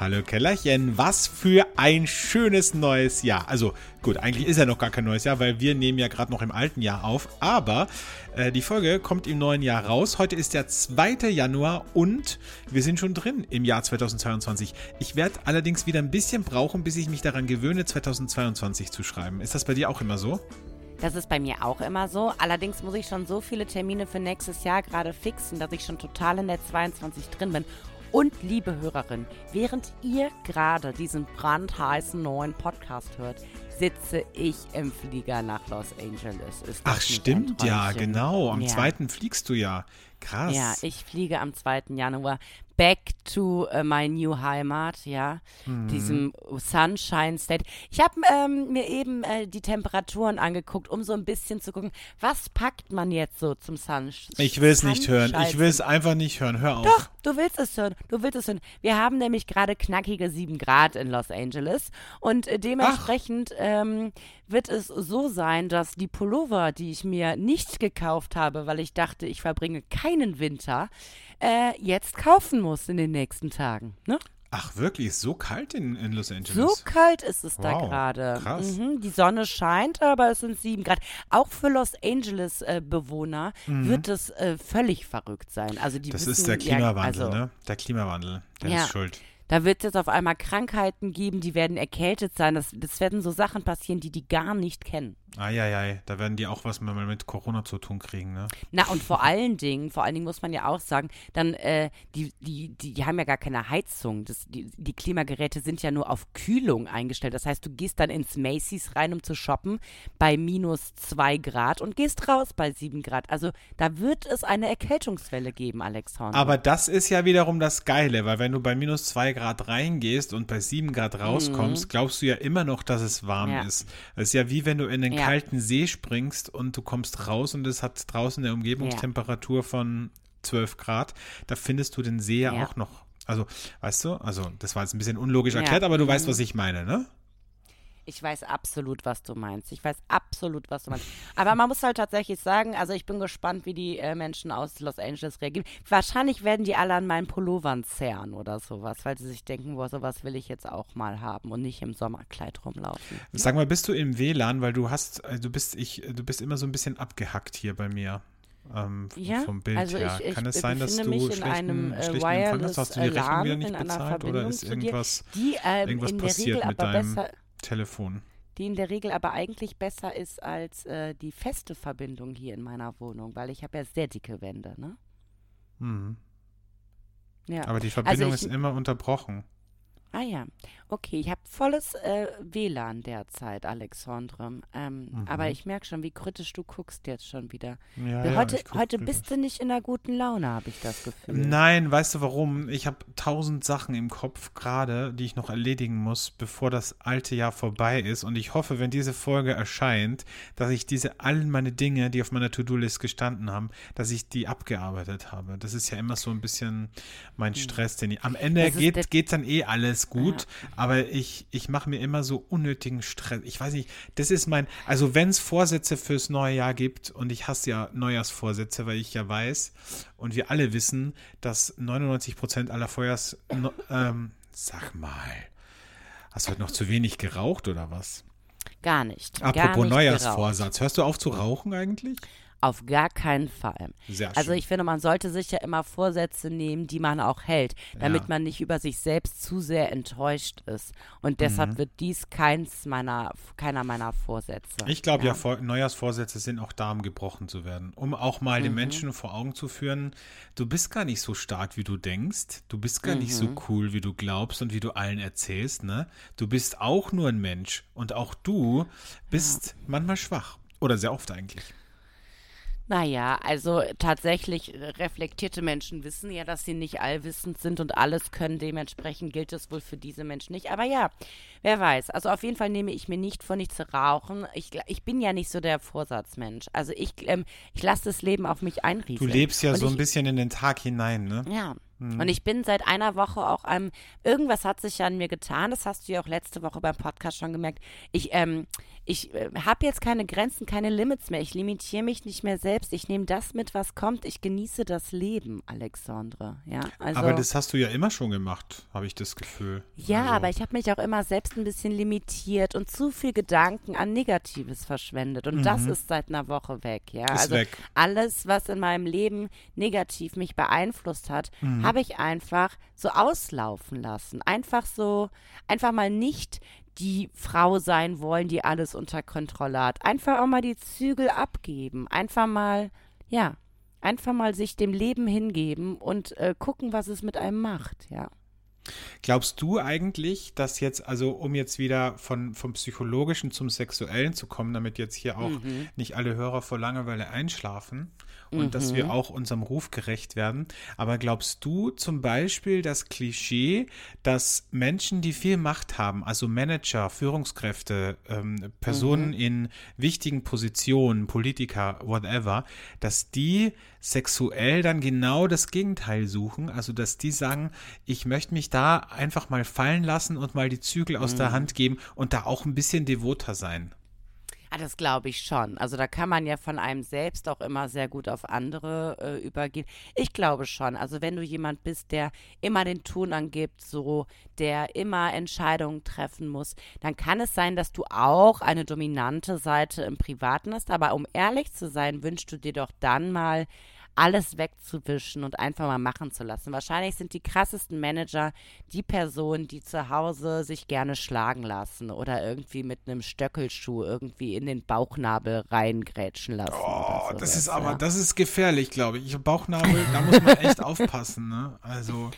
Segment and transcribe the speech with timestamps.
[0.00, 3.48] Hallo Kellerchen, was für ein schönes neues Jahr.
[3.48, 6.30] Also gut, eigentlich ist ja noch gar kein neues Jahr, weil wir nehmen ja gerade
[6.30, 7.28] noch im alten Jahr auf.
[7.40, 7.88] Aber
[8.36, 10.20] äh, die Folge kommt im neuen Jahr raus.
[10.20, 11.30] Heute ist der 2.
[11.30, 12.38] Januar und
[12.70, 14.72] wir sind schon drin im Jahr 2022.
[15.00, 19.40] Ich werde allerdings wieder ein bisschen brauchen, bis ich mich daran gewöhne, 2022 zu schreiben.
[19.40, 20.38] Ist das bei dir auch immer so?
[21.00, 22.32] Das ist bei mir auch immer so.
[22.38, 25.98] Allerdings muss ich schon so viele Termine für nächstes Jahr gerade fixen, dass ich schon
[25.98, 27.64] total in der 22 drin bin.
[28.10, 33.36] Und liebe Hörerin, während ihr gerade diesen brandheißen neuen Podcast hört,
[33.78, 36.62] sitze ich im Flieger nach Los Angeles.
[36.84, 38.50] Ach stimmt, ja, genau.
[38.50, 38.68] Am Ja.
[38.68, 39.08] 2.
[39.08, 39.84] fliegst du ja.
[40.20, 40.54] Krass.
[40.54, 41.82] Ja, ich fliege am 2.
[41.90, 42.38] Januar
[42.78, 45.88] back to äh, my new Heimat, ja, Mhm.
[45.88, 47.64] diesem Sunshine State.
[47.90, 51.90] Ich habe ähm, mir eben äh, die Temperaturen angeguckt, um so ein bisschen zu gucken,
[52.20, 54.32] was packt man jetzt so zum Sunshine.
[54.38, 55.34] ich will es nicht hören.
[55.48, 56.60] Ich will es einfach nicht hören.
[56.60, 56.86] Hör auf.
[56.86, 57.94] Doch, du willst es hören.
[58.08, 58.60] Du willst es hören.
[58.80, 61.90] Wir haben nämlich gerade knackige 7 Grad in Los Angeles
[62.20, 64.12] und äh, dementsprechend ähm,
[64.46, 68.94] wird es so sein, dass die Pullover, die ich mir nicht gekauft habe, weil ich
[68.94, 70.88] dachte, ich verbringe keinen Winter,
[71.40, 73.94] äh, jetzt kaufen muss in den nächsten Tagen.
[74.06, 74.18] Ne?
[74.50, 75.08] Ach, wirklich?
[75.08, 76.54] Ist so kalt in, in Los Angeles?
[76.54, 78.40] So kalt ist es da Wow, gerade.
[78.42, 78.78] krass.
[78.78, 81.00] Mhm, die Sonne scheint, aber es sind sieben Grad.
[81.28, 85.78] Auch für Los Angeles-Bewohner wird es äh, völlig verrückt sein.
[85.78, 86.12] Also die Mhm.
[86.12, 87.50] das wissen, ist der ja, Klimawandel, also, ne?
[87.66, 88.42] Der Klimawandel.
[88.62, 88.84] Der Ja.
[88.84, 89.20] ist schuld.
[89.48, 92.54] Da wird es jetzt auf einmal Krankheiten geben, die werden erkältet sein.
[92.54, 95.16] Das, das werden so Sachen passieren, die die gar nicht kennen.
[95.36, 98.48] Eieiei, da werden die auch was mal mit Corona zu tun kriegen, ne?
[98.72, 101.90] Na, und vor allen Dingen, vor allen Dingen muss man ja auch sagen, dann, äh,
[102.14, 104.24] die, die, die, die haben ja gar keine Heizung.
[104.24, 107.34] Das, die, die Klimageräte sind ja nur auf Kühlung eingestellt.
[107.34, 109.80] Das heißt, du gehst dann ins Macy's rein, um zu shoppen,
[110.18, 113.30] bei minus zwei Grad und gehst raus bei sieben Grad.
[113.30, 116.36] Also da wird es eine Erkältungswelle geben, Alexander.
[116.38, 120.32] Aber das ist ja wiederum das Geile, weil wenn du bei minus zwei Grad reingehst
[120.32, 123.54] und bei sieben Grad rauskommst, glaubst du ja immer noch, dass es warm Mhm.
[123.54, 123.62] Ja.
[123.62, 123.88] ist.
[124.16, 125.26] Das ist ja wie wenn du in den Ja.
[125.26, 130.10] kalten See springst und du kommst raus und es hat draußen eine Umgebungstemperatur von
[130.42, 131.14] 12 Grad.
[131.46, 132.64] Da findest du den See ja, Ja.
[132.66, 133.04] auch noch.
[133.26, 133.46] Also,
[133.82, 135.60] weißt du, also das war jetzt ein bisschen unlogisch Ja.
[135.60, 136.30] erklärt, aber du weißt, Mhm.
[136.30, 137.06] was ich meine, ne?
[138.08, 139.70] Ich weiß absolut, was du meinst.
[139.70, 141.06] Ich weiß absolut, was du meinst.
[141.36, 144.80] Aber man muss halt tatsächlich sagen, also ich bin gespannt, wie die äh, Menschen aus
[144.80, 145.66] Los Angeles reagieren.
[145.88, 149.88] Wahrscheinlich werden die alle an meinen Pullovern zerren oder sowas, weil sie sich denken, boah,
[149.90, 153.20] sowas will ich jetzt auch mal haben und nicht im Sommerkleid rumlaufen.
[153.32, 156.40] Sag mal, bist du im WLAN, weil du hast, äh, du bist, ich, du bist
[156.40, 158.22] immer so ein bisschen abgehackt hier bei mir.
[158.74, 160.18] Ähm, Ja, vom Bild also her.
[160.20, 162.76] ich- ich Kann es sein, dass du schlechten, einem, äh, schlechten Empfang hast?
[162.78, 166.10] Hast du die äh, Rechnung wieder nicht einer bezahlt oder ist irgendwas, Die ähm, irgendwas
[166.10, 167.30] in der passiert Regel mit aber deinem besser,
[167.62, 168.22] Telefon?
[168.58, 172.62] die in der Regel aber eigentlich besser ist als äh, die feste Verbindung hier in
[172.62, 174.96] meiner Wohnung, weil ich habe ja sehr dicke Wände, ne?
[175.78, 176.16] Mhm.
[177.48, 177.68] Ja.
[177.68, 179.44] Aber die Verbindung ich- ist immer unterbrochen.
[180.12, 180.46] Ah ja,
[180.88, 181.20] okay.
[181.20, 184.60] Ich habe volles äh, WLAN derzeit, Alexandre.
[184.72, 187.76] Ähm, Aber ich merke schon, wie kritisch du guckst jetzt schon wieder.
[187.96, 191.36] Ja, Ja, heute bist du nicht in einer guten Laune, habe ich das Gefühl.
[191.36, 192.68] Nein, weißt du warum?
[192.70, 197.34] Ich habe tausend Sachen im Kopf gerade, die ich noch erledigen muss, bevor das alte
[197.34, 198.24] Jahr vorbei ist.
[198.24, 200.24] Und ich hoffe, wenn diese Folge erscheint,
[200.56, 204.48] dass ich diese allen meine Dinge, die auf meiner To-Do-List gestanden haben, dass ich die
[204.48, 205.58] abgearbeitet habe.
[205.58, 206.88] Das ist ja immer so ein bisschen
[207.36, 208.24] mein Stress, den ich.
[208.24, 212.44] Am Ende geht, geht dann eh alles gut, aber ich, ich mache mir immer so
[212.48, 213.40] unnötigen Stress.
[213.44, 217.32] Ich weiß nicht, das ist mein, also wenn es Vorsätze fürs neue Jahr gibt, und
[217.32, 219.72] ich hasse ja Neujahrsvorsätze, weil ich ja weiß
[220.16, 223.36] und wir alle wissen, dass 99 Prozent aller Feuers,
[223.90, 225.34] ähm, sag mal,
[226.30, 228.24] hast du heute noch zu wenig geraucht oder was?
[228.82, 229.40] Gar nicht.
[229.40, 232.18] gar Apropos nicht Neujahrsvorsatz, hörst du auf zu rauchen eigentlich?
[232.60, 233.90] Auf gar keinen Fall.
[234.08, 234.58] Sehr Also schön.
[234.58, 238.26] ich finde, man sollte sich ja immer Vorsätze nehmen, die man auch hält, damit Ja.
[238.30, 240.92] man nicht über sich selbst zu sehr enttäuscht ist.
[241.22, 241.78] Und deshalb Mhm.
[241.78, 244.76] wird dies keins meiner, keiner meiner Vorsätze.
[244.86, 247.92] Ich glaube ja, Vor Neujahrsvorsätze sind auch da, um gebrochen zu werden.
[247.94, 248.64] Um auch mal Mhm.
[248.64, 250.12] den Menschen vor Augen zu führen,
[250.56, 252.62] du bist gar nicht so stark, wie du denkst.
[252.68, 253.34] Du bist gar nicht Mhm.
[253.34, 255.84] so cool, wie du glaubst und wie du allen erzählst.
[255.84, 256.08] Ne?
[256.36, 257.84] Du bist auch nur ein Mensch.
[257.94, 258.84] Und auch du
[259.30, 260.58] bist manchmal schwach.
[260.80, 261.62] Oder sehr oft eigentlich.
[262.88, 268.30] Naja, also tatsächlich äh, reflektierte Menschen wissen ja, dass sie nicht allwissend sind und alles
[268.30, 268.58] können.
[268.58, 270.70] Dementsprechend gilt es wohl für diese Menschen nicht.
[270.70, 271.10] Aber ja,
[271.62, 272.08] wer weiß.
[272.10, 274.46] Also auf jeden Fall nehme ich mir nicht vor, nicht zu rauchen.
[274.54, 276.66] Ich, ich bin ja nicht so der Vorsatzmensch.
[276.72, 277.44] Also ich, ähm,
[277.74, 279.30] ich lasse das Leben auf mich einrieseln.
[279.30, 281.44] Du lebst ja Und so ich, ein bisschen in den Tag hinein, ne?
[281.50, 281.74] Ja.
[281.98, 282.20] Mhm.
[282.20, 283.90] Und ich bin seit einer Woche auch am,
[284.22, 286.96] irgendwas hat sich ja an mir getan, das hast du ja auch letzte Woche beim
[286.96, 287.80] Podcast schon gemerkt.
[288.12, 288.66] Ich, ähm,
[289.08, 291.40] ich äh, habe jetzt keine Grenzen, keine Limits mehr.
[291.40, 292.92] Ich limitiere mich nicht mehr selbst.
[292.92, 294.24] Ich nehme das mit, was kommt.
[294.24, 296.56] Ich genieße das Leben, Alexandre.
[296.66, 299.82] Ja, also, Aber das hast du ja immer schon gemacht, habe ich das Gefühl.
[299.96, 303.32] ja, also, aber ich habe mich auch immer selbst ein bisschen limitiert und zu viel
[303.32, 305.46] Gedanken an Negatives verschwendet.
[305.46, 307.02] Und das ist seit einer Woche weg.
[307.12, 307.34] Ja, Mhm.
[307.34, 307.68] Ist also weg.
[307.94, 311.82] alles, was in meinem Leben negativ mich beeinflusst hat, Mhm.
[311.84, 314.42] habe ich einfach so auslaufen lassen.
[314.42, 315.30] Einfach so,
[315.66, 316.60] einfach mal nicht
[316.98, 320.04] die Frau sein wollen, die alles unter Kontrolle hat.
[320.04, 322.08] Einfach auch mal die Zügel abgeben.
[322.08, 322.90] Einfach mal,
[323.28, 323.54] ja,
[324.00, 328.30] einfach mal sich dem Leben hingeben und äh, gucken, was es mit einem macht, ja.
[329.20, 334.46] Glaubst du eigentlich, dass jetzt, also um jetzt wieder von, vom Psychologischen zum Sexuellen zu
[334.46, 335.88] kommen, damit jetzt hier auch Mhm.
[335.96, 338.12] nicht alle Hörer vor Langeweile einschlafen
[338.50, 338.96] und dass Mhm.
[338.96, 340.66] wir auch unserem Ruf gerecht werden,
[340.96, 343.86] aber glaubst du zum Beispiel das Klischee,
[344.22, 351.98] dass Menschen, die viel Macht haben, also Manager, Führungskräfte, ähm, Personen in wichtigen Positionen, Politiker,
[352.02, 352.64] whatever,
[353.00, 357.70] dass die sexuell dann genau das Gegenteil suchen, also dass die sagen,
[358.04, 361.74] ich möchte mich da einfach mal fallen lassen und mal die Zügel aus der Hand
[361.74, 363.94] geben und da auch ein bisschen devoter sein.
[364.70, 365.78] Ah, das glaube ich schon.
[365.78, 369.38] Also da kann man ja von einem selbst auch immer sehr gut auf andere äh,
[369.38, 369.86] übergehen.
[370.14, 370.96] Ich glaube schon.
[370.96, 372.30] Also wenn du jemand bist, der
[372.60, 374.26] immer den Ton angibt, so,
[374.58, 380.02] der immer Entscheidungen treffen muss, dann kann es sein, dass du auch eine dominante Seite
[380.02, 380.90] im Privaten hast.
[380.90, 383.66] Aber um ehrlich zu sein, wünschst du dir doch dann mal
[384.18, 386.72] alles wegzuwischen und einfach mal machen zu lassen.
[386.72, 388.52] Wahrscheinlich sind die krassesten Manager
[388.92, 394.56] die Personen, die zu Hause sich gerne schlagen lassen oder irgendwie mit einem Stöckelschuh irgendwie
[394.56, 396.74] in den Bauchnabel reingrätschen lassen.
[396.74, 397.94] Oh, das ist aber, ja.
[397.94, 399.38] das ist gefährlich, glaube ich.
[399.38, 401.78] Bauchnabel, da muss man echt aufpassen, ne?
[401.80, 402.30] Also,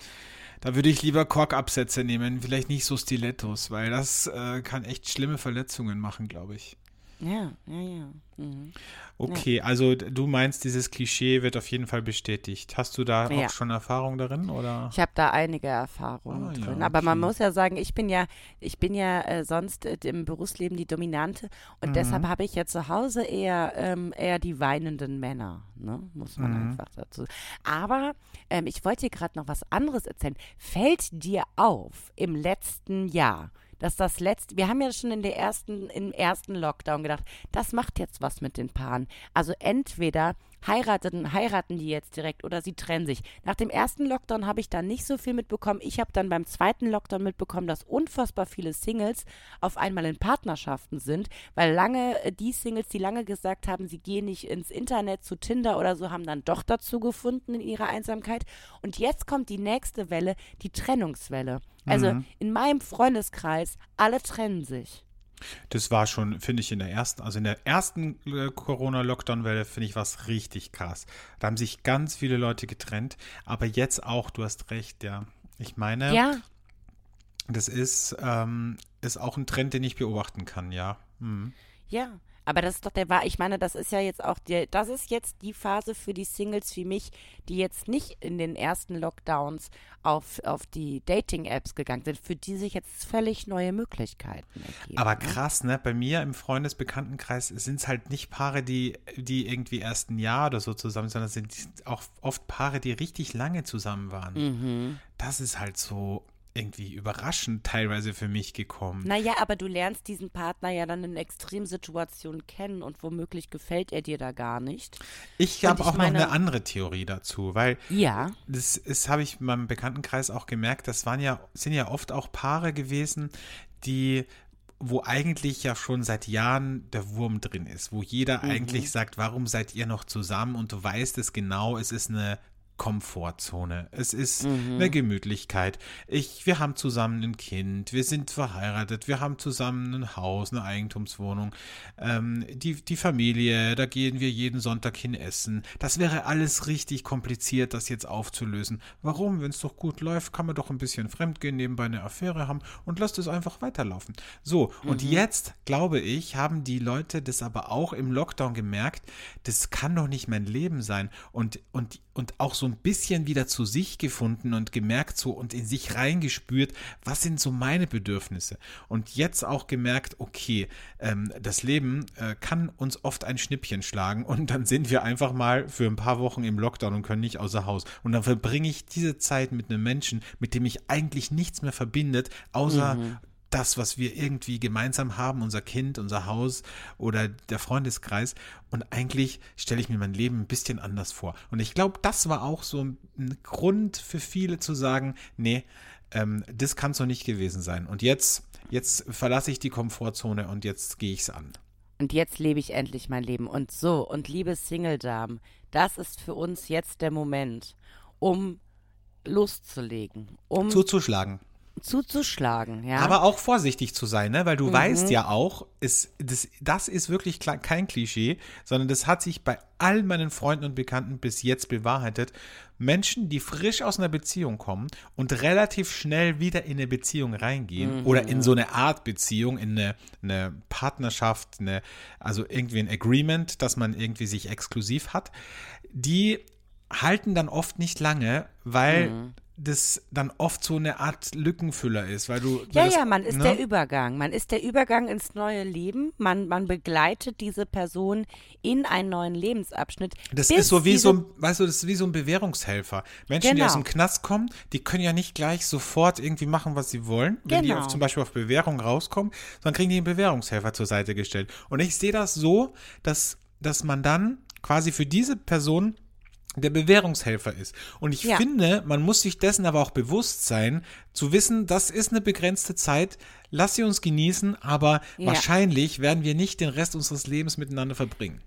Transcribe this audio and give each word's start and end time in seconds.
da 0.60 0.74
würde 0.74 0.90
ich 0.90 1.02
lieber 1.02 1.24
Korkabsätze 1.24 2.04
nehmen, 2.04 2.42
vielleicht 2.42 2.68
nicht 2.68 2.84
so 2.84 2.96
Stilettos, 2.96 3.70
weil 3.70 3.90
das 3.90 4.26
äh, 4.26 4.60
kann 4.60 4.84
echt 4.84 5.08
schlimme 5.08 5.38
Verletzungen 5.38 5.98
machen, 5.98 6.28
glaube 6.28 6.54
ich. 6.54 6.76
Ja, 7.20 7.52
ja, 7.66 7.80
ja. 7.80 8.08
Mhm. 8.38 8.72
Okay, 9.18 9.60
also 9.60 9.94
d- 9.94 10.10
du 10.10 10.26
meinst, 10.26 10.64
dieses 10.64 10.90
Klischee 10.90 11.42
wird 11.42 11.54
auf 11.58 11.70
jeden 11.70 11.86
Fall 11.86 12.00
bestätigt. 12.00 12.78
Hast 12.78 12.96
du 12.96 13.04
da 13.04 13.28
Ja. 13.30 13.46
auch 13.46 13.50
schon 13.50 13.68
Erfahrung 13.68 14.16
darin 14.16 14.48
oder? 14.48 14.88
Ich 14.90 14.98
habe 14.98 15.10
da 15.14 15.28
einige 15.30 15.66
Erfahrungen 15.66 16.48
Ah, 16.48 16.52
ja, 16.52 16.58
drin. 16.58 16.82
Aber 16.82 17.02
man 17.02 17.18
okay. 17.18 17.26
muss 17.26 17.38
ja 17.38 17.52
sagen, 17.52 17.76
ich 17.76 17.92
bin 17.92 18.08
ja, 18.08 18.24
ich 18.60 18.78
bin 18.78 18.94
ja 18.94 19.20
äh, 19.22 19.44
sonst 19.44 19.84
äh, 19.84 19.98
im 20.04 20.24
Berufsleben 20.24 20.78
die 20.78 20.86
Dominante 20.86 21.50
und 21.82 21.90
Mhm. 21.90 21.92
deshalb 21.94 22.26
habe 22.26 22.44
ich 22.44 22.54
ja 22.54 22.64
zu 22.64 22.88
Hause 22.88 23.22
eher, 23.24 23.74
ähm, 23.76 24.14
eher 24.16 24.38
die 24.38 24.58
weinenden 24.58 25.20
Männer, 25.20 25.62
ne? 25.76 26.00
Muss 26.14 26.38
man 26.38 26.52
Mhm. 26.54 26.70
einfach 26.70 26.88
dazu. 26.96 27.26
Aber 27.62 28.12
ähm, 28.48 28.66
ich 28.66 28.82
wollte 28.86 29.02
dir 29.02 29.10
gerade 29.10 29.38
noch 29.38 29.48
was 29.48 29.70
anderes 29.70 30.06
erzählen. 30.06 30.36
Fällt 30.56 31.08
dir 31.12 31.42
auf 31.56 32.10
im 32.16 32.34
letzten 32.34 33.06
Jahr? 33.08 33.50
Dass 33.80 33.96
das 33.96 34.20
letzte, 34.20 34.56
wir 34.56 34.68
haben 34.68 34.80
ja 34.80 34.92
schon 34.92 35.10
in 35.10 35.22
der 35.22 35.36
ersten, 35.36 35.90
im 35.90 36.12
ersten 36.12 36.54
Lockdown 36.54 37.02
gedacht, 37.02 37.24
das 37.50 37.72
macht 37.72 37.98
jetzt 37.98 38.22
was 38.22 38.40
mit 38.40 38.56
den 38.56 38.68
Paaren. 38.68 39.08
Also 39.34 39.52
entweder 39.58 40.36
heiraten, 40.66 41.32
heiraten 41.32 41.78
die 41.78 41.88
jetzt 41.88 42.16
direkt 42.16 42.44
oder 42.44 42.62
sie 42.62 42.74
trennen 42.74 43.06
sich. 43.06 43.22
Nach 43.44 43.54
dem 43.54 43.70
ersten 43.70 44.06
Lockdown 44.06 44.46
habe 44.46 44.60
ich 44.60 44.68
da 44.68 44.82
nicht 44.82 45.04
so 45.04 45.18
viel 45.18 45.34
mitbekommen. 45.34 45.80
Ich 45.82 46.00
habe 46.00 46.12
dann 46.12 46.28
beim 46.28 46.46
zweiten 46.46 46.90
Lockdown 46.90 47.22
mitbekommen, 47.22 47.66
dass 47.66 47.82
unfassbar 47.82 48.46
viele 48.46 48.72
Singles 48.72 49.24
auf 49.60 49.76
einmal 49.76 50.04
in 50.04 50.18
Partnerschaften 50.18 50.98
sind, 50.98 51.28
weil 51.54 51.72
lange 51.72 52.22
äh, 52.22 52.32
die 52.32 52.52
Singles, 52.52 52.88
die 52.88 52.98
lange 52.98 53.24
gesagt 53.24 53.68
haben, 53.68 53.88
sie 53.88 53.98
gehen 53.98 54.26
nicht 54.26 54.44
ins 54.44 54.70
Internet 54.70 55.24
zu 55.24 55.36
Tinder 55.36 55.78
oder 55.78 55.96
so, 55.96 56.10
haben 56.10 56.24
dann 56.24 56.44
doch 56.44 56.62
dazu 56.62 57.00
gefunden 57.00 57.54
in 57.54 57.60
ihrer 57.60 57.88
Einsamkeit. 57.88 58.44
Und 58.82 58.98
jetzt 58.98 59.26
kommt 59.26 59.48
die 59.48 59.58
nächste 59.58 60.10
Welle, 60.10 60.36
die 60.62 60.70
Trennungswelle. 60.70 61.60
Also 61.90 62.22
in 62.38 62.52
meinem 62.52 62.80
Freundeskreis, 62.80 63.78
alle 63.96 64.20
trennen 64.22 64.64
sich. 64.64 65.04
Das 65.70 65.90
war 65.90 66.06
schon, 66.06 66.38
finde 66.40 66.60
ich, 66.60 66.70
in 66.70 66.80
der 66.80 66.90
ersten, 66.90 67.22
also 67.22 67.38
in 67.38 67.44
der 67.44 67.66
ersten 67.66 68.18
äh, 68.26 68.50
Corona-Lockdown-Welle, 68.54 69.64
finde 69.64 69.86
ich, 69.86 69.96
was 69.96 70.28
richtig 70.28 70.72
krass. 70.72 71.06
Da 71.38 71.46
haben 71.46 71.56
sich 71.56 71.82
ganz 71.82 72.14
viele 72.14 72.36
Leute 72.36 72.66
getrennt, 72.66 73.16
aber 73.44 73.64
jetzt 73.66 74.04
auch, 74.04 74.30
du 74.30 74.44
hast 74.44 74.70
recht, 74.70 75.02
ja. 75.02 75.24
Ich 75.58 75.76
meine, 75.76 76.14
Ja, 76.14 76.36
das 77.48 77.68
ist, 77.68 78.16
ähm, 78.20 78.76
ist 79.00 79.16
auch 79.16 79.36
ein 79.36 79.46
Trend, 79.46 79.74
den 79.74 79.82
ich 79.82 79.96
beobachten 79.96 80.44
kann, 80.44 80.72
ja. 80.72 80.98
Mhm. 81.18 81.52
ja. 81.88 82.20
Aber 82.50 82.62
das 82.62 82.74
ist 82.74 82.86
doch 82.86 82.90
der 82.90 83.08
war, 83.08 83.24
ich 83.24 83.38
meine, 83.38 83.60
das 83.60 83.76
ist 83.76 83.92
ja 83.92 84.00
jetzt 84.00 84.24
auch 84.24 84.40
der, 84.40 84.66
das 84.66 84.88
ist 84.88 85.08
jetzt 85.12 85.40
die 85.40 85.52
Phase 85.52 85.94
für 85.94 86.12
die 86.12 86.24
Singles 86.24 86.74
wie 86.74 86.84
mich, 86.84 87.12
die 87.48 87.56
jetzt 87.56 87.86
nicht 87.86 88.16
in 88.18 88.38
den 88.38 88.56
ersten 88.56 88.96
Lockdowns 88.96 89.70
auf, 90.02 90.40
auf 90.42 90.66
die 90.66 91.00
Dating-Apps 91.06 91.76
gegangen 91.76 92.02
sind, 92.04 92.18
für 92.18 92.34
die 92.34 92.56
sich 92.56 92.74
jetzt 92.74 93.04
völlig 93.04 93.46
neue 93.46 93.72
Möglichkeiten 93.72 94.62
ergeben. 94.62 94.98
Aber 94.98 95.14
ne? 95.14 95.18
krass, 95.18 95.62
ne? 95.62 95.78
Bei 95.80 95.94
mir 95.94 96.22
im 96.22 96.34
Freundesbekanntenkreis 96.34 97.48
sind 97.48 97.78
es 97.78 97.86
halt 97.86 98.10
nicht 98.10 98.30
Paare, 98.30 98.64
die, 98.64 98.98
die 99.14 99.46
irgendwie 99.46 99.78
erst 99.78 100.10
ein 100.10 100.18
Jahr 100.18 100.48
oder 100.48 100.58
so 100.58 100.74
zusammen 100.74 101.08
sind, 101.08 101.28
sondern 101.28 101.28
sind 101.30 101.86
auch 101.86 102.02
oft 102.20 102.48
Paare, 102.48 102.80
die 102.80 102.90
richtig 102.90 103.32
lange 103.32 103.62
zusammen 103.62 104.10
waren. 104.10 104.34
Mhm. 104.34 104.98
Das 105.18 105.40
ist 105.40 105.60
halt 105.60 105.76
so 105.76 106.24
irgendwie 106.60 106.92
überraschend 106.94 107.64
teilweise 107.64 108.14
für 108.14 108.28
mich 108.28 108.52
gekommen. 108.54 109.02
Naja, 109.06 109.34
aber 109.40 109.56
du 109.56 109.66
lernst 109.66 110.06
diesen 110.06 110.30
Partner 110.30 110.70
ja 110.70 110.86
dann 110.86 111.02
in 111.02 111.16
Extremsituationen 111.16 112.46
kennen 112.46 112.82
und 112.82 113.02
womöglich 113.02 113.50
gefällt 113.50 113.92
er 113.92 114.02
dir 114.02 114.18
da 114.18 114.32
gar 114.32 114.60
nicht. 114.60 114.98
Ich 115.38 115.64
habe 115.64 115.84
auch 115.84 115.96
meine- 115.96 116.18
noch 116.18 116.24
eine 116.26 116.32
andere 116.32 116.62
Theorie 116.62 117.06
dazu, 117.06 117.54
weil 117.54 117.78
Ja. 117.88 118.30
das, 118.46 118.80
das 118.86 119.08
habe 119.08 119.22
ich 119.22 119.40
in 119.40 119.46
meinem 119.46 119.66
Bekanntenkreis 119.66 120.30
auch 120.30 120.46
gemerkt, 120.46 120.88
das 120.88 121.06
waren 121.06 121.20
ja, 121.20 121.40
sind 121.54 121.72
ja 121.72 121.88
oft 121.88 122.12
auch 122.12 122.30
Paare 122.30 122.72
gewesen, 122.72 123.30
die 123.84 124.24
wo 124.82 125.02
eigentlich 125.04 125.62
ja 125.62 125.76
schon 125.76 126.02
seit 126.02 126.26
Jahren 126.26 126.90
der 126.92 127.10
Wurm 127.10 127.42
drin 127.42 127.66
ist, 127.66 127.92
wo 127.92 128.02
jeder 128.02 128.42
Mhm. 128.42 128.50
eigentlich 128.50 128.90
sagt, 128.90 129.18
warum 129.18 129.46
seid 129.46 129.74
ihr 129.74 129.84
noch 129.84 130.04
zusammen 130.04 130.54
und 130.54 130.72
du 130.72 130.82
weißt 130.82 131.18
es 131.18 131.34
genau, 131.34 131.76
es 131.76 131.92
ist 131.92 132.08
eine 132.08 132.38
Komfortzone. 132.80 133.88
Es 133.90 134.14
ist 134.14 134.44
mhm. 134.44 134.76
eine 134.76 134.88
Gemütlichkeit. 134.88 135.78
Ich, 136.06 136.46
wir 136.46 136.60
haben 136.60 136.76
zusammen 136.76 137.22
ein 137.22 137.36
Kind, 137.36 137.92
wir 137.92 138.04
sind 138.04 138.30
verheiratet, 138.30 139.06
wir 139.06 139.20
haben 139.20 139.38
zusammen 139.38 139.92
ein 139.92 140.16
Haus, 140.16 140.50
eine 140.50 140.62
Eigentumswohnung, 140.62 141.54
ähm, 141.98 142.46
die, 142.50 142.82
die 142.82 142.96
Familie, 142.96 143.74
da 143.74 143.84
gehen 143.84 144.18
wir 144.18 144.30
jeden 144.30 144.60
Sonntag 144.60 144.96
hin 144.96 145.12
essen. 145.12 145.62
Das 145.78 145.98
wäre 145.98 146.24
alles 146.24 146.68
richtig 146.68 147.04
kompliziert, 147.04 147.74
das 147.74 147.90
jetzt 147.90 148.08
aufzulösen. 148.08 148.80
Warum? 149.02 149.42
Wenn 149.42 149.50
es 149.50 149.60
doch 149.60 149.76
gut 149.76 150.00
läuft, 150.00 150.32
kann 150.32 150.46
man 150.46 150.54
doch 150.54 150.70
ein 150.70 150.78
bisschen 150.78 151.10
fremdgehen, 151.10 151.56
nebenbei 151.56 151.84
eine 151.84 152.02
Affäre 152.02 152.48
haben 152.48 152.60
und 152.86 152.98
lasst 152.98 153.18
es 153.18 153.28
einfach 153.28 153.60
weiterlaufen. 153.60 154.14
So, 154.42 154.72
und 154.84 155.04
mhm. 155.04 155.10
jetzt, 155.10 155.52
glaube 155.66 156.00
ich, 156.00 156.36
haben 156.36 156.64
die 156.64 156.78
Leute 156.78 157.20
das 157.20 157.42
aber 157.42 157.70
auch 157.70 157.92
im 157.92 158.10
Lockdown 158.10 158.54
gemerkt, 158.54 159.02
das 159.42 159.68
kann 159.68 159.96
doch 159.96 160.08
nicht 160.08 160.28
mein 160.28 160.46
Leben 160.46 160.80
sein. 160.80 161.10
Und, 161.30 161.60
und, 161.72 162.00
und 162.12 162.34
auch 162.38 162.54
so 162.54 162.66
ein 162.66 162.76
bisschen 162.76 163.26
wieder 163.26 163.46
zu 163.46 163.64
sich 163.64 163.98
gefunden 163.98 164.54
und 164.54 164.72
gemerkt 164.72 165.16
so 165.16 165.30
und 165.30 165.54
in 165.54 165.64
sich 165.64 165.94
reingespürt, 165.94 166.72
was 167.04 167.22
sind 167.22 167.40
so 167.40 167.50
meine 167.50 167.86
Bedürfnisse. 167.86 168.58
Und 168.88 169.14
jetzt 169.14 169.44
auch 169.44 169.66
gemerkt, 169.66 170.16
okay, 170.18 170.68
ähm, 170.98 171.32
das 171.40 171.62
Leben 171.62 172.06
äh, 172.16 172.34
kann 172.38 172.68
uns 172.76 173.04
oft 173.04 173.24
ein 173.24 173.38
Schnippchen 173.38 173.82
schlagen 173.82 174.24
und 174.24 174.50
dann 174.50 174.66
sind 174.66 174.90
wir 174.90 175.02
einfach 175.02 175.32
mal 175.32 175.68
für 175.68 175.86
ein 175.86 175.96
paar 175.96 176.18
Wochen 176.18 176.44
im 176.44 176.58
Lockdown 176.58 176.94
und 176.94 177.02
können 177.02 177.20
nicht 177.20 177.38
außer 177.38 177.66
Haus. 177.66 177.84
Und 178.02 178.12
dann 178.12 178.22
verbringe 178.22 178.68
ich 178.68 178.86
diese 178.86 179.18
Zeit 179.18 179.52
mit 179.52 179.70
einem 179.70 179.82
Menschen, 179.82 180.22
mit 180.38 180.54
dem 180.54 180.64
ich 180.64 180.90
eigentlich 180.90 181.30
nichts 181.30 181.62
mehr 181.62 181.72
verbindet, 181.72 182.30
außer 182.52 182.94
mhm 182.94 183.18
das, 183.50 183.76
was 183.76 183.98
wir 183.98 184.16
irgendwie 184.16 184.60
gemeinsam 184.60 185.16
haben, 185.16 185.42
unser 185.42 185.60
Kind, 185.60 185.98
unser 185.98 186.26
Haus 186.26 186.62
oder 186.98 187.28
der 187.28 187.58
Freundeskreis. 187.58 188.34
Und 188.70 188.92
eigentlich 188.92 189.40
stelle 189.56 189.80
ich 189.80 189.88
mir 189.88 189.98
mein 189.98 190.14
Leben 190.14 190.40
ein 190.40 190.46
bisschen 190.46 190.78
anders 190.78 191.12
vor. 191.12 191.34
Und 191.50 191.60
ich 191.60 191.74
glaube, 191.74 191.98
das 192.00 192.28
war 192.28 192.42
auch 192.42 192.62
so 192.62 192.84
ein 192.84 192.98
Grund 193.42 193.96
für 193.96 194.20
viele 194.20 194.60
zu 194.60 194.74
sagen, 194.74 195.14
nee, 195.36 195.64
ähm, 196.12 196.44
das 196.52 196.76
kann 196.76 196.94
so 196.94 197.04
nicht 197.04 197.24
gewesen 197.24 197.60
sein. 197.60 197.86
Und 197.86 198.02
jetzt, 198.02 198.44
jetzt 198.70 199.04
verlasse 199.08 199.50
ich 199.50 199.58
die 199.58 199.70
Komfortzone 199.70 200.48
und 200.48 200.64
jetzt 200.64 200.98
gehe 200.98 201.12
ich 201.12 201.20
es 201.20 201.30
an. 201.30 201.52
Und 201.98 202.12
jetzt 202.12 202.38
lebe 202.38 202.60
ich 202.60 202.72
endlich 202.72 203.08
mein 203.08 203.24
Leben. 203.24 203.46
Und 203.46 203.70
so, 203.70 204.08
und 204.08 204.28
liebe 204.28 204.56
Single-Damen, 204.56 205.40
das 205.70 205.98
ist 205.98 206.20
für 206.20 206.34
uns 206.34 206.68
jetzt 206.68 207.02
der 207.02 207.10
Moment, 207.10 207.76
um 208.18 208.60
loszulegen, 209.26 210.38
um 210.48 210.70
zuzuschlagen 210.70 211.40
zuzuschlagen, 211.80 212.84
ja. 212.84 212.98
Aber 212.98 213.22
auch 213.22 213.38
vorsichtig 213.38 213.94
zu 213.94 214.06
sein, 214.06 214.32
ne? 214.32 214.44
weil 214.44 214.56
du 214.56 214.68
mhm. 214.68 214.72
weißt 214.72 215.10
ja 215.10 215.28
auch, 215.28 215.66
ist, 215.80 216.12
das, 216.18 216.48
das 216.60 216.88
ist 216.88 217.08
wirklich 217.08 217.40
kein 217.40 217.86
Klischee, 217.86 218.38
sondern 218.64 218.88
das 218.88 219.06
hat 219.06 219.22
sich 219.22 219.44
bei 219.44 219.58
all 219.78 220.02
meinen 220.02 220.30
Freunden 220.30 220.66
und 220.66 220.74
Bekannten 220.74 221.18
bis 221.18 221.42
jetzt 221.42 221.68
bewahrheitet. 221.68 222.32
Menschen, 222.78 223.28
die 223.28 223.40
frisch 223.40 223.82
aus 223.82 223.98
einer 223.98 224.08
Beziehung 224.08 224.58
kommen 224.58 224.88
und 225.16 225.42
relativ 225.42 225.90
schnell 225.90 226.40
wieder 226.40 226.64
in 226.64 226.72
eine 226.72 226.86
Beziehung 226.86 227.34
reingehen 227.34 228.00
mhm. 228.00 228.06
oder 228.06 228.26
in 228.28 228.42
so 228.42 228.52
eine 228.52 228.72
Art 228.72 229.04
Beziehung, 229.04 229.58
in 229.58 229.78
eine, 229.78 229.96
eine 230.22 230.54
Partnerschaft, 230.68 231.60
eine, 231.60 231.82
also 232.18 232.44
irgendwie 232.48 232.80
ein 232.80 232.88
Agreement, 232.88 233.62
dass 233.62 233.76
man 233.76 233.94
irgendwie 233.94 234.26
sich 234.26 234.50
exklusiv 234.50 235.08
hat, 235.08 235.30
die 235.92 236.40
halten 236.92 237.34
dann 237.34 237.48
oft 237.48 237.78
nicht 237.78 238.00
lange, 238.00 238.46
weil 238.64 239.10
mhm 239.10 239.34
das 239.62 240.02
dann 240.10 240.32
oft 240.38 240.64
so 240.64 240.76
eine 240.76 241.00
Art 241.00 241.34
Lückenfüller 241.34 242.06
ist, 242.06 242.28
weil 242.28 242.40
du. 242.40 242.64
Ja, 242.72 242.86
das, 242.86 242.94
ja, 242.94 243.04
man 243.04 243.24
ist 243.24 243.36
ne? 243.36 243.44
der 243.44 243.58
Übergang. 243.58 244.16
Man 244.16 244.32
ist 244.32 244.50
der 244.52 244.62
Übergang 244.62 245.08
ins 245.08 245.34
neue 245.34 245.64
Leben. 245.64 246.12
Man, 246.16 246.48
man 246.48 246.66
begleitet 246.66 247.40
diese 247.40 247.66
Person 247.66 248.26
in 248.62 248.86
einen 248.86 249.10
neuen 249.10 249.34
Lebensabschnitt. 249.34 250.14
Das 250.32 250.50
ist 250.50 250.68
so 250.68 250.84
wie 250.84 250.96
so 250.96 251.12
ein, 251.12 251.24
weißt 251.36 251.60
du, 251.60 251.66
das 251.66 251.76
ist 251.76 251.86
wie 251.86 251.94
so 251.94 252.06
ein 252.06 252.12
Bewährungshelfer. 252.12 253.04
Menschen, 253.28 253.50
genau. 253.50 253.56
die 253.56 253.66
aus 253.66 253.74
dem 253.74 253.84
Knast 253.84 254.22
kommen, 254.22 254.50
die 254.72 254.82
können 254.82 255.02
ja 255.02 255.12
nicht 255.12 255.34
gleich 255.34 255.66
sofort 255.66 256.18
irgendwie 256.18 256.46
machen, 256.46 256.74
was 256.74 256.90
sie 256.90 257.06
wollen, 257.06 257.38
wenn 257.44 257.62
genau. 257.62 257.74
die 257.74 257.80
auf, 257.80 257.88
zum 257.88 258.00
Beispiel 258.00 258.22
auf 258.22 258.32
Bewährung 258.32 258.80
rauskommen, 258.80 259.32
sondern 259.62 259.74
kriegen 259.74 259.90
die 259.90 259.96
einen 259.96 260.04
Bewährungshelfer 260.04 260.72
zur 260.72 260.86
Seite 260.86 261.14
gestellt. 261.14 261.52
Und 261.68 261.80
ich 261.80 261.96
sehe 261.96 262.12
das 262.12 262.34
so, 262.34 262.72
dass, 263.02 263.36
dass 263.60 263.84
man 263.84 264.02
dann 264.02 264.38
quasi 264.62 264.90
für 264.90 265.06
diese 265.06 265.36
Person 265.36 265.96
der 266.56 266.70
Bewährungshelfer 266.70 267.54
ist. 267.54 267.74
Und 268.00 268.12
ich 268.12 268.24
ja. 268.24 268.36
finde, 268.36 268.82
man 268.84 269.02
muss 269.02 269.22
sich 269.22 269.38
dessen 269.38 269.66
aber 269.66 269.80
auch 269.80 269.90
bewusst 269.90 270.46
sein, 270.46 270.84
zu 271.12 271.32
wissen, 271.32 271.66
das 271.66 271.90
ist 271.90 272.10
eine 272.10 272.20
begrenzte 272.20 272.74
Zeit, 272.74 273.18
lass 273.50 273.76
sie 273.76 273.84
uns 273.84 274.00
genießen, 274.00 274.56
aber 274.56 275.00
ja. 275.16 275.26
wahrscheinlich 275.26 276.00
werden 276.00 276.24
wir 276.24 276.34
nicht 276.34 276.60
den 276.60 276.70
Rest 276.70 276.94
unseres 276.94 277.26
Lebens 277.26 277.56
miteinander 277.56 277.94
verbringen. 277.94 278.40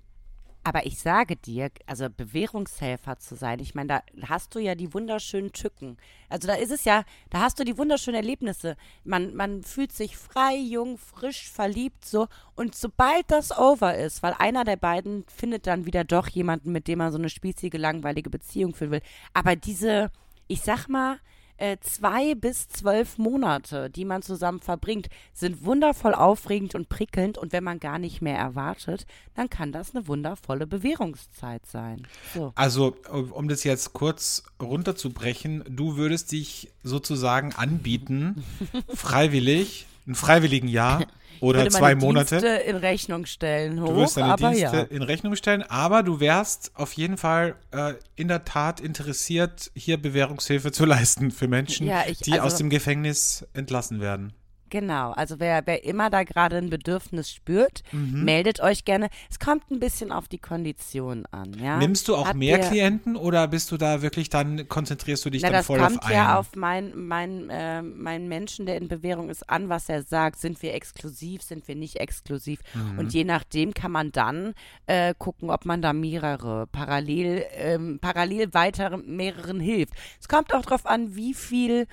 Aber 0.66 0.86
ich 0.86 1.00
sage 1.00 1.36
dir, 1.36 1.72
also 1.88 2.08
Bewährungshelfer 2.10 3.20
zu 3.20 3.36
sein, 3.36 3.60
ich 3.60 3.76
meine, 3.76 3.88
da 3.88 4.30
hast 4.30 4.56
du 4.56 4.60
ja 4.60 4.76
die 4.76 4.94
wunderschönen 4.94 5.52
Tücken. 5.52 5.98
Also 6.30 6.48
da 6.48 6.54
ist 6.54 6.72
es 6.72 6.86
ja, 6.86 7.04
da 7.30 7.42
hast 7.42 7.60
du 7.60 7.66
die 7.66 7.78
wunderschönen 7.78 8.16
Erlebnisse. 8.16 8.78
Man, 9.04 9.36
man 9.36 9.64
fühlt 9.64 9.92
sich 9.92 10.16
frei, 10.16 10.56
jung, 10.56 10.98
frisch, 10.98 11.50
verliebt 11.50 12.06
so. 12.06 12.28
Und 12.56 12.76
sobald 12.76 13.30
das 13.30 13.58
over 13.58 13.98
ist, 13.98 14.24
weil 14.24 14.34
einer 14.40 14.64
der 14.64 14.78
beiden 14.78 15.26
findet 15.28 15.68
dann 15.68 15.86
wieder 15.86 16.06
doch 16.06 16.30
jemanden, 16.30 16.72
mit 16.72 16.88
dem 16.88 17.00
man 17.00 17.12
so 17.12 17.18
eine 17.18 17.30
spießige, 17.30 17.78
langweilige 17.78 18.30
Beziehung 18.30 18.74
führen 18.74 18.92
will. 18.92 19.02
Aber 19.34 19.58
diese, 19.58 20.12
ich 20.48 20.62
sag 20.62 20.88
mal, 20.88 21.20
äh, 21.64 21.78
zwei 21.80 22.36
bis 22.36 22.68
zwölf 22.68 23.18
Monate, 23.18 23.90
die 23.90 24.04
man 24.04 24.22
zusammen 24.22 24.60
verbringt, 24.60 25.08
sind 25.34 25.64
wundervoll 25.64 26.14
aufregend 26.14 26.76
und 26.76 26.90
prickelnd. 26.90 27.38
Und 27.38 27.54
wenn 27.54 27.64
man 27.64 27.80
gar 27.80 28.00
nicht 28.00 28.22
mehr 28.22 28.38
erwartet, 28.38 29.06
dann 29.34 29.50
kann 29.50 29.72
das 29.72 29.96
eine 29.96 30.06
wundervolle 30.10 30.68
Bewährungszeit 30.68 31.66
sein. 31.66 32.06
So. 32.34 32.52
Also, 32.56 32.98
um 33.10 33.48
das 33.48 33.64
jetzt 33.64 33.94
kurz 33.94 34.44
runterzubrechen, 34.62 35.64
du 35.70 35.96
würdest 35.96 36.34
dich 36.34 36.70
sozusagen 36.84 37.54
anbieten, 37.54 38.44
freiwillig, 38.94 39.88
ein 40.08 40.16
freiwilligen 40.16 40.68
Jahr 40.68 41.06
oder 41.40 41.70
zwei 41.70 41.96
Monate. 41.96 42.40
Dienste 42.40 42.64
in 42.64 42.76
Rechnung 42.78 43.26
stellen. 43.26 43.82
Hoch, 43.82 43.90
du 43.90 43.96
wirst 43.98 44.18
deine 44.18 44.34
aber 44.34 44.52
Dienste 44.52 44.78
ja. 44.78 44.84
in 44.84 45.02
Rechnung 45.02 45.36
stellen, 45.36 45.64
aber 45.64 46.04
du 46.04 46.20
wärst 46.20 46.72
auf 46.76 46.94
jeden 46.94 47.18
Fall 47.18 47.56
äh, 47.72 47.94
in 48.16 48.30
der 48.30 48.46
Tat 48.46 48.80
interessiert, 48.80 49.72
hier 49.76 50.02
Bewährungshilfe 50.02 50.72
zu 50.72 50.86
leisten 50.86 51.32
für 51.32 51.48
Menschen, 51.48 51.88
ja, 51.88 52.04
ich, 52.08 52.20
die 52.20 52.34
also, 52.34 52.46
aus 52.46 52.56
dem 52.56 52.70
Gefängnis 52.70 53.46
entlassen 53.54 54.00
werden. 54.00 54.34
Genau, 54.74 55.12
also 55.12 55.40
wer, 55.40 55.62
wer 55.68 55.84
immer 55.84 56.10
da 56.10 56.24
gerade 56.24 56.58
ein 56.58 56.72
Bedürfnis 56.72 57.30
spürt, 57.30 57.84
mhm. 57.92 58.24
meldet 58.24 58.60
euch 58.60 58.86
gerne. 58.86 59.10
Es 59.30 59.38
kommt 59.38 59.70
ein 59.70 59.80
bisschen 59.80 60.12
auf 60.12 60.28
die 60.28 60.40
Kondition 60.40 61.28
an. 61.30 61.54
Ja? 61.62 61.78
Nimmst 61.78 62.08
du 62.08 62.16
auch 62.16 62.30
Habt 62.30 62.40
mehr 62.40 62.58
Klienten 62.58 63.16
oder 63.16 63.48
bist 63.48 63.72
du 63.72 63.78
da 63.78 64.02
wirklich 64.02 64.30
dann, 64.30 64.68
konzentrierst 64.68 65.24
du 65.26 65.30
dich 65.30 65.44
na, 65.44 65.52
dann 65.52 65.64
voll 65.64 65.80
auf 65.80 65.86
einen? 65.86 65.98
Das 65.98 66.06
kommt 66.06 66.16
ja 66.16 66.40
auf 66.40 66.56
meinen 66.56 67.06
mein, 67.06 67.52
äh, 67.52 67.84
mein 67.84 68.28
Menschen, 68.28 68.66
der 68.66 68.78
in 68.78 68.88
Bewährung 68.88 69.30
ist, 69.30 69.48
an, 69.48 69.70
was 69.70 69.90
er 69.90 70.02
sagt. 70.02 70.40
Sind 70.40 70.60
wir 70.64 70.74
exklusiv, 70.74 71.44
sind 71.44 71.68
wir 71.68 71.76
nicht 71.76 71.98
exklusiv? 71.98 72.60
Mhm. 72.74 72.98
Und 72.98 73.14
je 73.14 73.26
nachdem 73.26 73.76
kann 73.76 73.92
man 73.92 74.12
dann 74.12 74.56
äh, 74.88 75.14
gucken, 75.16 75.52
ob 75.52 75.66
man 75.66 75.84
da 75.84 75.94
mehrere 75.94 76.66
parallel, 76.66 77.46
ähm, 77.58 78.00
parallel 78.02 78.56
weiter 78.56 78.98
mehreren 78.98 79.60
hilft. 79.60 79.94
Es 80.20 80.28
kommt 80.28 80.52
auch 80.52 80.64
darauf 80.64 80.88
an, 80.88 81.16
wie 81.16 81.36
viel 81.36 81.86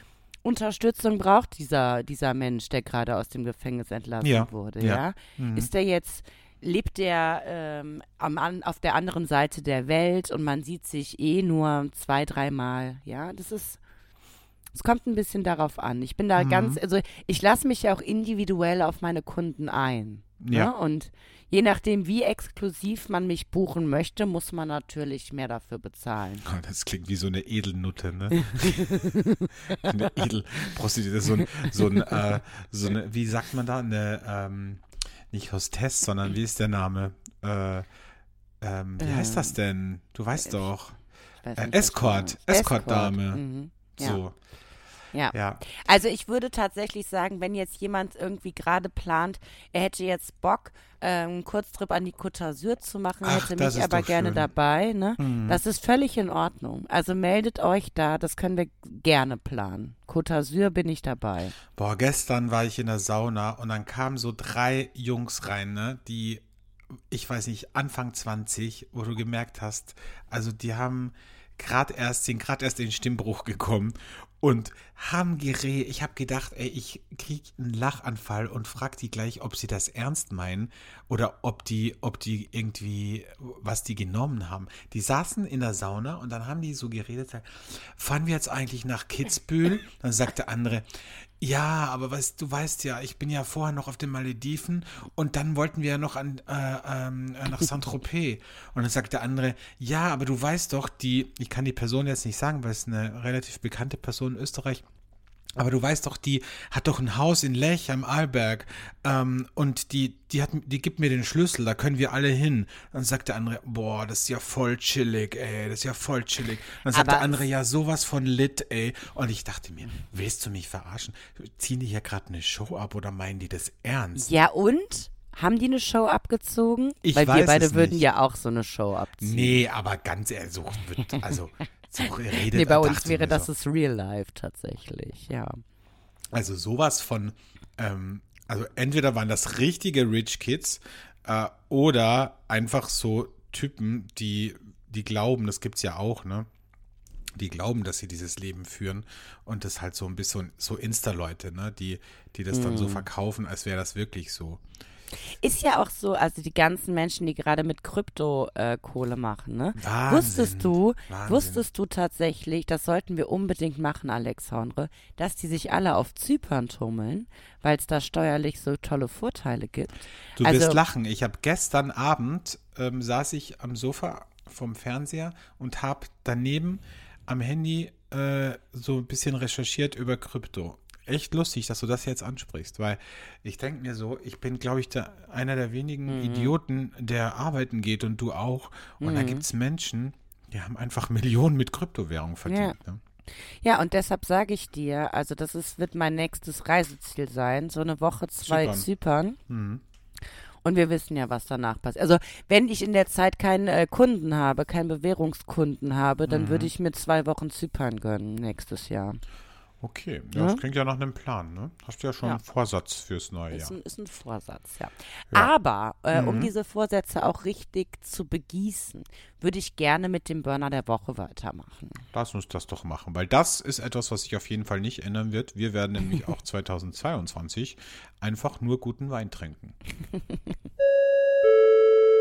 Unterstützung 0.43 1.19
braucht 1.19 1.59
dieser, 1.59 2.03
dieser 2.03 2.35
Mensch, 2.35 2.69
der 2.69 2.83
gerade 2.83 3.17
aus 3.17 3.29
dem 3.29 3.45
Gefängnis 3.45 3.91
entlassen 3.91 4.27
ja. 4.27 4.51
wurde, 4.51 4.85
ja? 4.85 4.97
ja? 4.97 5.15
Mhm. 5.37 5.57
Ist 5.57 5.75
der 5.75 5.85
jetzt, 5.85 6.25
lebt 6.61 6.99
der 6.99 7.43
ähm, 7.47 8.03
am, 8.19 8.63
auf 8.63 8.81
der 8.81 8.95
anderen 8.95 9.27
Seite 9.27 9.63
der 9.63 9.87
Welt 9.87 10.31
und 10.31 10.43
man 10.43 10.63
sieht 10.63 10.87
sich 10.87 11.19
eh 11.19 11.43
nur 11.43 11.89
zwei, 11.93 12.25
dreimal, 12.25 12.97
ja? 13.05 13.33
Das 13.33 13.53
ist, 13.53 13.79
es 14.73 14.83
kommt 14.83 15.07
ein 15.07 15.15
bisschen 15.15 15.45
darauf 15.45 15.79
an. 15.79 16.01
Ich 16.03 16.17
bin 16.17 16.29
da 16.29 16.43
mhm. 16.45 16.49
ganz, 16.49 16.79
also 16.79 17.01
ich 17.27 17.43
lasse 17.43 17.69
mich 17.69 17.83
ja 17.83 17.95
auch 17.95 18.01
individuell 18.01 18.83
auf 18.83 19.03
meine 19.03 19.23
Kunden 19.23 19.69
ein. 19.69 20.23
Ja. 20.49 20.67
Ne? 20.67 20.77
Und 20.77 21.13
je 21.51 21.63
nachdem, 21.63 22.07
wie 22.07 22.23
exklusiv 22.23 23.09
man 23.09 23.27
mich 23.27 23.49
buchen 23.49 23.89
möchte, 23.89 24.27
muss 24.27 24.53
man 24.53 24.69
natürlich 24.69 25.33
mehr 25.33 25.49
dafür 25.49 25.79
bezahlen. 25.79 26.41
Oh, 26.47 26.59
das 26.63 26.85
klingt 26.85 27.09
wie 27.09 27.17
so 27.17 27.27
eine 27.27 27.41
Edelnutte, 27.41 28.13
ne? 28.13 28.29
eine 29.83 30.13
Edelprostituierte, 30.17 31.21
so 31.21 31.35
ein, 31.35 31.47
so 31.71 31.89
ein, 31.89 32.03
äh, 32.03 32.41
so 32.71 32.89
eine, 32.89 33.13
wie 33.13 33.27
sagt 33.27 33.55
man 33.55 33.67
da, 33.67 33.79
eine, 33.79 34.23
ähm, 34.27 34.79
nicht 35.33 35.53
Hostess, 35.53 36.01
sondern 36.01 36.35
wie 36.35 36.43
ist 36.43 36.59
der 36.59 36.69
Name? 36.69 37.13
Äh, 37.43 37.83
ähm, 38.63 38.99
wie 39.01 39.15
heißt 39.15 39.37
das 39.37 39.53
denn? 39.53 40.01
Du 40.13 40.27
weißt 40.27 40.55
doch. 40.55 40.93
Äh, 41.45 41.71
Escort, 41.71 42.39
Escort-Dame. 42.47 43.37
Mhm. 43.37 43.71
Ja. 43.99 44.09
So. 44.09 44.19
Ja. 44.19 44.35
Ja. 45.13 45.59
Also 45.87 46.09
ich 46.09 46.29
würde 46.29 46.51
tatsächlich 46.51 47.07
sagen, 47.07 47.41
wenn 47.41 47.55
jetzt 47.55 47.81
jemand 47.81 48.17
irgendwie 48.17 48.53
gerade 48.53 48.89
plant, 48.89 49.39
er 49.73 49.83
hätte 49.83 50.05
jetzt 50.05 50.41
Bock, 50.41 50.73
ähm, 51.01 51.31
einen 51.31 51.45
Kurztrip 51.45 51.91
an 51.93 52.05
die 52.05 52.13
Côte 52.13 52.45
d'Azur 52.45 52.79
zu 52.79 52.99
machen, 52.99 53.25
Ach, 53.27 53.49
hätte 53.49 53.63
mich 53.63 53.83
aber 53.83 54.03
gerne 54.03 54.29
schön. 54.29 54.35
dabei. 54.35 54.93
Ne? 54.93 55.15
Mhm. 55.19 55.49
Das 55.49 55.67
ist 55.67 55.85
völlig 55.85 56.19
in 56.19 56.29
Ordnung. 56.31 56.85
Also 56.89 57.15
meldet 57.15 57.61
euch 57.61 57.93
da, 57.95 58.19
das 58.19 58.37
können 58.37 58.57
wir 58.57 58.67
gerne 59.03 59.37
planen. 59.37 59.97
Côte 60.07 60.35
d'Azur 60.35 60.71
bin 60.71 60.89
ich 60.89 61.03
dabei. 61.03 61.53
Boah, 61.77 61.97
gestern 61.97 62.51
war 62.51 62.65
ich 62.65 62.79
in 62.79 62.87
der 62.87 62.99
Sauna 62.99 63.51
und 63.51 63.69
dann 63.69 63.85
kamen 63.87 64.19
so 64.19 64.33
drei 64.37 64.91
Jungs 64.95 65.49
rein, 65.49 65.73
ne, 65.73 65.99
die, 66.09 66.41
ich 67.09 67.29
weiß 67.29 67.47
nicht, 67.47 67.75
Anfang 67.75 68.13
20, 68.13 68.89
wo 68.93 69.03
du 69.03 69.15
gemerkt 69.15 69.63
hast, 69.63 69.95
also 70.29 70.53
die 70.53 70.75
haben 70.75 71.13
gerade 71.57 71.95
erst, 71.95 72.25
sind 72.25 72.39
gerade 72.39 72.65
erst 72.65 72.81
in 72.81 72.87
den 72.87 72.93
Stimmbruch 72.93 73.45
gekommen 73.45 73.95
und 74.41 74.73
haben 74.97 75.39
geredet. 75.39 75.89
Ich 75.89 76.03
habe 76.03 76.13
gedacht, 76.15 76.53
ey, 76.55 76.67
ich 76.67 77.01
krieg 77.19 77.43
einen 77.59 77.73
Lachanfall 77.73 78.47
und 78.47 78.69
frag 78.69 78.97
die 78.97 79.11
gleich, 79.11 79.41
ob 79.43 79.57
sie 79.57 79.67
das 79.67 79.89
ernst 79.89 80.33
meinen 80.33 80.71
oder 81.09 81.39
ob 81.43 81.65
die, 81.65 81.97
ob 82.01 82.19
die 82.21 82.49
irgendwie, 82.51 83.27
was 83.39 83.83
die 83.83 83.95
genommen 83.95 84.51
haben. 84.51 84.69
Die 84.93 85.01
saßen 85.01 85.47
in 85.47 85.61
der 85.61 85.75
Sauna 85.75 86.17
und 86.17 86.31
dann 86.31 86.47
haben 86.47 86.61
die 86.61 86.75
so 86.75 86.89
geredet, 86.89 87.31
fahren 87.97 88.27
wir 88.27 88.35
jetzt 88.35 88.49
eigentlich 88.49 88.85
nach 88.85 89.09
Kitzbühel? 89.09 89.81
Dann 90.01 90.13
sagt 90.13 90.39
der 90.39 90.49
andere, 90.49 90.83
ja, 91.43 91.87
aber 91.87 92.11
weißt, 92.11 92.41
du 92.43 92.51
weißt 92.51 92.85
ja, 92.85 93.01
ich 93.01 93.17
bin 93.17 93.31
ja 93.31 93.45
vorher 93.45 93.73
noch 93.73 93.89
auf 93.89 93.97
den 93.97 94.11
Malediven 94.11 94.85
und 95.15 95.37
dann 95.37 95.57
wollten 95.57 95.81
wir 95.81 95.93
ja 95.93 95.99
noch 95.99 96.17
an, 96.17 96.41
äh, 96.47 96.77
ähm, 96.85 97.35
äh, 97.35 97.49
nach 97.49 97.63
Saint-Tropez. 97.63 98.41
Und 98.75 98.83
dann 98.83 98.91
sagt 98.91 99.15
der 99.15 99.23
andere, 99.23 99.55
ja, 99.79 100.09
aber 100.09 100.27
du 100.27 100.41
weißt 100.41 100.75
doch, 100.75 100.91
die, 100.91 101.33
ich 101.39 101.49
kann 101.49 101.65
die 101.65 101.73
Person 101.73 102.07
jetzt 102.07 102.27
nicht 102.27 102.37
sagen, 102.37 102.63
weil 102.63 102.73
es 102.73 102.87
eine 102.87 103.25
relativ 103.25 103.59
bekannte 103.61 103.97
Person 103.97 104.35
in 104.35 104.41
Österreich 104.43 104.85
aber 105.57 105.71
du 105.71 105.83
weißt 105.83 106.07
doch, 106.07 106.17
die 106.17 106.43
hat 106.71 106.87
doch 106.87 107.01
ein 107.01 107.17
Haus 107.17 107.43
in 107.43 107.55
Lech 107.55 107.91
am 107.91 108.05
Arlberg 108.05 108.67
ähm, 109.05 109.49
und 109.55 109.93
die, 109.93 110.17
die, 110.31 110.43
hat, 110.43 110.51
die 110.53 110.81
gibt 110.81 111.01
mir 111.01 111.11
den 111.11 111.25
Schlüssel, 111.25 111.65
da 111.65 111.75
können 111.75 111.99
wir 111.99 112.13
alle 112.13 112.29
hin. 112.29 112.67
Dann 112.93 113.03
sagt 113.03 113.29
der 113.29 113.37
andere, 113.37 113.61
boah, 113.65 114.07
das 114.07 114.21
ist 114.21 114.29
ja 114.29 114.39
voll 114.39 114.77
chillig, 114.77 115.37
ey, 115.37 115.69
das 115.69 115.81
ist 115.81 115.85
ja 115.85 115.95
voll 115.95 116.23
chillig. 116.25 116.61
Dann 116.85 116.93
sagt 116.93 117.09
Aber 117.09 117.17
der 117.17 117.23
andere, 117.23 117.45
ja, 117.45 117.65
sowas 117.65 118.05
von 118.05 118.25
lit, 118.25 118.67
ey. 118.71 118.93
Und 119.15 119.31
ich 119.31 119.43
dachte 119.43 119.73
mir, 119.73 119.89
willst 120.13 120.47
du 120.47 120.51
mich 120.51 120.69
verarschen? 120.69 121.15
Ziehen 121.59 121.81
die 121.81 121.87
hier 121.87 122.01
gerade 122.01 122.29
eine 122.29 122.43
Show 122.43 122.77
ab 122.77 122.95
oder 122.95 123.11
meinen 123.11 123.41
die 123.41 123.49
das 123.49 123.73
ernst? 123.83 124.31
Ja, 124.31 124.51
und? 124.51 125.11
Haben 125.37 125.59
die 125.59 125.67
eine 125.67 125.81
Show 125.81 126.07
abgezogen? 126.07 126.93
Ich 127.03 127.17
Weil 127.17 127.27
wir 127.27 127.35
weiß 127.35 127.47
beide 127.47 127.67
es 127.67 127.75
würden 127.75 127.93
nicht. 127.93 128.03
ja 128.03 128.21
auch 128.21 128.37
so 128.37 128.49
eine 128.49 128.65
Show 128.65 128.95
abziehen. 128.95 129.35
Nee, 129.35 129.69
aber 129.69 129.97
ganz 129.97 130.31
ehrlich, 130.31 130.53
so 130.53 130.65
wird, 130.89 131.23
also, 131.25 131.51
so 131.91 132.05
redet 132.05 132.55
Nee, 132.55 132.65
bei 132.65 132.79
uns 132.79 133.07
wäre 133.07 133.27
das 133.27 133.47
so. 133.47 133.53
das 133.53 133.67
Real 133.67 133.93
Life 133.95 134.33
tatsächlich, 134.35 135.29
ja. 135.29 135.47
Also 136.31 136.55
sowas 136.55 137.01
von, 137.01 137.33
ähm, 137.79 138.21
also 138.47 138.65
entweder 138.77 139.15
waren 139.15 139.29
das 139.29 139.59
richtige 139.59 140.11
Rich 140.11 140.39
Kids 140.39 140.81
äh, 141.25 141.47
oder 141.69 142.39
einfach 142.49 142.89
so 142.89 143.29
Typen, 143.53 144.07
die, 144.19 144.55
die 144.89 145.05
glauben, 145.05 145.47
das 145.47 145.61
gibt's 145.61 145.83
ja 145.83 145.97
auch, 145.97 146.25
ne? 146.25 146.47
Die 147.37 147.49
glauben, 147.49 147.85
dass 147.85 147.99
sie 147.99 148.09
dieses 148.09 148.39
Leben 148.39 148.65
führen 148.65 149.07
und 149.45 149.65
das 149.65 149.81
halt 149.81 149.95
so 149.95 150.07
ein 150.07 150.17
bisschen 150.17 150.53
so 150.57 150.77
Insta-Leute, 150.77 151.53
ne? 151.53 151.73
Die, 151.73 152.01
die 152.37 152.45
das 152.45 152.61
dann 152.61 152.77
so 152.77 152.87
Mhm. 152.87 152.89
verkaufen, 152.89 153.47
als 153.47 153.67
wäre 153.67 153.77
das 153.77 153.95
wirklich 153.95 154.33
so. 154.33 154.59
Ist 155.43 155.63
ja 155.63 155.81
auch 155.83 155.91
so, 155.91 156.15
also 156.15 156.43
die 156.43 156.53
ganzen 156.55 156.95
Menschen, 156.95 157.27
die 157.27 157.35
gerade 157.35 157.65
mit 157.65 157.83
Krypto 157.83 158.49
äh, 158.55 158.79
Kohle 158.81 159.17
machen, 159.17 159.57
ne? 159.57 159.75
Wahnsinn. 159.83 160.19
Wusstest 160.19 160.65
du, 160.65 160.95
Wahnsinn. 161.09 161.31
wusstest 161.37 161.79
du 161.79 161.87
tatsächlich, 161.87 162.67
das 162.67 162.85
sollten 162.85 163.17
wir 163.17 163.29
unbedingt 163.31 163.79
machen, 163.79 164.11
Alexandre, 164.11 164.89
dass 165.17 165.37
die 165.37 165.47
sich 165.49 165.73
alle 165.73 165.97
auf 165.97 166.15
Zypern 166.15 166.69
tummeln, 166.69 167.27
weil 167.63 167.77
es 167.79 167.87
da 167.87 168.01
steuerlich 168.01 168.61
so 168.61 168.77
tolle 168.77 169.09
Vorteile 169.09 169.69
gibt? 169.69 169.93
Du 170.37 170.45
Also- 170.45 170.61
wirst 170.61 170.75
lachen. 170.75 171.05
Ich 171.05 171.23
habe 171.23 171.39
gestern 171.43 171.91
Abend 171.91 172.59
ähm, 172.77 173.03
saß 173.03 173.33
ich 173.35 173.61
am 173.61 173.77
Sofa 173.77 174.27
vom 174.47 174.75
Fernseher 174.75 175.33
und 175.59 175.83
habe 175.83 176.07
daneben 176.25 176.81
am 177.27 177.41
Handy 177.41 177.91
äh, 178.11 178.53
so 178.73 178.99
ein 178.99 179.07
bisschen 179.07 179.35
recherchiert 179.37 179.95
über 179.95 180.17
Krypto. 180.17 180.77
Echt 181.11 181.35
lustig, 181.35 181.67
dass 181.67 181.81
du 181.81 181.87
das 181.87 182.05
jetzt 182.05 182.23
ansprichst, 182.23 182.79
weil 182.79 182.99
ich 183.43 183.59
denke 183.59 183.83
mir 183.83 183.95
so, 183.95 184.19
ich 184.23 184.41
bin, 184.41 184.59
glaube 184.59 184.81
ich, 184.81 184.89
der, 184.89 185.13
einer 185.31 185.57
der 185.57 185.73
wenigen 185.73 186.19
Mhm. 186.19 186.23
Idioten, 186.25 186.93
der 186.99 187.37
arbeiten 187.37 187.81
geht 187.83 188.05
und 188.05 188.21
du 188.21 188.33
auch. 188.33 188.71
Und 188.99 189.15
da 189.15 189.23
gibt 189.23 189.43
es 189.43 189.53
Menschen, 189.53 190.15
die 190.53 190.61
haben 190.61 190.77
einfach 190.77 191.11
Millionen 191.11 191.57
mit 191.57 191.73
Kryptowährung 191.73 192.37
verdient. 192.37 192.87
Ne? 192.87 192.99
Ja, 193.63 193.81
und 193.81 193.93
deshalb 193.93 194.25
sage 194.25 194.55
ich 194.55 194.71
dir, 194.71 195.15
also 195.15 195.35
das 195.35 195.55
ist, 195.55 195.79
wird 195.79 195.95
mein 195.95 196.15
nächstes 196.17 196.69
Reiseziel 196.69 197.29
sein, 197.29 197.71
so 197.71 197.81
eine 197.81 198.01
Woche, 198.01 198.27
zwei 198.29 198.65
Zypern. 198.67 198.77
Zypern. 198.77 199.37
Mhm. 199.49 199.81
Und 200.63 200.77
wir 200.77 200.91
wissen 200.91 201.17
ja, 201.17 201.31
was 201.31 201.47
danach 201.47 201.81
passiert. 201.81 202.03
Also, 202.03 202.19
wenn 202.49 202.69
ich 202.69 202.83
in 202.83 202.93
der 202.93 203.07
Zeit 203.07 203.39
keinen 203.39 203.67
äh, 203.69 203.87
Kunden 203.89 204.35
habe, 204.35 204.67
keinen 204.67 204.89
Bewährungskunden 204.89 205.95
habe, 205.95 206.29
dann 206.29 206.43
Mhm. 206.43 206.49
würde 206.49 206.67
ich 206.67 206.79
mir 206.79 206.93
zwei 206.93 207.25
Wochen 207.25 207.49
Zypern 207.51 207.99
gönnen 207.99 208.35
nächstes 208.35 208.91
Jahr. 208.91 209.15
Okay, 209.83 210.23
ja, 210.35 210.41
Ja? 210.43 210.47
das 210.49 210.61
klingt 210.61 210.77
ja 210.77 210.85
nach 210.85 210.97
einem 210.97 211.15
Plan. 211.15 211.55
Ne? 211.55 211.71
Hast 211.87 212.03
du 212.03 212.07
ja 212.09 212.13
schon 212.13 212.29
Ja. 212.29 212.35
einen 212.35 212.45
Vorsatz 212.45 212.95
fürs 212.95 213.33
neue 213.33 213.55
Ist, 213.57 213.71
Jahr. 213.71 213.79
ein, 213.79 213.83
ist 213.83 213.99
ein 213.99 214.07
Vorsatz, 214.07 214.79
ja. 214.79 214.91
Ja. 215.33 215.55
Aber 215.55 215.95
äh, 216.03 216.23
um 216.23 216.37
Mhm. 216.37 216.41
diese 216.43 216.65
Vorsätze 216.65 217.25
auch 217.25 217.47
richtig 217.47 217.89
zu 218.05 218.27
begießen, 218.27 219.05
würde 219.41 219.59
ich 219.59 219.77
gerne 219.77 220.11
mit 220.11 220.29
dem 220.29 220.43
Burner 220.43 220.69
der 220.69 220.87
Woche 220.87 221.17
weitermachen. 221.17 221.89
Lass 222.13 222.35
uns 222.35 222.47
das 222.49 222.67
doch 222.67 222.85
machen, 222.85 223.15
weil 223.15 223.27
das 223.27 223.63
ist 223.63 223.79
etwas, 223.79 224.11
was 224.11 224.23
sich 224.23 224.37
auf 224.37 224.51
jeden 224.51 224.67
Fall 224.67 224.81
nicht 224.81 225.03
ändern 225.05 225.33
wird. 225.33 225.57
Wir 225.57 225.73
werden 225.73 225.93
nämlich 225.93 226.29
auch 226.29 226.43
2022 226.43 227.79
einfach 228.21 228.61
nur 228.61 228.81
guten 228.81 229.09
Wein 229.09 229.31
trinken. 229.31 229.73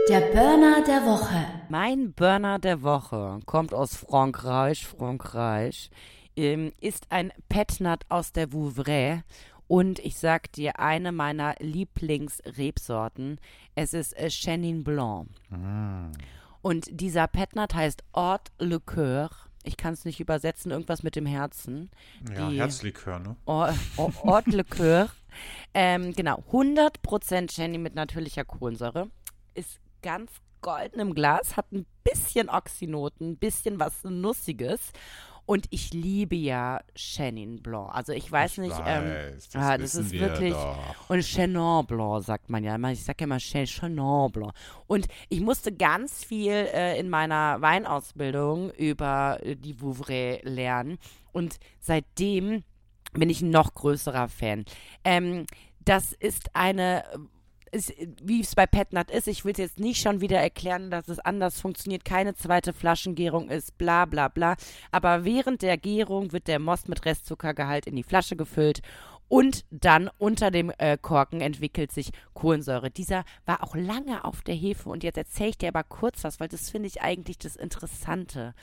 Der 0.08 0.22
Burner 0.22 0.82
der 0.88 1.06
Woche. 1.06 1.46
Mein 1.70 2.14
Burner 2.14 2.58
der 2.58 2.82
Woche 2.82 3.40
kommt 3.46 3.76
aus 3.76 3.96
Frankreich, 3.96 4.88
Frankreich, 4.88 5.92
ähm, 6.40 6.72
ist 6.80 7.08
ein 7.10 7.32
Petnat 7.50 8.06
aus 8.10 8.32
der 8.32 8.52
Vouvray 8.54 9.22
und 9.68 10.00
ich 10.00 10.18
sag 10.18 10.52
dir, 10.54 10.80
eine 10.80 11.12
meiner 11.12 11.56
Lieblingsrebsorten, 11.60 13.40
es 13.76 13.94
ist 13.94 14.18
äh, 14.18 14.30
Chenin 14.30 14.84
Blanc. 14.84 15.28
Und 16.62 16.88
dieser 16.90 17.28
Petnat 17.28 17.74
heißt 17.74 18.04
Haute 18.16 18.52
Le 18.60 18.80
Coeur. 18.80 19.30
Ich 19.64 19.78
kann 19.78 19.94
es 19.94 20.06
nicht 20.06 20.20
übersetzen, 20.20 20.72
irgendwas 20.72 21.04
mit 21.04 21.16
dem 21.16 21.26
Herzen. 21.26 21.90
Ja, 22.34 22.50
Die- 22.50 22.58
Herzlikör, 22.60 23.20
ne? 23.20 23.36
Or- 23.46 23.74
Or- 23.98 24.14
Haute 24.24 24.52
Le 24.52 24.64
Coeur. 24.64 25.10
Ähm, 25.74 26.14
genau, 26.14 26.44
100% 26.52 27.52
Chenin 27.54 27.82
mit 27.84 27.94
natürlicher 27.96 28.46
Kohlensäure. 28.46 29.10
Ist 29.54 29.80
ganz 30.02 30.32
golden 30.62 31.00
im 31.00 31.14
Glas, 31.14 31.56
hat 31.56 31.72
ein 31.72 31.86
bisschen 32.04 32.50
Oxynoten, 32.50 33.32
ein 33.32 33.38
bisschen 33.38 33.80
was 33.80 34.04
Nussiges. 34.04 34.80
Und 35.50 35.66
ich 35.72 35.96
liebe 35.96 36.36
ja 36.36 36.80
Chenin 36.94 37.64
Blanc. 37.64 37.90
Also 37.92 38.14
ich 38.14 38.32
weiß 38.32 38.52
Ich 38.52 38.58
nicht, 38.60 38.78
weiß, 38.78 39.04
ähm, 39.04 39.34
das 39.52 39.56
ah, 39.56 39.78
das 39.80 39.96
ist 39.96 40.12
wir 40.12 40.22
wirklich. 40.22 40.54
doch. 40.54 41.10
Und 41.10 41.22
Chenin 41.24 41.86
Blanc 41.88 42.24
sagt 42.24 42.52
man 42.52 42.64
ja 42.64 42.76
immer. 42.76 42.92
Ich 42.92 43.04
sage 43.04 43.22
ja 43.22 43.24
immer 43.24 43.40
Che- 43.40 43.66
Chenin 43.66 44.32
Blanc. 44.32 44.54
Und 44.86 45.08
ich 45.28 45.42
musste 45.42 45.72
ganz 45.72 46.24
viel 46.24 46.52
äh, 46.52 47.00
in 47.00 47.10
meiner 47.10 47.60
Weinausbildung 47.62 48.70
über 48.74 49.40
äh, 49.42 49.56
die 49.56 49.82
Vouvray 49.82 50.40
lernen. 50.44 51.00
Und 51.32 51.56
seitdem 51.80 52.64
bin 53.14 53.32
ich 53.32 53.42
ein 53.42 53.50
noch 53.50 53.74
größerer 53.74 54.28
Fan. 54.28 54.66
Ähm, 55.04 55.48
das 55.84 56.14
ist 56.14 56.56
eine, 56.56 57.04
wie 58.22 58.42
es 58.42 58.56
bei 58.56 58.66
Petnat 58.66 59.12
ist, 59.12 59.28
ich 59.28 59.46
will 59.46 59.52
es 59.52 59.58
jetzt 59.58 59.80
nicht 59.80 60.02
schon 60.02 60.22
wieder 60.22 60.40
erklären, 60.40 60.92
dass 60.92 61.08
es 61.08 61.20
anders 61.20 61.60
funktioniert, 61.60 62.06
keine 62.06 62.36
zweite 62.36 62.74
Flaschengärung 62.74 63.50
ist, 63.50 63.78
bla 63.78 64.06
bla 64.06 64.28
bla. 64.28 64.56
Aber 64.92 65.26
während 65.26 65.62
der 65.62 65.78
Gärung 65.78 66.32
wird 66.32 66.48
der 66.48 66.60
Most 66.60 66.90
mit 66.90 67.06
Restzuckergehalt 67.06 67.86
in 67.86 67.96
die 67.96 68.04
Flasche 68.04 68.36
gefüllt 68.36 68.82
und 69.30 69.64
dann 69.70 70.10
unter 70.18 70.52
dem 70.52 70.74
äh, 70.78 70.98
Korken 70.98 71.40
entwickelt 71.40 71.92
sich 71.92 72.12
Kohlensäure. 72.34 72.90
Dieser 72.90 73.24
war 73.46 73.64
auch 73.64 73.76
lange 73.76 74.26
auf 74.26 74.42
der 74.42 74.56
Hefe 74.56 74.90
und 74.90 75.04
jetzt 75.04 75.18
erzähle 75.18 75.52
ich 75.52 75.58
dir 75.58 75.70
aber 75.70 75.84
kurz 75.84 76.24
was, 76.24 76.40
weil 76.40 76.50
das 76.50 76.70
finde 76.70 76.88
ich 76.88 77.02
eigentlich 77.02 77.38
das 77.38 77.56
Interessante 77.56 78.54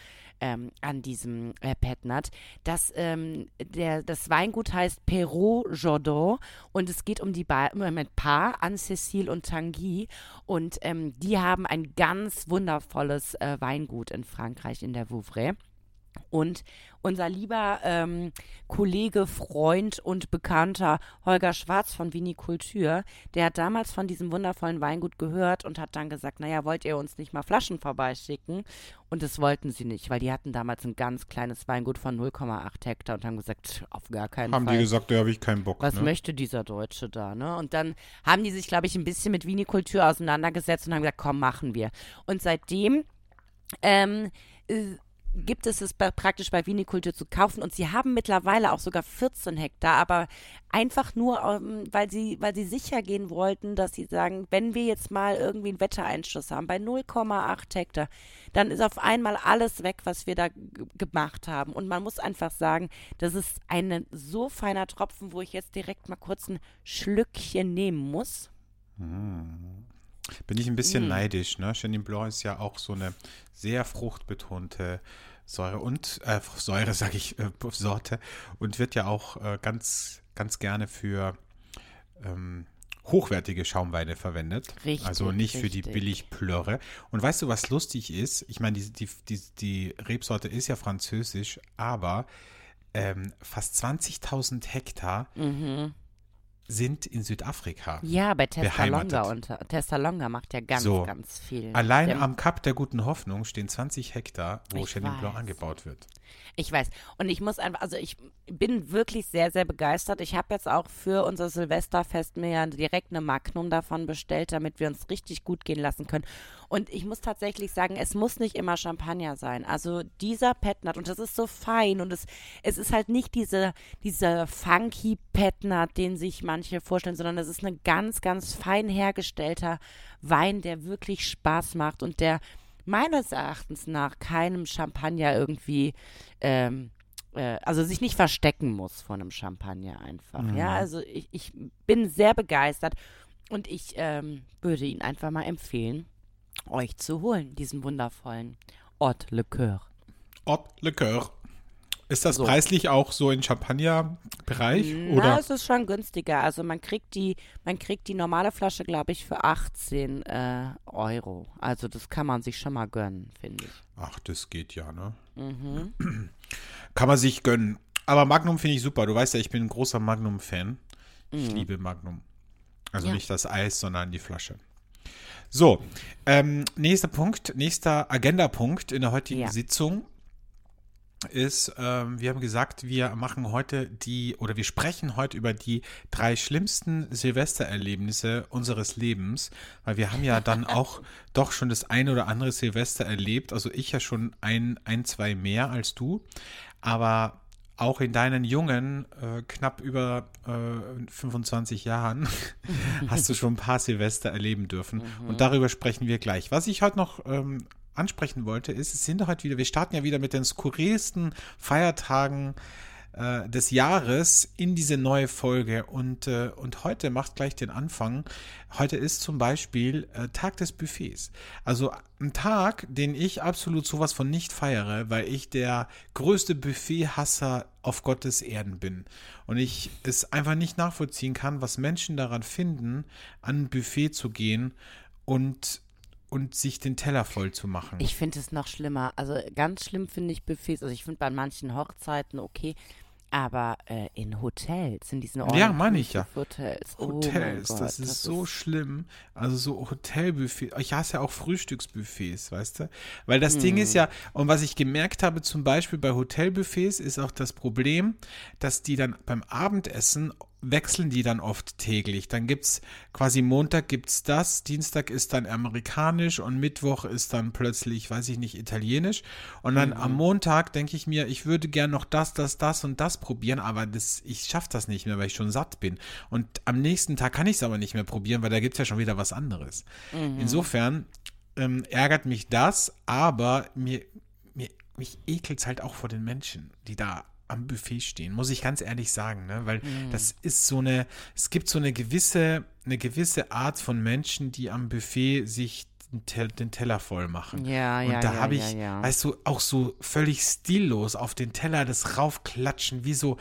ähm, 0.40 0.70
an 0.80 1.02
diesem 1.02 1.54
äh, 1.60 1.74
Petnat. 1.74 2.30
Das, 2.64 2.92
ähm, 2.96 3.48
der, 3.62 4.02
das 4.02 4.30
Weingut 4.30 4.72
heißt 4.72 5.04
Perrault 5.06 5.66
Jourdan 5.72 6.38
und 6.72 6.88
es 6.90 7.04
geht 7.04 7.20
um 7.20 7.32
die 7.32 7.44
ba 7.44 7.70
mit 7.74 8.16
Paar, 8.16 8.62
Anne-Cécile 8.62 9.30
und 9.30 9.46
Tanguy 9.46 10.08
und 10.46 10.78
ähm, 10.82 11.18
die 11.18 11.38
haben 11.38 11.66
ein 11.66 11.94
ganz 11.96 12.48
wundervolles 12.48 13.34
äh, 13.34 13.56
Weingut 13.60 14.10
in 14.10 14.24
Frankreich 14.24 14.82
in 14.82 14.92
der 14.92 15.10
Vouvray. 15.10 15.52
Und 16.30 16.64
unser 17.02 17.28
lieber 17.28 17.78
ähm, 17.84 18.32
Kollege, 18.66 19.28
Freund 19.28 20.00
und 20.00 20.30
Bekannter 20.30 20.98
Holger 21.24 21.52
Schwarz 21.52 21.94
von 21.94 22.12
Vinikultur, 22.12 23.04
der 23.34 23.44
hat 23.44 23.58
damals 23.58 23.92
von 23.92 24.08
diesem 24.08 24.32
wundervollen 24.32 24.80
Weingut 24.80 25.18
gehört 25.18 25.64
und 25.64 25.78
hat 25.78 25.94
dann 25.94 26.10
gesagt, 26.10 26.40
naja, 26.40 26.64
wollt 26.64 26.84
ihr 26.84 26.96
uns 26.96 27.16
nicht 27.16 27.32
mal 27.32 27.42
Flaschen 27.42 27.78
vorbeischicken? 27.78 28.64
Und 29.08 29.22
das 29.22 29.38
wollten 29.40 29.70
sie 29.70 29.84
nicht, 29.84 30.10
weil 30.10 30.18
die 30.18 30.32
hatten 30.32 30.52
damals 30.52 30.84
ein 30.84 30.96
ganz 30.96 31.28
kleines 31.28 31.68
Weingut 31.68 31.96
von 31.96 32.18
0,8 32.18 32.86
Hektar 32.86 33.14
und 33.14 33.24
haben 33.24 33.36
gesagt, 33.36 33.84
auf 33.90 34.08
gar 34.10 34.28
keinen 34.28 34.52
Haben 34.52 34.64
Fall. 34.64 34.74
die 34.74 34.82
gesagt, 34.82 35.10
da 35.10 35.18
habe 35.18 35.30
ich 35.30 35.38
keinen 35.38 35.62
Bock. 35.62 35.80
Was 35.80 35.94
ne? 35.94 36.02
möchte 36.02 36.34
dieser 36.34 36.64
Deutsche 36.64 37.08
da, 37.08 37.36
ne? 37.36 37.56
Und 37.56 37.72
dann 37.72 37.94
haben 38.24 38.42
die 38.42 38.50
sich, 38.50 38.66
glaube 38.66 38.88
ich, 38.88 38.96
ein 38.96 39.04
bisschen 39.04 39.30
mit 39.30 39.46
Vinikultur 39.46 40.04
auseinandergesetzt 40.04 40.88
und 40.88 40.94
haben 40.94 41.02
gesagt, 41.02 41.18
komm, 41.18 41.38
machen 41.38 41.76
wir. 41.76 41.90
Und 42.26 42.42
seitdem 42.42 43.04
ähm, 43.82 44.30
äh, 44.68 44.96
gibt 45.44 45.66
es 45.66 45.80
es 45.80 45.92
bei, 45.92 46.10
praktisch 46.10 46.50
bei 46.50 46.66
Vinikultur 46.66 47.12
zu 47.12 47.26
kaufen 47.26 47.62
und 47.62 47.74
sie 47.74 47.88
haben 47.88 48.14
mittlerweile 48.14 48.72
auch 48.72 48.78
sogar 48.78 49.02
14 49.02 49.56
Hektar, 49.56 49.94
aber 49.94 50.28
einfach 50.70 51.14
nur, 51.14 51.42
ähm, 51.42 51.84
weil 51.92 52.10
sie, 52.10 52.38
weil 52.40 52.54
sie 52.54 52.64
sicher 52.64 53.02
gehen 53.02 53.28
wollten, 53.30 53.76
dass 53.76 53.94
sie 53.94 54.06
sagen, 54.06 54.46
wenn 54.50 54.74
wir 54.74 54.84
jetzt 54.84 55.10
mal 55.10 55.36
irgendwie 55.36 55.68
einen 55.68 55.80
Wettereinschluss 55.80 56.50
haben 56.50 56.66
bei 56.66 56.76
0,8 56.76 57.74
Hektar, 57.74 58.08
dann 58.52 58.70
ist 58.70 58.80
auf 58.80 58.98
einmal 58.98 59.36
alles 59.36 59.82
weg, 59.82 60.02
was 60.04 60.26
wir 60.26 60.34
da 60.34 60.48
gemacht 60.96 61.48
haben. 61.48 61.72
Und 61.72 61.88
man 61.88 62.02
muss 62.02 62.18
einfach 62.18 62.50
sagen, 62.50 62.88
das 63.18 63.34
ist 63.34 63.60
ein 63.68 64.06
so 64.10 64.48
feiner 64.48 64.86
Tropfen, 64.86 65.32
wo 65.32 65.42
ich 65.42 65.52
jetzt 65.52 65.74
direkt 65.74 66.08
mal 66.08 66.16
kurz 66.16 66.48
ein 66.48 66.58
Schlückchen 66.84 67.74
nehmen 67.74 68.10
muss. 68.10 68.50
Bin 70.46 70.58
ich 70.58 70.66
ein 70.66 70.76
bisschen 70.76 71.08
neidisch, 71.08 71.58
ne? 71.58 71.72
Chenin 71.72 72.04
Blanc 72.04 72.28
ist 72.28 72.42
ja 72.42 72.58
auch 72.58 72.78
so 72.78 72.92
eine 72.92 73.14
sehr 73.52 73.84
fruchtbetonte 73.84 75.00
Säure 75.44 75.78
und 75.78 76.20
äh, 76.24 76.40
Säure, 76.56 76.94
sage 76.94 77.16
ich, 77.16 77.38
äh, 77.38 77.50
Sorte 77.70 78.18
und 78.58 78.78
wird 78.78 78.94
ja 78.94 79.06
auch 79.06 79.36
äh, 79.36 79.58
ganz, 79.62 80.22
ganz 80.34 80.58
gerne 80.58 80.88
für 80.88 81.36
ähm, 82.24 82.66
hochwertige 83.06 83.64
Schaumweine 83.64 84.16
verwendet. 84.16 84.74
Richtig, 84.84 85.06
also 85.06 85.30
nicht 85.30 85.56
für 85.56 85.68
die 85.68 85.78
richtig. 85.78 85.92
Billigplörre. 85.92 86.80
Und 87.10 87.22
weißt 87.22 87.42
du, 87.42 87.48
was 87.48 87.70
lustig 87.70 88.12
ist? 88.12 88.44
Ich 88.48 88.60
meine, 88.60 88.78
die, 88.78 88.90
die, 88.90 89.08
die, 89.28 89.40
die 89.58 89.94
Rebsorte 90.00 90.48
ist 90.48 90.66
ja 90.66 90.76
französisch, 90.76 91.60
aber 91.76 92.26
ähm, 92.94 93.32
fast 93.40 93.76
20.000 93.84 94.66
Hektar 94.66 95.28
sind 96.68 97.06
in 97.06 97.22
Südafrika. 97.22 98.00
Ja, 98.02 98.34
bei 98.34 98.46
Tessalonga 98.46 99.22
und 99.22 99.48
Tessalonga 99.68 100.28
macht 100.28 100.54
ja 100.54 100.60
ganz, 100.60 100.82
So. 100.82 101.04
ganz 101.04 101.38
viel. 101.38 101.70
Allein 101.74 102.20
am 102.20 102.36
Kap 102.36 102.62
der 102.62 102.74
Guten 102.74 103.04
Hoffnung 103.04 103.44
stehen 103.44 103.68
20 103.68 104.14
Hektar, 104.14 104.62
wo 104.72 104.84
Chenin 104.86 105.12
Blanc 105.20 105.36
angebaut 105.36 105.86
wird. 105.86 106.06
Ich 106.56 106.70
weiß. 106.70 106.88
Und 107.18 107.28
ich 107.28 107.40
muss 107.40 107.58
einfach, 107.58 107.80
also 107.80 107.96
ich 107.96 108.16
bin 108.46 108.90
wirklich 108.92 109.26
sehr, 109.26 109.50
sehr 109.50 109.64
begeistert. 109.64 110.20
Ich 110.20 110.34
habe 110.34 110.54
jetzt 110.54 110.68
auch 110.68 110.88
für 110.88 111.24
unser 111.24 111.50
Silvesterfest 111.50 112.36
mir 112.36 112.50
ja 112.50 112.66
direkt 112.66 113.10
eine 113.10 113.20
Magnum 113.20 113.70
davon 113.70 114.06
bestellt, 114.06 114.52
damit 114.52 114.80
wir 114.80 114.88
uns 114.88 115.08
richtig 115.10 115.44
gut 115.44 115.64
gehen 115.64 115.80
lassen 115.80 116.06
können. 116.06 116.24
Und 116.68 116.90
ich 116.90 117.04
muss 117.04 117.20
tatsächlich 117.20 117.72
sagen, 117.72 117.96
es 117.96 118.14
muss 118.14 118.38
nicht 118.38 118.56
immer 118.56 118.76
Champagner 118.76 119.36
sein. 119.36 119.64
Also 119.64 120.02
dieser 120.20 120.54
Petnat, 120.54 120.96
und 120.96 121.08
das 121.08 121.18
ist 121.18 121.36
so 121.36 121.46
fein 121.46 122.00
und 122.00 122.12
es, 122.12 122.26
es 122.62 122.78
ist 122.78 122.92
halt 122.92 123.08
nicht 123.08 123.34
diese, 123.34 123.72
dieser 124.02 124.46
funky 124.46 125.18
Petnat, 125.32 125.96
den 125.96 126.16
sich 126.16 126.42
manche 126.42 126.80
vorstellen, 126.80 127.16
sondern 127.16 127.38
es 127.38 127.48
ist 127.48 127.62
ein 127.64 127.80
ganz, 127.84 128.20
ganz 128.20 128.54
fein 128.54 128.88
hergestellter 128.88 129.78
Wein, 130.22 130.60
der 130.62 130.84
wirklich 130.84 131.28
Spaß 131.28 131.74
macht 131.74 132.02
und 132.02 132.20
der 132.20 132.40
meines 132.86 133.32
Erachtens 133.32 133.86
nach 133.86 134.18
keinem 134.18 134.66
Champagner 134.66 135.34
irgendwie, 135.34 135.94
ähm, 136.40 136.90
äh, 137.34 137.58
also 137.62 137.84
sich 137.84 138.00
nicht 138.00 138.16
verstecken 138.16 138.72
muss 138.72 139.02
vor 139.02 139.14
einem 139.14 139.30
Champagner 139.30 140.00
einfach. 140.00 140.44
Ja, 140.54 140.74
also 140.74 141.00
ich, 141.00 141.28
ich 141.32 141.52
bin 141.86 142.08
sehr 142.08 142.34
begeistert 142.34 142.94
und 143.50 143.68
ich 143.68 143.94
ähm, 143.96 144.42
würde 144.60 144.84
ihn 144.84 145.02
einfach 145.02 145.30
mal 145.30 145.44
empfehlen, 145.44 146.06
euch 146.68 146.96
zu 146.96 147.20
holen, 147.20 147.54
diesen 147.54 147.84
wundervollen 147.84 148.56
Coeur. 148.98 149.80
Haute 150.46 150.74
Le 150.80 150.92
Coeur. 150.92 151.30
Ist 152.08 152.24
das 152.24 152.36
So. 152.36 152.44
preislich 152.44 152.88
auch 152.88 153.10
so 153.10 153.30
in 153.32 153.42
Champagner-Bereich? 153.42 154.94
Na, 154.94 155.14
Oder? 155.16 155.38
es 155.40 155.50
ist 155.50 155.64
schon 155.64 155.86
günstiger. 155.86 156.42
Also 156.42 156.62
man 156.62 156.80
kriegt 156.80 157.14
die, 157.14 157.36
man 157.64 157.78
kriegt 157.78 158.06
die 158.08 158.14
normale 158.14 158.52
Flasche, 158.52 158.84
glaube 158.84 159.12
ich, 159.12 159.24
für 159.26 159.42
18 159.42 160.22
äh, 160.22 160.68
Euro. 160.86 161.46
Also 161.58 161.88
das 161.88 162.08
kann 162.08 162.26
man 162.26 162.42
sich 162.42 162.58
schon 162.58 162.74
mal 162.74 162.86
gönnen, 162.86 163.30
finde 163.40 163.64
ich. 163.64 163.70
Ach, 163.96 164.18
das 164.20 164.50
geht 164.50 164.74
ja, 164.74 164.92
ne? 164.92 165.14
Mhm. 165.34 165.94
Kann 166.94 167.08
man 167.08 167.16
sich 167.18 167.42
gönnen. 167.42 167.78
Aber 168.06 168.24
Magnum 168.24 168.58
finde 168.58 168.76
ich 168.76 168.82
super. 168.82 169.04
Du 169.06 169.14
weißt 169.14 169.34
ja, 169.34 169.40
ich 169.40 169.50
bin 169.50 169.64
ein 169.64 169.68
großer 169.68 169.98
Magnum-Fan. 169.98 170.78
Ich 171.32 171.50
Mhm. 171.50 171.56
liebe 171.56 171.76
Magnum. 171.78 172.20
Also 172.92 173.08
Ja. 173.08 173.14
nicht 173.14 173.28
das 173.28 173.46
Eis, 173.46 173.80
sondern 173.80 174.12
die 174.12 174.20
Flasche. 174.20 174.54
So, 175.50 175.82
ähm, 176.24 176.64
nächster 176.76 177.08
Punkt, 177.08 177.52
nächster 177.56 178.10
Agendapunkt 178.12 178.92
in 178.92 179.00
der 179.02 179.10
heutigen 179.12 179.40
Ja. 179.40 179.48
Sitzung 179.50 180.04
ist, 181.30 181.72
ähm, 181.78 182.20
wir 182.20 182.30
haben 182.30 182.40
gesagt, 182.40 182.86
wir 182.86 183.14
machen 183.16 183.50
heute 183.50 183.86
die, 183.86 184.36
oder 184.36 184.56
wir 184.56 184.64
sprechen 184.64 185.16
heute 185.16 185.36
über 185.36 185.54
die 185.54 185.82
drei 186.10 186.36
schlimmsten 186.36 187.06
Silvestererlebnisse 187.10 188.46
unseres 188.50 188.96
Lebens, 188.96 189.50
weil 189.84 189.96
wir 189.96 190.12
haben 190.12 190.24
ja 190.24 190.40
dann 190.40 190.64
auch 190.66 191.02
doch 191.32 191.52
schon 191.52 191.68
das 191.68 191.88
eine 191.88 192.12
oder 192.12 192.28
andere 192.28 192.52
Silvester 192.52 193.04
erlebt, 193.04 193.52
also 193.52 193.70
ich 193.72 193.92
ja 193.92 194.00
schon 194.00 194.36
ein, 194.40 194.78
ein 194.84 195.04
zwei 195.04 195.34
mehr 195.34 195.70
als 195.70 195.94
du, 195.94 196.22
aber 196.80 197.40
auch 197.78 198.00
in 198.00 198.12
deinen 198.12 198.44
jungen, 198.44 199.06
äh, 199.20 199.42
knapp 199.46 199.80
über 199.82 200.28
äh, 200.46 201.10
25 201.10 201.84
Jahren 201.84 202.26
hast 203.08 203.28
du 203.28 203.34
schon 203.34 203.54
ein 203.54 203.56
paar 203.56 203.78
Silvester 203.78 204.30
erleben 204.30 204.66
dürfen. 204.66 205.02
Und 205.28 205.42
darüber 205.42 205.68
sprechen 205.68 206.06
wir 206.06 206.18
gleich. 206.18 206.50
Was 206.50 206.68
ich 206.68 206.80
heute 206.80 206.96
noch 206.96 207.26
ähm, 207.26 207.66
ansprechen 207.96 208.44
wollte, 208.44 208.72
ist, 208.72 208.94
es 208.94 209.04
sind 209.04 209.26
heute 209.26 209.44
wieder, 209.44 209.58
wir 209.58 209.64
starten 209.64 209.96
ja 209.96 210.04
wieder 210.04 210.18
mit 210.18 210.32
den 210.32 210.44
skurrilsten 210.44 211.34
Feiertagen 211.58 212.54
äh, 213.16 213.48
des 213.48 213.70
Jahres 213.70 214.52
in 214.58 214.74
diese 214.74 214.98
neue 214.98 215.26
Folge. 215.26 215.86
Und, 215.86 216.26
äh, 216.26 216.50
und 216.54 216.84
heute 216.84 217.08
macht 217.08 217.36
gleich 217.36 217.56
den 217.56 217.70
Anfang. 217.70 218.24
Heute 218.78 218.98
ist 218.98 219.22
zum 219.22 219.38
Beispiel 219.38 220.06
äh, 220.12 220.28
Tag 220.28 220.58
des 220.58 220.72
Buffets. 220.72 221.32
Also 221.64 221.92
ein 222.20 222.34
Tag, 222.34 222.86
den 222.90 223.14
ich 223.14 223.42
absolut 223.42 223.86
sowas 223.86 224.12
von 224.12 224.28
nicht 224.28 224.52
feiere, 224.52 225.08
weil 225.08 225.26
ich 225.28 225.48
der 225.48 225.88
größte 226.12 226.54
Buffet-Hasser 226.54 227.64
auf 227.80 228.02
Gottes 228.02 228.42
Erden 228.42 228.78
bin. 228.78 229.06
Und 229.46 229.56
ich 229.56 229.90
es 230.02 230.30
einfach 230.32 230.54
nicht 230.54 230.76
nachvollziehen 230.76 231.32
kann, 231.32 231.62
was 231.62 231.78
Menschen 231.78 232.18
daran 232.18 232.42
finden, 232.42 233.04
an 233.40 233.62
ein 233.62 233.68
Buffet 233.70 234.10
zu 234.10 234.28
gehen 234.28 234.74
und, 235.24 235.80
und 236.28 236.54
sich 236.54 236.78
den 236.78 236.96
Teller 236.96 237.24
voll 237.24 237.52
zu 237.52 237.68
machen. 237.68 237.98
Ich 238.00 238.16
finde 238.16 238.38
es 238.38 238.52
noch 238.52 238.66
schlimmer. 238.66 239.12
Also 239.16 239.38
ganz 239.54 239.84
schlimm 239.84 240.08
finde 240.08 240.32
ich 240.32 240.42
Buffets. 240.42 240.82
Also 240.82 240.92
ich 240.92 241.04
finde 241.04 241.18
bei 241.18 241.30
manchen 241.30 241.74
Hochzeiten 241.74 242.38
okay, 242.38 242.74
aber 243.30 243.76
äh, 243.86 244.08
in 244.14 244.40
Hotels, 244.40 245.12
in 245.12 245.20
diesen 245.20 245.44
Ja, 245.54 245.72
meine 245.72 245.98
ich 245.98 246.12
ja. 246.12 246.26
Hotels. 246.34 246.94
Oh 246.98 247.08
Hotels, 247.08 247.68
Gott, 247.68 247.80
das 247.80 247.98
ist 247.98 248.22
so 248.22 248.46
schlimm. 248.46 249.06
Also 249.34 249.56
so 249.56 249.90
Hotelbuffet. 249.90 250.70
Ich 250.78 250.92
hasse 250.92 251.14
ja 251.14 251.20
auch 251.20 251.30
Frühstücksbuffets, 251.30 252.52
weißt 252.52 252.80
du? 252.80 252.90
Weil 253.26 253.40
das 253.40 253.58
Ding 253.58 253.78
ist 253.78 253.94
ja, 253.94 254.08
und 254.32 254.48
was 254.48 254.62
ich 254.62 254.76
gemerkt 254.76 255.22
habe, 255.22 255.42
zum 255.42 255.64
Beispiel 255.64 255.98
bei 255.98 256.12
Hotelbuffets, 256.12 257.00
ist 257.00 257.18
auch 257.18 257.30
das 257.30 257.52
Problem, 257.52 258.14
dass 258.58 258.82
die 258.82 258.96
dann 258.96 259.16
beim 259.26 259.42
Abendessen 259.44 260.32
wechseln 260.60 261.10
die 261.10 261.22
dann 261.22 261.40
oft 261.40 261.78
täglich. 261.78 262.28
Dann 262.28 262.46
gibt's 262.46 262.80
quasi 263.12 263.42
Montag 263.42 263.88
gibt's 263.88 264.22
das, 264.22 264.64
Dienstag 264.64 265.10
ist 265.10 265.32
dann 265.32 265.46
amerikanisch 265.46 266.40
und 266.40 266.58
Mittwoch 266.58 267.04
ist 267.04 267.32
dann 267.32 267.52
plötzlich, 267.52 268.10
weiß 268.10 268.28
ich 268.28 268.38
nicht, 268.38 268.56
italienisch. 268.56 269.22
Und 269.62 269.74
dann 269.74 269.92
am 269.92 270.12
Montag 270.12 270.72
denke 270.72 270.96
ich 270.96 271.06
mir, 271.06 271.26
ich 271.26 271.46
würde 271.46 271.68
gern 271.68 271.90
noch 271.90 272.04
das, 272.04 272.34
das, 272.34 272.58
das 272.58 272.84
und 272.84 273.00
das 273.00 273.18
probieren, 273.18 273.58
aber 273.58 273.86
das, 273.86 274.22
ich 274.24 274.44
schaffe 274.44 274.68
das 274.70 274.88
nicht 274.88 275.06
mehr, 275.06 275.18
weil 275.18 275.26
ich 275.26 275.34
schon 275.34 275.50
satt 275.50 275.80
bin. 275.80 275.98
Und 276.30 276.46
am 276.64 276.80
nächsten 276.80 277.16
Tag 277.16 277.32
kann 277.34 277.46
ich 277.46 277.56
es 277.56 277.62
aber 277.62 277.78
nicht 277.78 277.94
mehr 277.94 278.04
probieren, 278.04 278.42
weil 278.42 278.50
da 278.50 278.60
gibt's 278.60 278.78
ja 278.78 278.84
schon 278.84 278.98
wieder 278.98 279.16
was 279.16 279.32
anderes. 279.32 279.84
Insofern 280.40 281.06
ähm, 281.56 281.84
ärgert 281.90 282.26
mich 282.26 282.48
das, 282.48 282.92
aber 283.06 283.68
mir, 283.74 284.02
mir 284.54 284.68
mich 284.96 285.18
ekelt's 285.26 285.66
halt 285.66 285.80
auch 285.80 285.94
vor 285.94 286.08
den 286.08 286.24
Menschen, 286.24 286.70
die 286.88 286.96
da 286.96 287.24
am 287.48 287.66
Buffet 287.66 288.00
stehen, 288.00 288.32
muss 288.32 288.50
ich 288.50 288.62
ganz 288.62 288.80
ehrlich 288.80 289.12
sagen, 289.12 289.46
ne? 289.46 289.62
weil 289.64 289.80
das 290.10 290.34
ist 290.42 290.66
so 290.66 290.78
eine, 290.78 291.06
es 291.34 291.50
gibt 291.50 291.68
so 291.68 291.78
eine 291.78 291.92
gewisse, 291.92 292.64
eine 292.84 292.98
gewisse 292.98 293.50
Art 293.50 293.78
von 293.78 294.02
Menschen, 294.02 294.52
die 294.52 294.70
am 294.70 294.88
Buffet 294.88 295.46
sich 295.46 295.86
den, 296.12 296.26
Tel 296.26 296.48
den 296.48 296.70
Teller 296.70 296.98
voll 297.00 297.28
machen. 297.28 297.64
Ja, 297.64 298.00
Und 298.00 298.12
ja, 298.12 298.20
da 298.20 298.34
ja, 298.34 298.40
habe 298.40 298.54
ja, 298.56 298.68
ich, 298.68 298.74
ja. 298.74 299.02
weißt 299.02 299.24
du, 299.24 299.36
auch 299.44 299.60
so 299.60 299.96
völlig 300.00 300.42
stillos 300.42 301.16
auf 301.16 301.34
den 301.34 301.52
Teller 301.52 301.84
das 301.84 302.16
raufklatschen, 302.16 303.04
wie 303.04 303.14
so, 303.14 303.38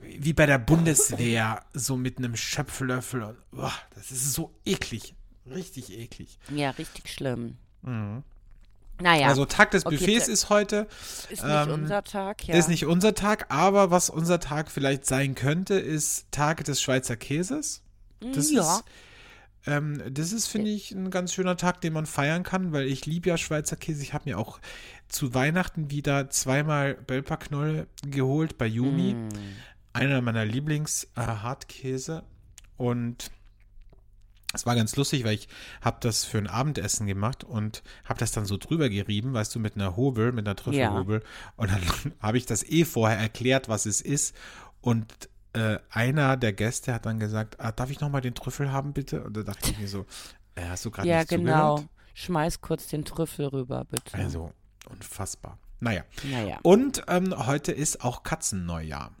wie 0.00 0.32
bei 0.32 0.46
der 0.46 0.58
Bundeswehr, 0.58 1.64
so 1.72 1.96
mit 1.96 2.18
einem 2.18 2.36
Schöpflöffel. 2.36 3.22
Und, 3.22 3.50
boah, 3.50 3.72
das 3.94 4.10
ist 4.10 4.32
so 4.32 4.54
eklig. 4.64 5.14
Richtig 5.46 5.92
eklig. 5.98 6.38
Ja, 6.54 6.70
richtig 6.70 7.08
schlimm. 7.08 7.56
Naja, 9.02 9.28
Also 9.28 9.44
Tag 9.44 9.70
des 9.72 9.84
Okay, 9.84 9.96
Buffets 9.96 10.28
ist 10.28 10.48
heute. 10.48 10.86
ist 11.28 11.44
nicht 11.44 11.66
ähm, 11.66 11.70
unser 11.70 12.02
Tag. 12.04 12.46
Ja. 12.46 12.54
Ist 12.54 12.68
nicht 12.68 12.86
unser 12.86 13.14
Tag, 13.14 13.46
aber 13.50 13.90
was 13.90 14.10
unser 14.10 14.40
Tag 14.40 14.70
vielleicht 14.70 15.06
sein 15.06 15.34
könnte, 15.34 15.74
ist 15.74 16.30
Tag 16.30 16.64
des 16.64 16.80
Schweizer 16.80 17.16
Käses. 17.16 17.82
Das 18.20 18.50
ja. 18.50 18.60
ist, 18.60 18.84
ähm, 19.66 20.02
das 20.10 20.32
ist, 20.32 20.46
finde 20.46 20.70
ich, 20.70 20.92
ein 20.92 21.10
ganz 21.10 21.32
schöner 21.32 21.56
Tag, 21.56 21.80
den 21.80 21.92
man 21.92 22.06
feiern 22.06 22.42
kann, 22.42 22.72
weil 22.72 22.86
ich 22.86 23.06
liebe 23.06 23.28
ja 23.28 23.36
Schweizer 23.36 23.76
Käse. 23.76 24.02
Ich 24.02 24.12
habe 24.12 24.28
mir 24.30 24.38
auch 24.38 24.60
zu 25.08 25.34
Weihnachten 25.34 25.90
wieder 25.90 26.30
zweimal 26.30 26.94
Belperknolle 26.94 27.86
geholt 28.06 28.58
bei 28.58 28.66
Yumi. 28.66 29.14
Mm. 29.14 29.28
Einer 29.92 30.20
meiner 30.22 30.44
Lieblings-Hartkäse. 30.44 32.22
Und 32.76 33.30
Es 34.52 34.66
war 34.66 34.74
ganz 34.74 34.96
lustig, 34.96 35.24
weil 35.24 35.34
ich 35.34 35.48
habe 35.80 35.98
das 36.00 36.24
für 36.24 36.38
ein 36.38 36.46
Abendessen 36.46 37.06
gemacht 37.06 37.44
und 37.44 37.82
habe 38.04 38.20
das 38.20 38.32
dann 38.32 38.44
so 38.44 38.56
drüber 38.56 38.88
gerieben, 38.88 39.32
weißt 39.32 39.54
du, 39.54 39.58
mit 39.58 39.76
einer 39.76 39.96
Hobel, 39.96 40.32
mit 40.32 40.46
einer 40.46 40.56
Trüffelhobel. 40.56 41.22
Und 41.56 41.70
dann 41.70 41.80
habe 42.20 42.38
ich 42.38 42.46
das 42.46 42.62
eh 42.64 42.84
vorher 42.84 43.18
erklärt, 43.18 43.68
was 43.68 43.86
es 43.86 44.00
ist. 44.00 44.34
Und 44.80 45.06
äh, 45.54 45.78
einer 45.90 46.36
der 46.36 46.52
Gäste 46.52 46.94
hat 46.94 47.06
dann 47.06 47.18
gesagt, 47.18 47.60
ah, 47.60 47.72
darf 47.72 47.90
ich 47.90 48.00
noch 48.00 48.08
mal 48.10 48.20
den 48.20 48.34
Trüffel 48.34 48.72
haben, 48.72 48.92
bitte? 48.92 49.22
Und 49.24 49.36
da 49.36 49.42
dachte 49.42 49.70
ich 49.70 49.78
mir 49.78 49.88
so, 49.88 50.06
äh, 50.54 50.62
hast 50.68 50.84
du 50.84 50.90
gerade 50.90 51.08
Ja, 51.08 51.18
nicht 51.18 51.28
genau. 51.28 51.76
zugehört? 51.76 51.90
Schmeiß 52.14 52.60
kurz 52.60 52.88
den 52.88 53.04
Trüffel 53.04 53.46
rüber, 53.46 53.84
bitte. 53.84 54.14
Also, 54.14 54.52
unfassbar. 54.90 55.58
Naja. 55.80 56.04
Naja. 56.30 56.58
Und 56.62 57.02
ähm, 57.08 57.34
heute 57.46 57.72
ist 57.72 58.04
auch 58.04 58.22
Katzenneujahr. 58.22 59.12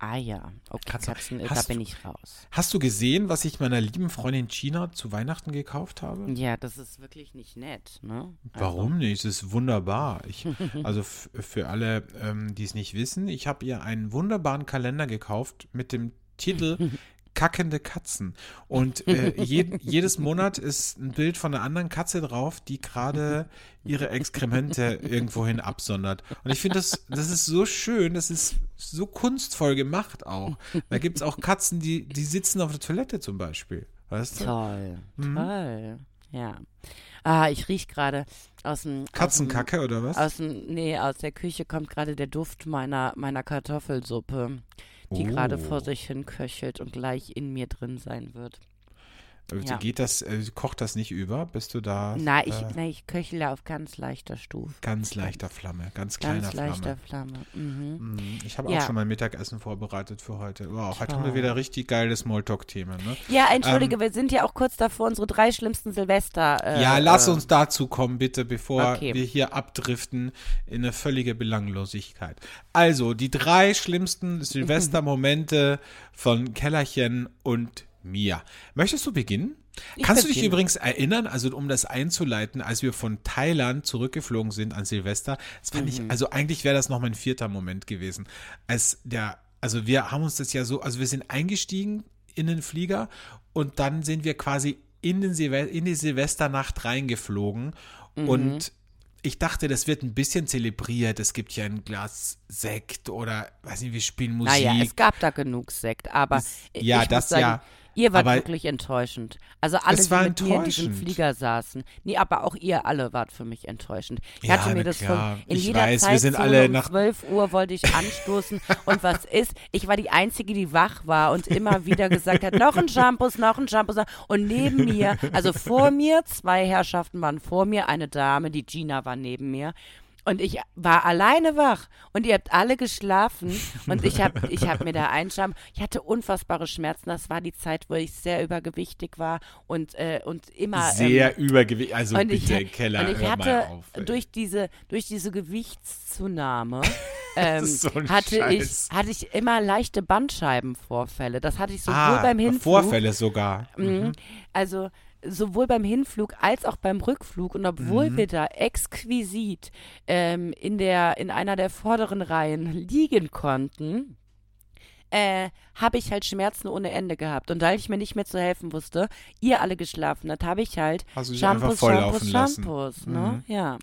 Ah 0.00 0.16
ja. 0.16 0.52
Okay, 0.70 0.90
Katzen- 0.90 1.06
Katzen, 1.14 1.38
da 1.40 1.50
hast 1.50 1.66
bin 1.68 1.78
du- 1.78 1.82
ich 1.82 2.04
raus. 2.04 2.46
Hast 2.52 2.72
du 2.72 2.78
gesehen, 2.78 3.28
was 3.28 3.44
ich 3.44 3.58
meiner 3.58 3.80
lieben 3.80 4.10
Freundin 4.10 4.48
China 4.48 4.92
zu 4.92 5.10
Weihnachten 5.10 5.50
gekauft 5.50 6.02
habe? 6.02 6.30
Ja, 6.32 6.56
das 6.56 6.78
ist 6.78 7.00
wirklich 7.00 7.34
nicht 7.34 7.56
nett, 7.56 7.98
ne? 8.02 8.32
Also, 8.52 8.64
Warum 8.64 8.98
nicht? 8.98 9.24
Es 9.24 9.42
ist 9.42 9.52
wunderbar. 9.52 10.22
Ich, 10.28 10.46
also 10.84 11.02
für 11.02 11.68
alle, 11.68 12.06
ähm, 12.22 12.54
die 12.54 12.64
es 12.64 12.74
nicht 12.74 12.94
wissen, 12.94 13.26
ich 13.28 13.46
habe 13.48 13.64
ihr 13.64 13.82
einen 13.82 14.12
wunderbaren 14.12 14.66
Kalender 14.66 15.06
gekauft 15.08 15.68
mit 15.72 15.90
dem 15.92 16.12
Titel 16.36 16.78
Kackende 17.38 17.78
Katzen. 17.78 18.34
Und 18.66 19.06
äh, 19.06 19.32
je, 19.40 19.78
jedes 19.80 20.18
Monat 20.18 20.58
ist 20.58 20.98
ein 20.98 21.12
Bild 21.12 21.36
von 21.36 21.54
einer 21.54 21.62
anderen 21.62 21.88
Katze 21.88 22.20
drauf, 22.20 22.60
die 22.60 22.80
gerade 22.80 23.48
ihre 23.84 24.10
Exkremente 24.10 24.98
irgendwohin 25.02 25.60
absondert. 25.60 26.24
Und 26.42 26.50
ich 26.50 26.60
finde, 26.60 26.78
das, 26.78 27.04
das 27.08 27.30
ist 27.30 27.46
so 27.46 27.64
schön, 27.64 28.14
das 28.14 28.30
ist 28.32 28.56
so 28.76 29.06
kunstvoll 29.06 29.76
gemacht 29.76 30.26
auch. 30.26 30.58
Da 30.90 30.98
gibt 30.98 31.18
es 31.18 31.22
auch 31.22 31.38
Katzen, 31.38 31.78
die, 31.78 32.06
die 32.08 32.24
sitzen 32.24 32.60
auf 32.60 32.72
der 32.72 32.80
Toilette 32.80 33.20
zum 33.20 33.38
Beispiel. 33.38 33.86
Weißt 34.10 34.40
du? 34.40 34.44
Toll, 34.44 34.98
Mhm. 35.16 35.36
toll. 35.36 35.98
Ja. 36.32 36.56
Ah, 37.22 37.50
ich 37.50 37.68
riech 37.68 37.86
gerade 37.86 38.26
aus 38.64 38.82
dem. 38.82 39.04
Katzenkacke 39.12 39.80
oder 39.80 40.02
was? 40.02 40.16
Aus 40.18 40.38
dem, 40.38 40.66
nee, 40.66 40.98
aus 40.98 41.18
der 41.18 41.30
Küche 41.32 41.64
kommt 41.64 41.88
gerade 41.88 42.16
der 42.16 42.26
Duft 42.26 42.66
meiner, 42.66 43.12
meiner 43.16 43.42
Kartoffelsuppe, 43.44 44.58
die 45.10 45.24
gerade 45.24 45.56
Oh. 45.56 45.58
vor 45.58 45.80
sich 45.80 46.06
hin 46.06 46.26
köchelt 46.26 46.80
und 46.80 46.92
gleich 46.92 47.32
in 47.36 47.52
mir 47.52 47.66
drin 47.66 47.98
sein 47.98 48.34
wird. 48.34 48.60
Ja. 49.64 49.78
Geht 49.78 49.98
das, 49.98 50.20
äh, 50.20 50.42
kocht 50.54 50.80
das 50.82 50.94
nicht 50.94 51.10
über? 51.10 51.46
Bist 51.46 51.72
du 51.72 51.80
da? 51.80 52.16
Na, 52.18 52.46
ich, 52.46 52.52
äh, 52.54 52.66
na, 52.76 52.86
ich 52.86 53.06
köchle 53.06 53.48
auf 53.50 53.64
ganz 53.64 53.96
leichter 53.96 54.36
Stufe. 54.36 54.74
ganz 54.82 55.14
leichter 55.14 55.48
Flamme, 55.48 55.90
ganz 55.94 56.18
kleiner 56.18 56.42
Ganz 56.42 56.52
leichter 56.52 56.96
Flamme. 57.06 57.32
Flamme. 57.32 57.46
Mhm. 57.54 58.12
Mhm. 58.16 58.38
Ich 58.44 58.58
habe 58.58 58.70
Ja. 58.70 58.78
auch 58.80 58.86
schon 58.86 58.94
mein 58.94 59.08
Mittagessen 59.08 59.58
vorbereitet 59.58 60.20
für 60.20 60.38
heute. 60.38 60.70
Wow, 60.70 61.00
heute 61.00 61.14
haben 61.16 61.24
wir 61.24 61.34
wieder 61.34 61.56
richtig 61.56 61.88
geile 61.88 62.14
Smalltalk-Themen. 62.14 62.98
Ne? 63.06 63.16
Ja, 63.28 63.46
entschuldige, 63.52 63.98
wir 64.00 64.12
sind 64.12 64.32
ja 64.32 64.44
auch 64.44 64.52
kurz 64.52 64.76
davor, 64.76 65.06
unsere 65.06 65.26
drei 65.26 65.50
schlimmsten 65.50 65.92
Silvester. 65.92 66.62
Äh, 66.62 66.82
ja, 66.82 66.98
lass 66.98 67.26
äh, 67.26 67.30
uns 67.30 67.46
dazu 67.46 67.86
kommen, 67.86 68.18
bitte, 68.18 68.44
bevor 68.44 68.92
Okay. 68.96 69.14
wir 69.14 69.24
hier 69.24 69.54
abdriften 69.54 70.32
in 70.66 70.82
eine 70.82 70.92
völlige 70.92 71.34
Belanglosigkeit. 71.34 72.38
Also, 72.74 73.14
die 73.14 73.30
drei 73.30 73.72
schlimmsten 73.72 74.44
Silvestermomente 74.44 75.80
von 76.12 76.52
Kellerchen 76.54 77.28
und 77.42 77.84
mir. 78.02 78.42
Möchtest 78.74 79.06
du 79.06 79.12
beginnen? 79.12 79.56
Ich 79.96 80.02
Kannst 80.04 80.24
du 80.24 80.28
dich 80.28 80.42
übrigens 80.42 80.74
erinnern, 80.76 81.26
also 81.28 81.56
um 81.56 81.68
das 81.68 81.84
einzuleiten, 81.84 82.60
als 82.60 82.82
wir 82.82 82.92
von 82.92 83.22
Thailand 83.22 83.86
zurückgeflogen 83.86 84.50
sind 84.50 84.74
an 84.74 84.84
Silvester, 84.84 85.38
das 85.60 85.70
fand 85.70 85.84
Mhm. 85.84 85.88
ich, 85.88 86.10
also 86.10 86.30
eigentlich 86.30 86.64
wäre 86.64 86.74
das 86.74 86.88
noch 86.88 87.00
mein 87.00 87.14
vierter 87.14 87.48
Moment 87.48 87.86
gewesen. 87.86 88.26
Als 88.66 88.98
der, 89.04 89.38
also 89.60 89.86
wir 89.86 90.10
haben 90.10 90.24
uns 90.24 90.36
das 90.36 90.52
ja 90.52 90.64
so, 90.64 90.80
also 90.80 90.98
wir 90.98 91.06
sind 91.06 91.30
eingestiegen 91.30 92.02
in 92.34 92.48
den 92.48 92.62
Flieger 92.62 93.08
und 93.52 93.78
dann 93.78 94.02
sind 94.02 94.24
wir 94.24 94.34
quasi 94.36 94.78
in, 95.00 95.20
den 95.20 95.32
Silve 95.34 95.58
in 95.58 95.84
die 95.84 95.94
Silvesternacht 95.94 96.84
reingeflogen 96.84 97.72
Mhm. 98.16 98.28
und 98.28 98.72
ich 99.22 99.38
dachte, 99.38 99.66
das 99.68 99.86
wird 99.88 100.02
ein 100.04 100.14
bisschen 100.14 100.46
zelebriert. 100.46 101.18
Es 101.20 101.32
gibt 101.32 101.52
ja 101.52 101.64
ein 101.64 101.84
Glas 101.84 102.38
Sekt 102.48 103.08
oder, 103.08 103.50
weiß 103.62 103.82
nicht, 103.82 103.92
wir 103.92 104.00
spielen 104.00 104.32
Musik. 104.32 104.64
Naja, 104.64 104.82
es 104.82 104.94
gab 104.96 105.18
da 105.20 105.30
genug 105.30 105.70
Sekt, 105.72 106.12
aber 106.12 106.42
ich 106.72 106.82
ja, 106.82 106.98
muss 106.98 107.08
das 107.08 107.28
sagen, 107.28 107.40
ja, 107.42 107.62
Ihr 107.98 108.12
wart 108.12 108.26
aber- 108.26 108.36
wirklich 108.36 108.64
enttäuschend. 108.64 109.38
Also 109.60 109.76
alle, 109.78 109.96
die 109.96 110.14
mit 110.14 110.40
mir 110.42 110.54
in 110.56 110.64
diesem. 110.64 110.94
Flieger 110.94 111.34
saßen. 111.34 111.82
Nee, 112.04 112.16
aber 112.16 112.44
auch 112.44 112.54
ihr 112.54 112.86
alle 112.86 113.12
wart 113.12 113.32
für 113.32 113.44
mich 113.44 113.66
enttäuschend. 113.66 114.20
Ich 114.40 114.48
Ja, 114.48 114.54
hatte 114.58 114.74
mir 114.74 114.84
das 114.84 114.98
klar. 114.98 115.32
von 115.36 115.42
in 115.48 115.56
Ich 115.56 115.64
jeder 115.66 115.80
weiß, 115.80 116.02
wir 116.02 116.08
Zeit 116.10 116.20
sind 116.20 116.36
alle 116.36 116.66
um 116.66 116.72
nach- 116.72 116.88
12 116.88 117.24
Uhr 117.28 117.50
wollte 117.50 117.74
ich 117.74 117.92
anstoßen 117.94 118.60
und 118.86 119.02
was 119.02 119.24
ist? 119.24 119.52
Ich 119.72 119.88
war 119.88 119.96
die 119.96 120.10
einzige, 120.10 120.54
die 120.54 120.72
wach 120.72 121.06
war 121.06 121.32
und 121.32 121.48
immer 121.48 121.86
wieder 121.86 122.08
gesagt 122.08 122.44
hat, 122.44 122.54
noch 122.54 122.76
ein 122.76 122.88
Shampoos, 122.88 123.36
noch 123.36 123.58
ein 123.58 123.66
Shampoos 123.66 123.96
und 124.28 124.46
neben 124.46 124.84
mir, 124.84 125.16
also 125.32 125.52
vor 125.52 125.90
mir, 125.90 126.22
zwei 126.24 126.66
Herrschaften 126.66 127.20
waren 127.20 127.40
vor 127.40 127.64
mir, 127.66 127.88
eine 127.88 128.06
Dame, 128.06 128.50
die 128.52 128.64
Gina 128.64 129.04
war 129.04 129.16
neben 129.16 129.50
mir. 129.50 129.74
Und 130.28 130.42
ich 130.42 130.58
war 130.74 131.06
alleine 131.06 131.56
wach 131.56 131.88
und 132.12 132.26
ihr 132.26 132.34
habt 132.34 132.52
alle 132.52 132.76
geschlafen 132.76 133.58
und 133.86 134.04
ich 134.04 134.20
habe 134.20 134.46
ich 134.50 134.68
hab 134.68 134.84
mir 134.84 134.92
da 134.92 135.06
einschauen. 135.10 135.54
Ich 135.74 135.80
hatte 135.80 136.02
unfassbare 136.02 136.66
Schmerzen. 136.66 137.08
Das 137.08 137.30
war 137.30 137.40
die 137.40 137.54
Zeit, 137.54 137.86
wo 137.88 137.94
ich 137.94 138.12
sehr 138.12 138.44
übergewichtig 138.44 139.12
war 139.16 139.40
und, 139.66 139.94
äh, 139.94 140.20
und 140.22 140.50
immer. 140.50 140.90
sehr 140.90 141.38
ähm, 141.38 141.46
übergewichtigt. 141.46 141.96
Also 141.96 142.18
und 142.18 142.28
bitte, 142.28 142.60
ich, 142.60 142.72
Keller, 142.72 143.08
und 143.08 143.18
ich 143.18 143.26
hatte 143.26 143.68
auf. 143.68 143.86
durch 144.04 144.30
diese 144.30 144.68
durch 144.88 145.06
diese 145.06 145.30
Gewichtszunahme 145.30 146.82
ähm, 147.36 147.64
so 147.64 147.88
hatte 147.94 148.36
Scheiß. 148.36 148.88
ich 148.90 148.94
hatte 148.94 149.10
ich 149.10 149.34
immer 149.34 149.62
leichte 149.62 150.02
Bandscheibenvorfälle. 150.02 151.40
Das 151.40 151.58
hatte 151.58 151.72
ich 151.72 151.80
sowohl 151.80 151.96
ah, 151.96 152.20
beim 152.20 152.38
Hinflug 152.38 152.62
Vorfälle 152.62 153.14
sogar. 153.14 153.66
Mhm. 153.78 154.12
Also 154.52 154.90
sowohl 155.30 155.66
beim 155.66 155.84
Hinflug 155.84 156.34
als 156.40 156.66
auch 156.66 156.76
beim 156.76 157.00
Rückflug 157.00 157.54
und 157.54 157.64
obwohl 157.64 158.10
Mhm. 158.10 158.16
wir 158.18 158.26
da 158.26 158.46
exquisit 158.46 159.70
ähm, 160.06 160.52
in 160.52 160.76
der 160.78 161.16
in 161.16 161.30
einer 161.30 161.56
der 161.56 161.70
vorderen 161.70 162.20
Reihen 162.22 162.70
liegen 162.72 163.30
konnten, 163.30 164.17
äh, 165.10 165.50
habe 165.74 165.98
ich 165.98 166.10
halt 166.10 166.24
Schmerzen 166.24 166.68
ohne 166.68 166.90
Ende 166.90 167.16
gehabt. 167.16 167.50
Und 167.50 167.60
da 167.60 167.72
ich 167.72 167.88
mir 167.88 167.98
nicht 167.98 168.16
mehr 168.16 168.24
zu 168.24 168.38
helfen 168.40 168.72
wusste, 168.72 169.08
ihr 169.40 169.60
alle 169.60 169.76
geschlafen 169.76 170.30
habt, 170.30 170.44
habe 170.44 170.62
ich 170.62 170.78
halt 170.78 171.04
einfach 171.14 171.34
Shampoos, 171.34 171.80
Shampoos. 171.80 172.30
Shampoos, 172.30 173.06
ne? 173.06 173.42
Mhm. 173.46 173.54
Ja. 173.54 173.78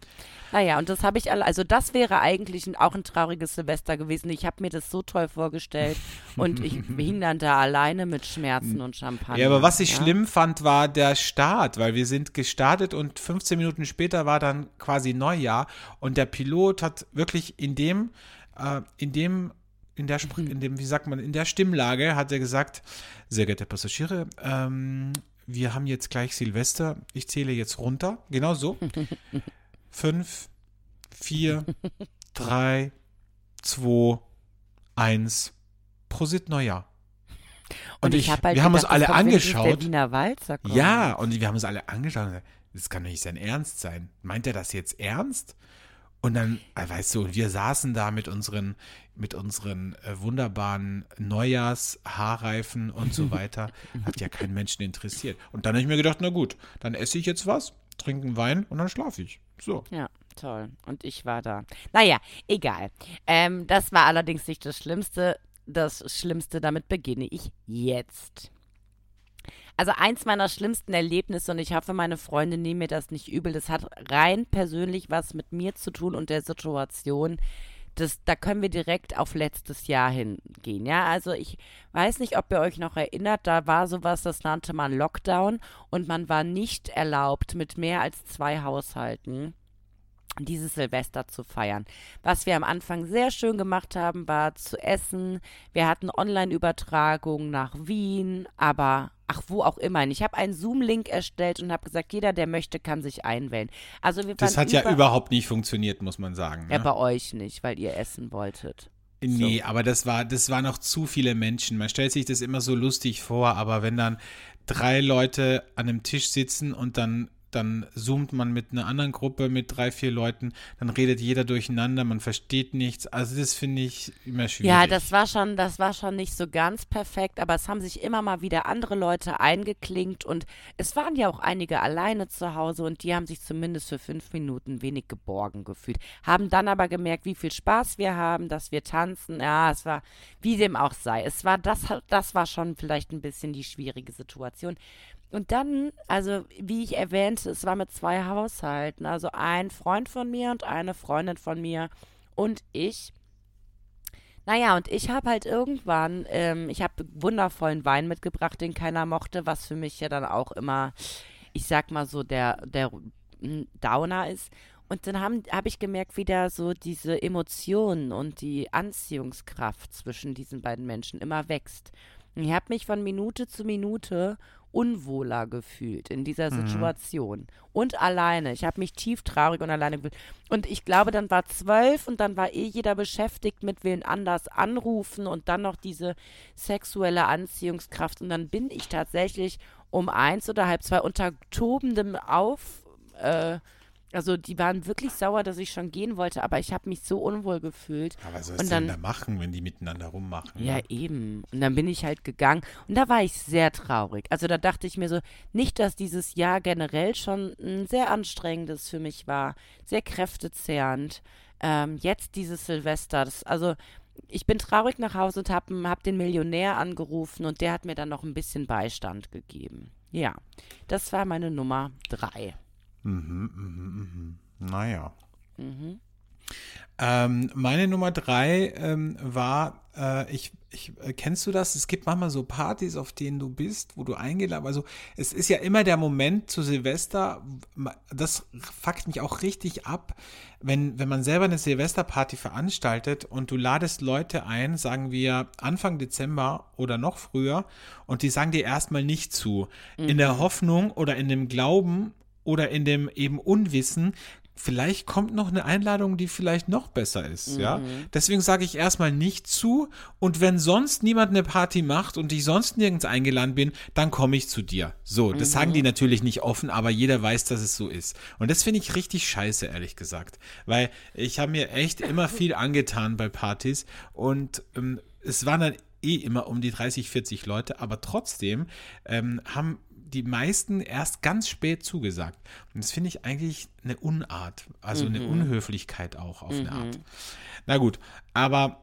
Naja, 0.51 0.77
und 0.77 0.87
das 0.87 1.03
habe 1.03 1.17
ich 1.17 1.31
alle, 1.31 1.43
also 1.43 1.63
das 1.63 1.93
wäre 1.93 2.19
eigentlich 2.21 2.67
ein, 2.67 2.75
auch 2.75 2.95
ein 2.95 3.03
trauriges 3.03 3.55
Silvester 3.55 3.97
gewesen. 3.97 4.29
Ich 4.29 4.45
habe 4.45 4.57
mir 4.61 4.69
das 4.69 4.89
so 4.89 5.01
toll 5.01 5.27
vorgestellt 5.27 5.97
und 6.37 6.63
ich 6.63 6.81
hing 6.95 7.19
dann 7.19 7.39
da 7.39 7.59
alleine 7.59 8.05
mit 8.05 8.25
Schmerzen 8.25 8.79
und 8.79 8.95
Champagner. 8.95 9.37
Ja, 9.37 9.47
aber 9.47 9.61
was 9.61 9.79
ich 9.79 9.91
ja? 9.91 9.97
schlimm 9.97 10.27
fand, 10.27 10.63
war 10.63 10.87
der 10.87 11.15
Start, 11.15 11.77
weil 11.77 11.93
wir 11.93 12.05
sind 12.05 12.33
gestartet 12.33 12.93
und 12.93 13.19
15 13.19 13.57
Minuten 13.57 13.85
später 13.85 14.25
war 14.25 14.39
dann 14.39 14.67
quasi 14.77 15.13
Neujahr 15.13 15.67
und 15.99 16.15
der 16.15 16.25
Pilot 16.25 16.81
hat 16.81 17.05
wirklich 17.11 17.55
in 17.57 17.75
dem, 17.75 18.11
äh, 18.57 18.81
in 18.97 19.11
dem, 19.11 19.51
in 19.95 20.07
der, 20.07 20.19
Spr 20.19 20.39
in 20.39 20.59
dem, 20.59 20.77
wie 20.77 20.85
sagt 20.85 21.07
man, 21.07 21.19
in 21.19 21.31
der 21.31 21.45
Stimmlage 21.45 22.15
hat 22.15 22.31
er 22.31 22.39
gesagt, 22.39 22.83
sehr 23.29 23.45
geehrte 23.45 23.65
Passagiere, 23.65 24.27
ähm, 24.41 25.13
wir 25.47 25.73
haben 25.73 25.87
jetzt 25.87 26.09
gleich 26.09 26.35
Silvester, 26.35 26.97
ich 27.13 27.27
zähle 27.27 27.51
jetzt 27.51 27.77
runter, 27.77 28.17
genau 28.29 28.53
so. 28.55 28.77
Fünf, 29.91 30.49
vier, 31.11 31.65
drei, 32.33 32.91
zwei, 33.61 34.19
eins, 34.95 35.53
Prosit 36.09 36.49
Neujahr. 36.49 36.91
Und, 38.01 38.13
ich, 38.13 38.29
habe 38.29 38.41
halt 38.43 38.55
wir 38.55 38.63
haben 38.63 38.73
uns 38.73 38.85
alle 38.85 39.09
angeschaut. 39.09 39.91
Der 39.91 40.11
Walzer. 40.11 40.59
Ja, 40.67 41.13
und 41.13 41.39
wir 41.39 41.47
haben 41.47 41.55
uns 41.55 41.63
alle 41.63 41.87
angeschaut 41.89 42.25
und 42.25 42.29
gesagt, 42.33 42.47
das 42.73 42.89
kann 42.89 43.03
doch 43.03 43.09
nicht 43.09 43.23
sein 43.23 43.37
Ernst 43.37 43.79
sein. 43.79 44.09
Meint 44.21 44.45
er 44.45 44.53
das 44.53 44.73
jetzt 44.73 44.99
ernst? 44.99 45.55
Und 46.25 46.33
dann, 46.33 46.59
äh, 46.73 46.89
weißt 46.89 47.13
du, 47.13 47.35
wir 47.35 47.51
saßen 47.51 47.93
da 47.93 48.09
mit 48.09 48.27
unseren, 48.27 48.75
mit 49.15 49.35
unseren 49.35 49.93
äh, 50.03 50.19
wunderbaren 50.19 51.05
Neujahrs-Haarreifen 51.19 52.89
und 52.89 53.13
so 53.13 53.29
weiter. 53.29 53.69
Hat 54.05 54.19
ja 54.19 54.27
keinen 54.27 54.55
Menschen 54.55 54.81
interessiert. 54.81 55.37
Und 55.51 55.67
dann 55.67 55.75
habe 55.75 55.81
ich 55.81 55.87
mir 55.87 55.97
gedacht, 55.97 56.21
na 56.21 56.29
gut, 56.29 56.57
dann 56.79 56.95
esse 56.95 57.19
ich 57.19 57.27
jetzt 57.27 57.45
was, 57.45 57.73
trinke 57.99 58.25
einen 58.25 58.37
Wein 58.37 58.65
und 58.71 58.79
dann 58.79 58.89
schlafe 58.89 59.21
ich. 59.21 59.39
So. 59.61 59.83
Ja, 59.91 60.09
toll. 60.35 60.69
Und 60.87 61.03
ich 61.03 61.25
war 61.25 61.43
da. 61.43 61.63
Naja, 61.93 62.17
egal. 62.47 62.89
Ähm, 63.27 63.67
das 63.67 63.91
war 63.91 64.07
allerdings 64.07 64.47
nicht 64.47 64.65
das 64.65 64.79
Schlimmste. 64.79 65.37
Das 65.67 66.11
Schlimmste, 66.11 66.59
damit 66.59 66.87
beginne 66.87 67.27
ich 67.27 67.51
jetzt. 67.67 68.51
Also 69.77 69.91
eins 69.95 70.25
meiner 70.25 70.47
schlimmsten 70.47 70.93
Erlebnisse, 70.93 71.51
und 71.51 71.59
ich 71.59 71.73
hoffe, 71.73 71.93
meine 71.93 72.17
Freunde 72.17 72.57
nehmen 72.57 72.79
mir 72.79 72.87
das 72.87 73.11
nicht 73.11 73.27
übel, 73.27 73.51
das 73.51 73.69
hat 73.69 73.87
rein 74.09 74.45
persönlich 74.45 75.09
was 75.09 75.33
mit 75.33 75.51
mir 75.51 75.75
zu 75.75 75.91
tun 75.91 76.15
und 76.15 76.29
der 76.29 76.41
Situation. 76.41 77.37
Das, 77.95 78.19
da 78.25 78.35
können 78.35 78.61
wir 78.61 78.69
direkt 78.69 79.17
auf 79.17 79.35
letztes 79.35 79.87
Jahr 79.87 80.09
hingehen. 80.11 80.85
Ja, 80.85 81.05
also 81.05 81.31
ich 81.31 81.57
weiß 81.93 82.19
nicht, 82.19 82.37
ob 82.37 82.51
ihr 82.51 82.59
euch 82.59 82.77
noch 82.77 82.97
erinnert, 82.97 83.41
da 83.43 83.67
war 83.67 83.87
sowas, 83.87 84.21
das 84.21 84.43
nannte 84.43 84.73
man 84.73 84.97
Lockdown 84.97 85.59
und 85.89 86.07
man 86.07 86.27
war 86.27 86.43
nicht 86.43 86.89
erlaubt 86.89 87.55
mit 87.55 87.77
mehr 87.77 88.01
als 88.01 88.25
zwei 88.25 88.61
Haushalten 88.61 89.53
dieses 90.39 90.75
Silvester 90.75 91.27
zu 91.27 91.43
feiern. 91.43 91.85
Was 92.23 92.45
wir 92.45 92.55
am 92.55 92.63
Anfang 92.63 93.05
sehr 93.05 93.31
schön 93.31 93.57
gemacht 93.57 93.95
haben, 93.95 94.27
war 94.27 94.55
zu 94.55 94.81
essen. 94.81 95.39
Wir 95.73 95.87
hatten 95.87 96.09
Online-Übertragungen 96.09 97.49
nach 97.49 97.73
Wien, 97.77 98.47
aber 98.57 99.11
ach, 99.27 99.43
wo 99.47 99.61
auch 99.61 99.77
immer. 99.77 100.05
Ich 100.07 100.21
habe 100.21 100.37
einen 100.37 100.53
Zoom-Link 100.53 101.09
erstellt 101.09 101.59
und 101.59 101.71
habe 101.71 101.85
gesagt, 101.85 102.13
jeder, 102.13 102.33
der 102.33 102.47
möchte, 102.47 102.79
kann 102.79 103.01
sich 103.01 103.25
einwählen. 103.25 103.69
Also 104.01 104.27
wir 104.27 104.35
das 104.35 104.57
hat 104.57 104.71
ja 104.71 104.89
überhaupt 104.91 105.31
nicht 105.31 105.47
funktioniert, 105.47 106.01
muss 106.01 106.19
man 106.19 106.35
sagen. 106.35 106.67
Ne? 106.67 106.73
Ja, 106.73 106.79
bei 106.79 106.93
euch 106.93 107.33
nicht, 107.33 107.63
weil 107.63 107.79
ihr 107.79 107.95
essen 107.97 108.31
wolltet. 108.31 108.89
Nee, 109.21 109.59
so. 109.59 109.65
aber 109.65 109.81
das 109.81 110.05
war, 110.05 110.25
das 110.25 110.49
waren 110.49 110.65
noch 110.65 110.77
zu 110.77 111.07
viele 111.07 111.35
Menschen. 111.35 111.77
Man 111.77 111.89
stellt 111.89 112.11
sich 112.11 112.25
das 112.25 112.41
immer 112.41 112.61
so 112.61 112.75
lustig 112.75 113.23
vor, 113.23 113.55
aber 113.55 113.81
wenn 113.81 113.97
dann 113.97 114.17
drei 114.65 115.01
Leute 115.01 115.63
an 115.75 115.87
einem 115.87 116.03
Tisch 116.03 116.29
sitzen 116.29 116.73
und 116.73 116.97
dann 116.97 117.29
dann 117.51 117.85
zoomt 117.95 118.33
man 118.33 118.51
mit 118.51 118.71
einer 118.71 118.85
anderen 118.85 119.11
Gruppe 119.11 119.49
mit 119.49 119.75
drei, 119.75 119.91
vier 119.91 120.11
Leuten, 120.11 120.53
dann 120.79 120.89
redet 120.89 121.21
jeder 121.21 121.43
durcheinander, 121.43 122.03
man 122.03 122.19
versteht 122.19 122.73
nichts. 122.73 123.07
Also 123.07 123.37
das 123.37 123.53
finde 123.53 123.83
ich 123.83 124.11
immer 124.25 124.47
schwierig. 124.47 124.71
Ja, 124.71 124.87
das 124.87 125.11
war 125.11 125.27
schon, 125.27 125.55
das 125.55 125.79
war 125.79 125.93
schon 125.93 126.15
nicht 126.15 126.35
so 126.35 126.47
ganz 126.47 126.85
perfekt, 126.85 127.39
aber 127.39 127.55
es 127.55 127.67
haben 127.67 127.81
sich 127.81 128.03
immer 128.03 128.21
mal 128.21 128.41
wieder 128.41 128.65
andere 128.65 128.95
Leute 128.95 129.39
eingeklinkt 129.39 130.25
und 130.25 130.45
es 130.77 130.95
waren 130.95 131.15
ja 131.15 131.29
auch 131.29 131.39
einige 131.39 131.81
alleine 131.81 132.27
zu 132.27 132.55
Hause 132.55 132.83
und 132.83 133.03
die 133.03 133.15
haben 133.15 133.27
sich 133.27 133.41
zumindest 133.41 133.89
für 133.89 133.99
fünf 133.99 134.33
Minuten 134.33 134.81
wenig 134.81 135.07
geborgen 135.07 135.63
gefühlt. 135.63 135.97
Haben 136.23 136.49
dann 136.49 136.67
aber 136.67 136.87
gemerkt, 136.87 137.25
wie 137.25 137.35
viel 137.35 137.51
Spaß 137.51 137.97
wir 137.97 138.15
haben, 138.15 138.49
dass 138.49 138.71
wir 138.71 138.83
tanzen. 138.83 139.39
Ja, 139.39 139.71
es 139.71 139.85
war, 139.85 140.01
wie 140.41 140.57
dem 140.57 140.75
auch 140.75 140.93
sei. 140.93 141.23
Es 141.23 141.43
war, 141.43 141.57
das, 141.57 141.81
das 142.07 142.35
war 142.35 142.45
schon 142.45 142.75
vielleicht 142.75 143.11
ein 143.11 143.21
bisschen 143.21 143.53
die 143.53 143.63
schwierige 143.63 144.11
Situation. 144.11 144.75
Und 145.35 145.51
dann, 145.51 145.91
also 146.07 146.45
wie 146.61 146.81
ich 146.81 146.95
erwähnte, 146.95 147.49
es 147.49 147.65
war 147.65 147.75
mit 147.75 147.91
zwei 147.91 148.23
Haushalten. 148.23 149.05
Also 149.05 149.27
ein 149.33 149.69
Freund 149.69 150.07
von 150.07 150.31
mir 150.31 150.49
und 150.49 150.63
eine 150.63 150.93
Freundin 150.93 151.35
von 151.35 151.59
mir 151.59 151.89
und 152.35 152.63
ich. 152.71 153.11
Naja, 154.45 154.77
und 154.77 154.87
ich 154.87 155.09
habe 155.09 155.29
halt 155.29 155.45
irgendwann, 155.45 156.25
ähm, 156.29 156.69
ich 156.69 156.81
habe 156.81 157.05
wundervollen 157.13 157.83
Wein 157.83 158.07
mitgebracht, 158.07 158.61
den 158.61 158.73
keiner 158.73 159.05
mochte, 159.05 159.45
was 159.45 159.67
für 159.67 159.75
mich 159.75 159.99
ja 159.99 160.07
dann 160.07 160.23
auch 160.23 160.53
immer, 160.53 160.93
ich 161.51 161.67
sag 161.67 161.91
mal 161.91 162.05
so, 162.05 162.23
der, 162.23 162.65
der 162.65 162.89
Downer 163.81 164.29
ist. 164.29 164.49
Und 164.87 165.05
dann 165.05 165.19
habe 165.19 165.43
hab 165.51 165.65
ich 165.65 165.79
gemerkt, 165.79 166.15
wie 166.15 166.23
da 166.23 166.49
so 166.49 166.71
diese 166.71 167.21
Emotionen 167.21 168.13
und 168.13 168.39
die 168.39 168.71
Anziehungskraft 168.71 169.93
zwischen 169.93 170.33
diesen 170.33 170.61
beiden 170.61 170.85
Menschen 170.85 171.19
immer 171.19 171.49
wächst. 171.49 171.91
Und 172.35 172.43
ich 172.43 172.53
habe 172.53 172.67
mich 172.69 172.85
von 172.85 173.03
Minute 173.03 173.47
zu 173.47 173.65
Minute 173.65 174.37
unwohler 174.75 175.47
gefühlt 175.47 176.09
in 176.09 176.25
dieser 176.25 176.51
mhm. 176.51 176.67
Situation. 176.67 177.39
Mhm. 177.39 177.47
Und 177.71 178.01
alleine. 178.01 178.51
Ich 178.51 178.65
habe 178.65 178.81
mich 178.81 178.91
tief 178.91 179.21
traurig 179.21 179.61
und 179.61 179.69
alleine 179.69 179.97
gefühlt. 179.97 180.15
Und 180.49 180.65
ich 180.65 180.83
glaube, 180.83 181.11
dann 181.11 181.31
war 181.31 181.45
zwölf 181.45 182.07
und 182.07 182.19
dann 182.19 182.35
war 182.35 182.53
eh 182.53 182.65
jeder 182.65 182.93
beschäftigt 182.93 183.63
mit 183.63 183.83
wen 183.85 184.03
anders 184.03 184.49
anrufen 184.49 185.27
und 185.27 185.47
dann 185.47 185.61
noch 185.61 185.77
diese 185.77 186.15
sexuelle 186.55 187.25
Anziehungskraft. 187.25 188.21
Und 188.21 188.29
dann 188.29 188.49
bin 188.49 188.69
ich 188.69 188.89
tatsächlich 188.89 189.59
um 189.91 190.09
eins 190.09 190.49
oder 190.49 190.67
halb 190.67 190.83
zwei 190.83 190.99
unter 190.99 191.31
tobendem 191.51 192.17
Auf. 192.17 192.83
Äh, 193.19 193.59
also 194.15 194.37
die 194.37 194.57
waren 194.57 194.85
wirklich 194.85 195.11
sauer, 195.11 195.43
dass 195.43 195.57
ich 195.57 195.71
schon 195.71 195.91
gehen 195.91 196.17
wollte, 196.17 196.43
aber 196.43 196.59
ich 196.59 196.73
habe 196.73 196.89
mich 196.89 197.01
so 197.01 197.19
unwohl 197.19 197.59
gefühlt. 197.59 198.17
Aber 198.25 198.35
was 198.35 198.47
soll 198.47 198.57
es 198.59 198.69
denn 198.69 198.87
da 198.87 198.97
machen, 198.97 199.39
wenn 199.39 199.51
die 199.51 199.61
miteinander 199.61 200.07
rummachen? 200.07 200.63
Ja, 200.63 200.75
ne? 200.75 200.83
eben. 200.89 201.43
Und 201.51 201.61
dann 201.61 201.75
bin 201.75 201.87
ich 201.87 202.05
halt 202.05 202.23
gegangen 202.23 202.61
und 202.87 202.95
da 202.95 203.09
war 203.09 203.21
ich 203.21 203.33
sehr 203.33 203.71
traurig. 203.71 204.25
Also 204.29 204.47
da 204.47 204.57
dachte 204.57 204.87
ich 204.87 204.97
mir 204.97 205.09
so, 205.09 205.19
nicht, 205.53 205.79
dass 205.79 205.95
dieses 205.95 206.35
Jahr 206.35 206.61
generell 206.61 207.15
schon 207.15 207.55
ein 207.59 207.87
sehr 207.87 208.09
anstrengendes 208.09 208.89
für 208.89 208.99
mich 208.99 209.27
war, 209.27 209.55
sehr 209.85 210.01
kräftezehrend. 210.01 211.21
Ähm, 211.59 211.97
jetzt 211.97 212.35
dieses 212.35 212.65
Silvester, 212.65 213.25
das, 213.25 213.43
also 213.43 213.75
ich 214.27 214.45
bin 214.45 214.57
traurig 214.57 214.97
nach 214.99 215.13
Hause 215.13 215.39
und 215.39 215.49
habe 215.49 215.87
hab 215.87 216.03
den 216.03 216.17
Millionär 216.17 216.77
angerufen 216.77 217.45
und 217.45 217.61
der 217.61 217.73
hat 217.73 217.85
mir 217.85 217.95
dann 217.95 218.09
noch 218.09 218.23
ein 218.23 218.33
bisschen 218.33 218.65
Beistand 218.67 219.31
gegeben. 219.31 219.91
Ja, 220.11 220.35
das 220.87 221.11
war 221.11 221.25
meine 221.25 221.51
Nummer 221.51 221.91
drei. 222.09 222.55
Mhm, 223.05 223.51
mhm, 223.55 224.37
mhm. 224.59 224.67
Naja. 224.67 225.13
Mhm. 225.57 225.99
Ähm, 226.97 227.51
meine 227.53 227.87
Nummer 227.87 228.11
drei 228.11 228.73
ähm, 228.77 229.17
war, 229.21 229.81
äh, 229.97 230.31
ich, 230.33 230.53
ich 230.71 230.93
äh, 231.01 231.11
kennst 231.11 231.45
du 231.45 231.51
das? 231.51 231.75
Es 231.75 231.87
gibt 231.87 232.05
manchmal 232.05 232.29
so 232.29 232.43
Partys, 232.43 232.95
auf 232.95 233.11
denen 233.11 233.37
du 233.37 233.49
bist, 233.49 233.97
wo 233.97 234.05
du 234.05 234.13
eingeladen 234.13 234.65
Also 234.65 234.85
es 235.17 235.33
ist 235.33 235.49
ja 235.49 235.57
immer 235.57 235.83
der 235.83 235.97
Moment 235.97 236.49
zu 236.49 236.63
Silvester, 236.63 237.43
das 238.13 238.45
fuckt 238.81 239.07
mich 239.07 239.19
auch 239.19 239.41
richtig 239.41 239.85
ab, 239.85 240.15
wenn, 240.61 240.97
wenn 240.97 241.09
man 241.09 241.21
selber 241.21 241.45
eine 241.45 241.57
Silvesterparty 241.57 242.37
veranstaltet 242.37 243.25
und 243.25 243.51
du 243.51 243.57
ladest 243.57 243.99
Leute 243.99 244.45
ein, 244.45 244.77
sagen 244.77 245.11
wir 245.11 245.49
Anfang 245.57 245.97
Dezember 245.97 246.71
oder 246.77 246.97
noch 246.97 247.17
früher, 247.17 247.65
und 248.05 248.21
die 248.21 248.29
sagen 248.29 248.51
dir 248.51 248.63
erstmal 248.63 249.03
nicht 249.03 249.33
zu. 249.33 249.67
Mhm. 249.97 250.09
In 250.09 250.17
der 250.17 250.35
mhm. 250.35 250.39
Hoffnung 250.39 250.91
oder 250.91 251.17
in 251.17 251.27
dem 251.27 251.49
Glauben, 251.49 252.13
oder 252.45 252.69
in 252.69 252.85
dem 252.85 253.09
eben 253.13 253.39
Unwissen, 253.39 254.13
vielleicht 254.55 255.05
kommt 255.05 255.35
noch 255.35 255.49
eine 255.49 255.65
Einladung, 255.65 256.17
die 256.17 256.27
vielleicht 256.27 256.69
noch 256.69 256.87
besser 256.87 257.27
ist, 257.27 257.55
mhm. 257.55 257.59
ja. 257.59 257.81
Deswegen 258.13 258.41
sage 258.41 258.63
ich 258.63 258.75
erstmal 258.75 259.11
nicht 259.11 259.47
zu 259.47 259.89
und 260.19 260.39
wenn 260.39 260.57
sonst 260.57 261.03
niemand 261.03 261.31
eine 261.31 261.43
Party 261.43 261.81
macht 261.81 262.17
und 262.17 262.31
ich 262.31 262.45
sonst 262.45 262.77
nirgends 262.77 263.05
eingeladen 263.05 263.53
bin, 263.53 263.73
dann 263.93 264.11
komme 264.11 264.37
ich 264.37 264.47
zu 264.47 264.61
dir. 264.61 264.93
So, 265.03 265.33
das 265.33 265.49
mhm. 265.49 265.53
sagen 265.53 265.73
die 265.73 265.83
natürlich 265.83 266.23
nicht 266.23 266.41
offen, 266.41 266.69
aber 266.69 266.89
jeder 266.89 267.21
weiß, 267.21 267.43
dass 267.45 267.61
es 267.61 267.75
so 267.75 267.89
ist. 267.89 268.17
Und 268.39 268.49
das 268.49 268.63
finde 268.63 268.79
ich 268.79 268.95
richtig 268.95 269.27
scheiße, 269.27 269.65
ehrlich 269.65 269.95
gesagt, 269.95 270.39
weil 270.65 270.89
ich 271.13 271.39
habe 271.39 271.51
mir 271.51 271.71
echt 271.71 271.99
immer 271.99 272.29
viel 272.29 272.53
angetan 272.55 273.17
bei 273.17 273.27
Partys 273.27 273.85
und 274.13 274.63
ähm, 274.75 275.01
es 275.21 275.45
waren 275.45 275.59
dann 275.59 275.73
eh 276.01 276.15
immer 276.15 276.47
um 276.47 276.61
die 276.61 276.71
30, 276.71 277.09
40 277.09 277.45
Leute, 277.45 277.79
aber 277.79 277.99
trotzdem 277.99 278.67
ähm, 279.05 279.41
haben 279.45 279.79
die 280.05 280.23
meisten 280.23 280.81
erst 280.81 281.21
ganz 281.21 281.47
spät 281.47 281.83
zugesagt. 281.83 282.39
Und 282.73 282.83
das 282.83 282.91
finde 282.91 283.09
ich 283.09 283.25
eigentlich 283.25 283.67
eine 283.83 283.97
Unart, 283.97 284.67
also 284.81 285.07
mhm. 285.07 285.15
eine 285.15 285.27
Unhöflichkeit 285.27 286.15
auch 286.15 286.41
auf 286.41 286.53
mhm. 286.53 286.59
eine 286.59 286.71
Art. 286.71 286.99
Na 287.65 287.77
gut, 287.77 287.99
aber 288.33 288.81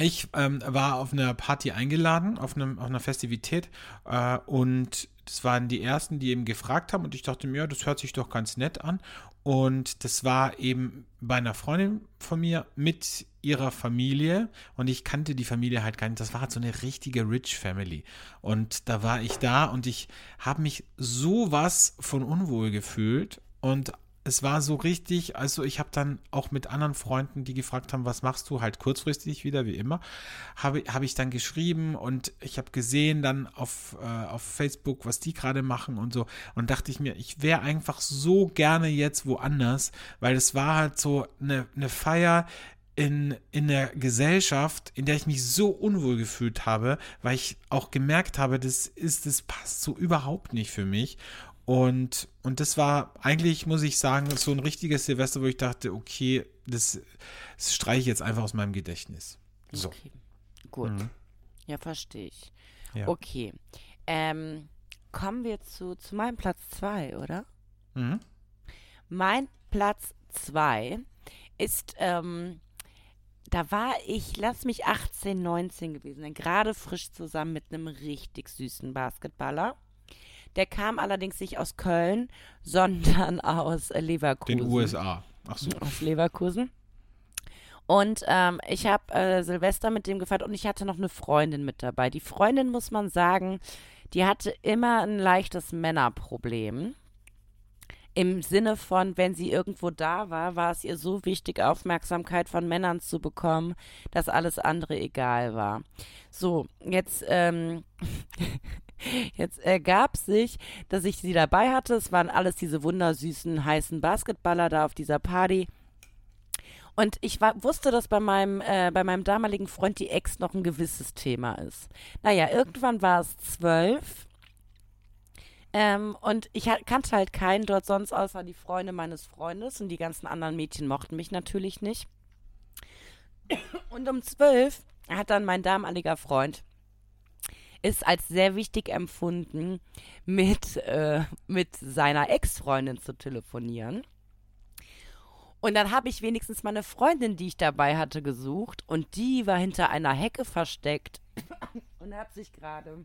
ich 0.00 0.28
ähm, 0.34 0.62
war 0.64 0.94
auf 0.94 1.12
einer 1.12 1.34
Party 1.34 1.72
eingeladen, 1.72 2.38
auf, 2.38 2.54
einem, 2.54 2.78
auf 2.78 2.86
einer 2.86 3.00
Festivität 3.00 3.68
äh, 4.04 4.38
und 4.46 5.08
das 5.28 5.44
waren 5.44 5.68
die 5.68 5.82
ersten, 5.82 6.18
die 6.18 6.30
eben 6.30 6.44
gefragt 6.46 6.92
haben 6.92 7.04
und 7.04 7.14
ich 7.14 7.22
dachte 7.22 7.46
mir, 7.46 7.58
ja, 7.58 7.66
das 7.66 7.84
hört 7.84 7.98
sich 7.98 8.14
doch 8.14 8.30
ganz 8.30 8.56
nett 8.56 8.82
an. 8.82 9.00
Und 9.42 10.04
das 10.04 10.24
war 10.24 10.58
eben 10.58 11.06
bei 11.20 11.36
einer 11.36 11.54
Freundin 11.54 12.02
von 12.18 12.40
mir 12.40 12.66
mit 12.76 13.26
ihrer 13.42 13.70
Familie 13.70 14.48
und 14.76 14.88
ich 14.88 15.04
kannte 15.04 15.34
die 15.34 15.44
Familie 15.44 15.82
halt 15.82 15.98
gar 15.98 16.08
nicht. 16.08 16.20
Das 16.20 16.32
war 16.32 16.40
halt 16.40 16.50
so 16.50 16.60
eine 16.60 16.82
richtige 16.82 17.28
Rich 17.28 17.58
Family. 17.58 18.04
Und 18.40 18.88
da 18.88 19.02
war 19.02 19.20
ich 19.20 19.38
da 19.38 19.64
und 19.64 19.86
ich 19.86 20.08
habe 20.38 20.62
mich 20.62 20.84
sowas 20.96 21.94
von 22.00 22.22
unwohl 22.22 22.70
gefühlt 22.70 23.40
und 23.60 23.92
es 24.28 24.42
war 24.42 24.62
so 24.62 24.76
richtig, 24.76 25.36
also 25.36 25.64
ich 25.64 25.78
habe 25.78 25.88
dann 25.90 26.20
auch 26.30 26.50
mit 26.50 26.68
anderen 26.68 26.94
Freunden, 26.94 27.44
die 27.44 27.54
gefragt 27.54 27.92
haben, 27.92 28.04
was 28.04 28.22
machst 28.22 28.48
du, 28.50 28.60
halt 28.60 28.78
kurzfristig 28.78 29.44
wieder, 29.44 29.66
wie 29.66 29.76
immer, 29.76 30.00
habe 30.54 30.84
hab 30.86 31.02
ich 31.02 31.14
dann 31.14 31.30
geschrieben 31.30 31.94
und 31.94 32.32
ich 32.40 32.58
habe 32.58 32.70
gesehen 32.70 33.22
dann 33.22 33.46
auf, 33.48 33.96
äh, 34.00 34.04
auf 34.04 34.42
Facebook, 34.42 35.06
was 35.06 35.18
die 35.18 35.32
gerade 35.32 35.62
machen 35.62 35.98
und 35.98 36.12
so 36.12 36.26
und 36.54 36.70
dachte 36.70 36.90
ich 36.90 37.00
mir, 37.00 37.16
ich 37.16 37.42
wäre 37.42 37.62
einfach 37.62 38.00
so 38.00 38.46
gerne 38.46 38.88
jetzt 38.88 39.26
woanders, 39.26 39.90
weil 40.20 40.36
es 40.36 40.54
war 40.54 40.76
halt 40.76 40.98
so 40.98 41.26
eine, 41.40 41.66
eine 41.74 41.88
Feier, 41.88 42.46
in, 42.98 43.36
in 43.52 43.68
der 43.68 43.94
Gesellschaft, 43.94 44.90
in 44.96 45.04
der 45.04 45.14
ich 45.14 45.28
mich 45.28 45.46
so 45.46 45.68
unwohl 45.68 46.16
gefühlt 46.16 46.66
habe, 46.66 46.98
weil 47.22 47.36
ich 47.36 47.56
auch 47.70 47.92
gemerkt 47.92 48.38
habe, 48.38 48.58
das 48.58 48.88
ist, 48.88 49.24
das 49.24 49.42
passt 49.42 49.82
so 49.82 49.96
überhaupt 49.96 50.52
nicht 50.52 50.72
für 50.72 50.84
mich. 50.84 51.16
Und, 51.68 52.28
und 52.42 52.60
das 52.60 52.78
war 52.78 53.12
eigentlich, 53.20 53.66
muss 53.66 53.82
ich 53.82 53.98
sagen, 53.98 54.34
so 54.34 54.52
ein 54.52 54.58
richtiges 54.58 55.04
Silvester, 55.04 55.42
wo 55.42 55.44
ich 55.44 55.58
dachte, 55.58 55.92
okay, 55.92 56.46
das, 56.66 56.98
das 57.58 57.74
streiche 57.74 58.00
ich 58.00 58.06
jetzt 58.06 58.22
einfach 58.22 58.42
aus 58.42 58.54
meinem 58.54 58.72
Gedächtnis. 58.72 59.38
So. 59.70 59.88
Okay, 59.88 60.10
gut. 60.70 60.92
Mhm. 60.92 61.10
Ja, 61.66 61.76
verstehe 61.76 62.28
ich. 62.28 62.54
Ja. 62.94 63.06
Okay. 63.08 63.52
Ähm, 64.06 64.70
kommen 65.12 65.44
wir 65.44 65.60
zu, 65.60 65.94
zu 65.94 66.14
meinem 66.14 66.36
Platz 66.38 66.58
2, 66.70 67.18
oder? 67.18 67.44
Mhm. 67.92 68.20
Mein 69.10 69.48
Platz 69.70 70.14
2 70.30 71.00
ist, 71.58 71.96
ähm, 71.98 72.62
da 73.50 73.70
war 73.70 73.92
ich, 74.06 74.38
lass 74.38 74.64
mich 74.64 74.86
18, 74.86 75.42
19 75.42 75.92
gewesen, 75.92 76.32
gerade 76.32 76.72
frisch 76.72 77.12
zusammen 77.12 77.52
mit 77.52 77.64
einem 77.70 77.88
richtig 77.88 78.48
süßen 78.48 78.94
Basketballer. 78.94 79.76
Der 80.58 80.66
kam 80.66 80.98
allerdings 80.98 81.38
nicht 81.40 81.56
aus 81.56 81.76
Köln, 81.76 82.28
sondern 82.62 83.40
aus 83.40 83.90
Leverkusen. 83.90 84.58
Den 84.58 84.66
USA. 84.66 85.24
Ach 85.46 85.56
so. 85.56 85.70
Aus 85.80 86.00
Leverkusen. 86.02 86.70
Und 87.86 88.22
ähm, 88.26 88.60
ich 88.68 88.86
habe 88.86 89.14
äh, 89.14 89.42
Silvester 89.42 89.88
mit 89.88 90.06
dem 90.06 90.18
gefeiert 90.18 90.42
und 90.42 90.52
ich 90.52 90.66
hatte 90.66 90.84
noch 90.84 90.98
eine 90.98 91.08
Freundin 91.08 91.64
mit 91.64 91.82
dabei. 91.82 92.10
Die 92.10 92.20
Freundin, 92.20 92.70
muss 92.70 92.90
man 92.90 93.08
sagen, 93.08 93.60
die 94.12 94.26
hatte 94.26 94.52
immer 94.60 95.02
ein 95.02 95.18
leichtes 95.18 95.72
Männerproblem. 95.72 96.94
Im 98.14 98.42
Sinne 98.42 98.76
von, 98.76 99.16
wenn 99.16 99.34
sie 99.34 99.52
irgendwo 99.52 99.90
da 99.90 100.28
war, 100.28 100.56
war 100.56 100.72
es 100.72 100.82
ihr 100.82 100.98
so 100.98 101.24
wichtig, 101.24 101.62
Aufmerksamkeit 101.62 102.48
von 102.48 102.66
Männern 102.66 103.00
zu 103.00 103.20
bekommen, 103.20 103.74
dass 104.10 104.28
alles 104.28 104.58
andere 104.58 104.98
egal 104.98 105.54
war. 105.54 105.82
So, 106.30 106.66
jetzt, 106.80 107.24
ähm, 107.28 107.84
jetzt 109.34 109.58
ergab 109.58 110.16
sich, 110.16 110.58
dass 110.88 111.04
ich 111.04 111.18
sie 111.18 111.32
dabei 111.32 111.70
hatte. 111.70 111.94
Es 111.94 112.12
waren 112.12 112.30
alles 112.30 112.56
diese 112.56 112.82
wundersüßen, 112.82 113.64
heißen 113.64 114.00
Basketballer 114.00 114.68
da 114.68 114.84
auf 114.84 114.94
dieser 114.94 115.18
Party. 115.18 115.66
Und 116.96 117.16
ich 117.20 117.40
war, 117.40 117.62
wusste, 117.62 117.92
dass 117.92 118.08
bei 118.08 118.18
meinem, 118.18 118.60
äh, 118.60 118.90
bei 118.92 119.04
meinem 119.04 119.22
damaligen 119.22 119.68
Freund 119.68 120.00
die 120.00 120.10
Ex 120.10 120.40
noch 120.40 120.52
ein 120.54 120.64
gewisses 120.64 121.14
Thema 121.14 121.54
ist. 121.54 121.88
Naja, 122.24 122.50
irgendwann 122.50 123.02
war 123.02 123.20
es 123.20 123.36
zwölf. 123.36 124.26
Ähm, 125.72 126.16
und 126.20 126.50
ich 126.54 126.68
kannte 126.86 127.14
halt 127.14 127.32
keinen 127.32 127.66
dort 127.66 127.86
sonst 127.86 128.12
außer 128.12 128.42
die 128.42 128.54
Freunde 128.54 128.92
meines 128.92 129.26
Freundes 129.26 129.80
und 129.80 129.90
die 129.90 129.96
ganzen 129.96 130.26
anderen 130.26 130.56
Mädchen 130.56 130.88
mochten 130.88 131.14
mich 131.14 131.30
natürlich 131.30 131.82
nicht. 131.82 132.08
Und 133.90 134.08
um 134.08 134.20
zwölf 134.22 134.82
hat 135.08 135.30
dann 135.30 135.44
mein 135.44 135.62
damaliger 135.62 136.16
Freund 136.16 136.64
ist 137.82 138.06
als 138.06 138.28
sehr 138.28 138.54
wichtig 138.56 138.88
empfunden, 138.88 139.80
mit, 140.26 140.76
äh, 140.78 141.24
mit 141.46 141.76
seiner 141.76 142.30
Ex-Freundin 142.30 143.00
zu 143.00 143.12
telefonieren. 143.12 144.04
Und 145.60 145.74
dann 145.74 145.90
habe 145.90 146.08
ich 146.08 146.22
wenigstens 146.22 146.62
meine 146.62 146.82
Freundin, 146.82 147.36
die 147.36 147.48
ich 147.48 147.56
dabei 147.56 147.96
hatte, 147.96 148.22
gesucht. 148.22 148.84
Und 148.86 149.16
die 149.16 149.46
war 149.46 149.58
hinter 149.58 149.90
einer 149.90 150.12
Hecke 150.12 150.44
versteckt 150.44 151.20
und 151.98 152.14
hat 152.14 152.32
sich 152.32 152.52
gerade 152.52 153.04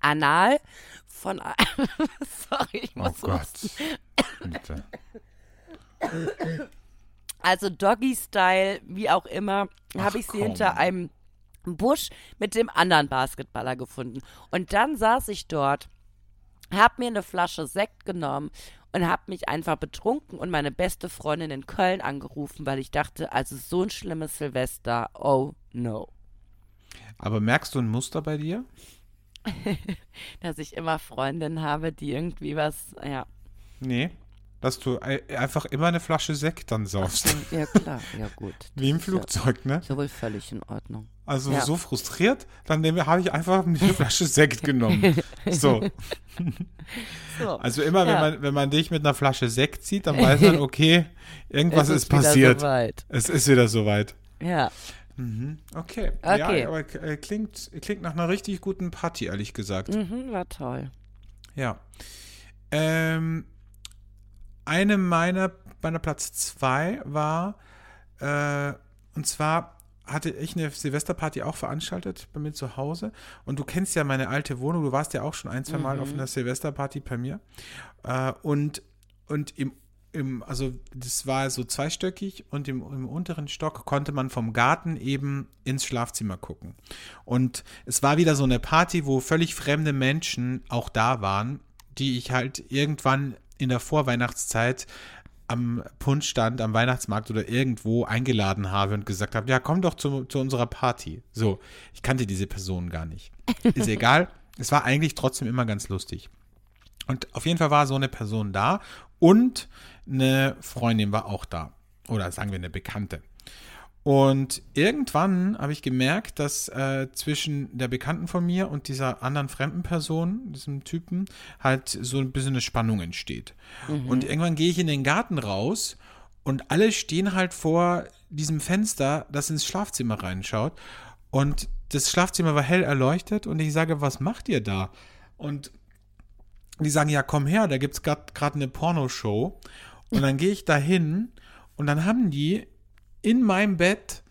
anal 0.00 0.60
von. 1.06 1.40
Sorry, 2.50 2.78
ich 2.82 2.96
muss 2.96 3.24
oh 3.24 3.28
Gott. 3.28 3.48
Bitte. 4.44 4.84
Also 7.40 7.68
Doggy-Style, 7.68 8.80
wie 8.86 9.10
auch 9.10 9.26
immer, 9.26 9.68
habe 9.98 10.18
ich 10.18 10.26
sie 10.28 10.42
hinter 10.42 10.78
einem 10.78 11.10
Busch 11.64 12.10
mit 12.38 12.54
dem 12.54 12.70
anderen 12.70 13.08
Basketballer 13.08 13.76
gefunden. 13.76 14.20
Und 14.50 14.72
dann 14.72 14.96
saß 14.96 15.28
ich 15.28 15.46
dort, 15.46 15.88
habe 16.72 16.94
mir 16.98 17.08
eine 17.08 17.22
Flasche 17.22 17.66
Sekt 17.66 18.04
genommen 18.04 18.50
und 18.92 19.06
habe 19.06 19.22
mich 19.26 19.48
einfach 19.48 19.76
betrunken 19.76 20.38
und 20.38 20.50
meine 20.50 20.70
beste 20.70 21.08
Freundin 21.08 21.50
in 21.50 21.66
Köln 21.66 22.00
angerufen, 22.00 22.64
weil 22.64 22.78
ich 22.78 22.90
dachte, 22.90 23.32
also 23.32 23.56
so 23.56 23.82
ein 23.82 23.90
schlimmes 23.90 24.38
Silvester, 24.38 25.10
oh 25.14 25.52
no. 25.72 26.08
Aber 27.18 27.40
merkst 27.40 27.74
du 27.74 27.80
ein 27.80 27.88
Muster 27.88 28.22
bei 28.22 28.36
dir? 28.36 28.64
Dass 30.40 30.58
ich 30.58 30.76
immer 30.76 30.98
Freundinnen 30.98 31.60
habe, 31.60 31.92
die 31.92 32.12
irgendwie 32.12 32.56
was, 32.56 32.94
ja. 33.04 33.26
Nee. 33.80 34.10
Dass 34.64 34.78
du 34.78 34.98
einfach 34.98 35.66
immer 35.66 35.88
eine 35.88 36.00
Flasche 36.00 36.34
Sekt 36.34 36.70
dann 36.70 36.86
saufst. 36.86 37.36
Ja, 37.50 37.66
klar, 37.66 38.00
ja 38.18 38.30
gut. 38.34 38.54
Wie 38.74 38.88
im 38.88 38.98
Flugzeug, 38.98 39.66
ne? 39.66 39.82
So 39.86 39.94
wohl 39.98 40.08
völlig 40.08 40.50
in 40.52 40.62
Ordnung. 40.62 41.06
Also 41.26 41.52
Ja. 41.52 41.60
so 41.60 41.76
frustriert, 41.76 42.46
dann 42.64 42.82
habe 43.04 43.20
ich 43.20 43.30
einfach 43.30 43.66
eine 43.66 43.76
Flasche 43.94 44.24
Sekt 44.24 44.62
genommen. 44.62 45.16
So. 45.50 45.82
So. 47.38 47.58
Also 47.58 47.82
immer, 47.82 48.06
wenn, 48.06 48.14
Ja. 48.14 48.20
man, 48.20 48.42
wenn 48.42 48.54
man 48.54 48.70
dich 48.70 48.90
mit 48.90 49.04
einer 49.04 49.12
Flasche 49.12 49.48
Sekt 49.50 49.84
sieht, 49.84 50.06
dann 50.06 50.16
weiß 50.18 50.40
man, 50.42 50.60
okay, 50.60 51.04
irgendwas 51.50 51.88
Es 51.90 52.04
ist, 52.04 52.12
wieder 52.12 52.22
passiert. 52.22 52.60
soweit. 52.60 53.04
Es 53.08 53.28
ist 53.28 53.48
wieder 53.48 53.68
soweit. 53.68 54.14
Ja. 54.40 54.70
Mhm. 55.16 55.58
Okay. 55.74 56.12
Okay. 56.22 56.60
Ja, 56.62 56.68
aber 56.68 56.80
äh, 57.02 57.16
klingt, 57.18 57.70
klingt 57.82 58.00
nach 58.02 58.12
einer 58.12 58.28
richtig 58.28 58.60
guten 58.60 58.90
Party, 58.90 59.26
ehrlich 59.26 59.52
gesagt. 59.52 59.88
Mhm, 59.94 60.30
war 60.32 60.48
toll. 60.48 60.90
Ja. 61.54 61.78
Ähm, 62.70 63.44
eine 64.64 64.98
meiner, 64.98 65.52
meiner 65.82 65.98
Platz 65.98 66.32
zwei 66.32 67.00
war, 67.04 67.58
äh, 68.20 68.72
und 69.14 69.26
zwar 69.26 69.74
hatte 70.06 70.30
ich 70.30 70.56
eine 70.56 70.70
Silvesterparty 70.70 71.42
auch 71.42 71.56
veranstaltet 71.56 72.28
bei 72.32 72.40
mir 72.40 72.52
zu 72.52 72.76
Hause. 72.76 73.12
Und 73.44 73.58
du 73.58 73.64
kennst 73.64 73.94
ja 73.94 74.04
meine 74.04 74.28
alte 74.28 74.60
Wohnung. 74.60 74.84
Du 74.84 74.92
warst 74.92 75.14
ja 75.14 75.22
auch 75.22 75.34
schon 75.34 75.50
ein, 75.50 75.64
zwei 75.64 75.78
Mal 75.78 75.98
auf 75.98 76.12
einer 76.12 76.26
Silvesterparty 76.26 77.00
bei 77.00 77.16
mir. 77.16 77.40
Äh, 78.02 78.32
und, 78.42 78.82
und 79.28 79.58
im, 79.58 79.72
im, 80.12 80.42
also 80.42 80.72
das 80.94 81.26
war 81.26 81.48
so 81.48 81.64
zweistöckig 81.64 82.44
und 82.50 82.68
im, 82.68 82.82
im 82.82 83.08
unteren 83.08 83.48
Stock 83.48 83.86
konnte 83.86 84.12
man 84.12 84.28
vom 84.28 84.52
Garten 84.52 84.96
eben 84.96 85.48
ins 85.64 85.86
Schlafzimmer 85.86 86.36
gucken. 86.36 86.74
Und 87.24 87.64
es 87.86 88.02
war 88.02 88.18
wieder 88.18 88.34
so 88.34 88.44
eine 88.44 88.60
Party, 88.60 89.06
wo 89.06 89.20
völlig 89.20 89.54
fremde 89.54 89.94
Menschen 89.94 90.64
auch 90.68 90.90
da 90.90 91.22
waren, 91.22 91.60
die 91.96 92.18
ich 92.18 92.30
halt 92.30 92.62
irgendwann 92.70 93.36
in 93.58 93.68
der 93.68 93.80
Vorweihnachtszeit 93.80 94.86
am 95.46 95.82
Punschstand, 95.98 96.60
am 96.60 96.72
Weihnachtsmarkt 96.72 97.30
oder 97.30 97.48
irgendwo 97.48 98.04
eingeladen 98.04 98.70
habe 98.70 98.94
und 98.94 99.06
gesagt 99.06 99.34
habe, 99.34 99.50
ja, 99.50 99.58
komm 99.58 99.82
doch 99.82 99.94
zu, 99.94 100.24
zu 100.24 100.38
unserer 100.38 100.66
Party. 100.66 101.22
So, 101.32 101.60
ich 101.92 102.02
kannte 102.02 102.26
diese 102.26 102.46
Person 102.46 102.88
gar 102.88 103.04
nicht. 103.04 103.30
Ist 103.62 103.88
egal. 103.88 104.28
Es 104.58 104.72
war 104.72 104.84
eigentlich 104.84 105.14
trotzdem 105.14 105.48
immer 105.48 105.66
ganz 105.66 105.88
lustig. 105.88 106.30
Und 107.06 107.34
auf 107.34 107.44
jeden 107.44 107.58
Fall 107.58 107.70
war 107.70 107.86
so 107.86 107.94
eine 107.94 108.08
Person 108.08 108.52
da 108.52 108.80
und 109.18 109.68
eine 110.10 110.56
Freundin 110.60 111.12
war 111.12 111.26
auch 111.26 111.44
da. 111.44 111.72
Oder 112.08 112.30
sagen 112.32 112.50
wir 112.50 112.56
eine 112.56 112.70
Bekannte. 112.70 113.22
Und 114.04 114.60
irgendwann 114.74 115.56
habe 115.58 115.72
ich 115.72 115.80
gemerkt, 115.80 116.38
dass 116.38 116.68
äh, 116.68 117.08
zwischen 117.12 117.76
der 117.76 117.88
Bekannten 117.88 118.28
von 118.28 118.44
mir 118.44 118.70
und 118.70 118.88
dieser 118.88 119.22
anderen 119.22 119.48
fremden 119.48 119.82
Person, 119.82 120.52
diesem 120.52 120.84
Typen, 120.84 121.24
halt 121.58 121.88
so 121.88 122.18
ein 122.18 122.30
bisschen 122.30 122.52
eine 122.52 122.60
Spannung 122.60 123.00
entsteht. 123.00 123.54
Und 124.10 124.24
irgendwann 124.24 124.56
gehe 124.56 124.68
ich 124.68 124.78
in 124.78 124.86
den 124.88 125.04
Garten 125.04 125.38
raus 125.38 125.96
und 126.42 126.70
alle 126.70 126.92
stehen 126.92 127.32
halt 127.32 127.54
vor 127.54 128.04
diesem 128.28 128.60
Fenster, 128.60 129.26
das 129.32 129.48
ins 129.48 129.64
Schlafzimmer 129.64 130.22
reinschaut. 130.22 130.78
Und 131.30 131.70
das 131.88 132.10
Schlafzimmer 132.10 132.54
war 132.54 132.62
hell 132.62 132.82
erleuchtet 132.82 133.46
und 133.46 133.58
ich 133.58 133.72
sage, 133.72 134.02
was 134.02 134.20
macht 134.20 134.50
ihr 134.50 134.60
da? 134.60 134.90
Und 135.38 135.72
die 136.78 136.90
sagen, 136.90 137.08
ja, 137.08 137.22
komm 137.22 137.46
her, 137.46 137.68
da 137.68 137.78
gibt 137.78 137.94
es 137.94 138.02
gerade 138.02 138.54
eine 138.54 138.68
Pornoshow. 138.68 139.58
Und 140.10 140.20
dann 140.20 140.36
gehe 140.36 140.50
ich 140.50 140.66
da 140.66 140.76
hin 140.76 141.32
und 141.76 141.86
dann 141.86 142.04
haben 142.04 142.30
die 142.30 142.66
in 143.24 143.42
meinem 143.42 143.76
Bett 143.76 144.22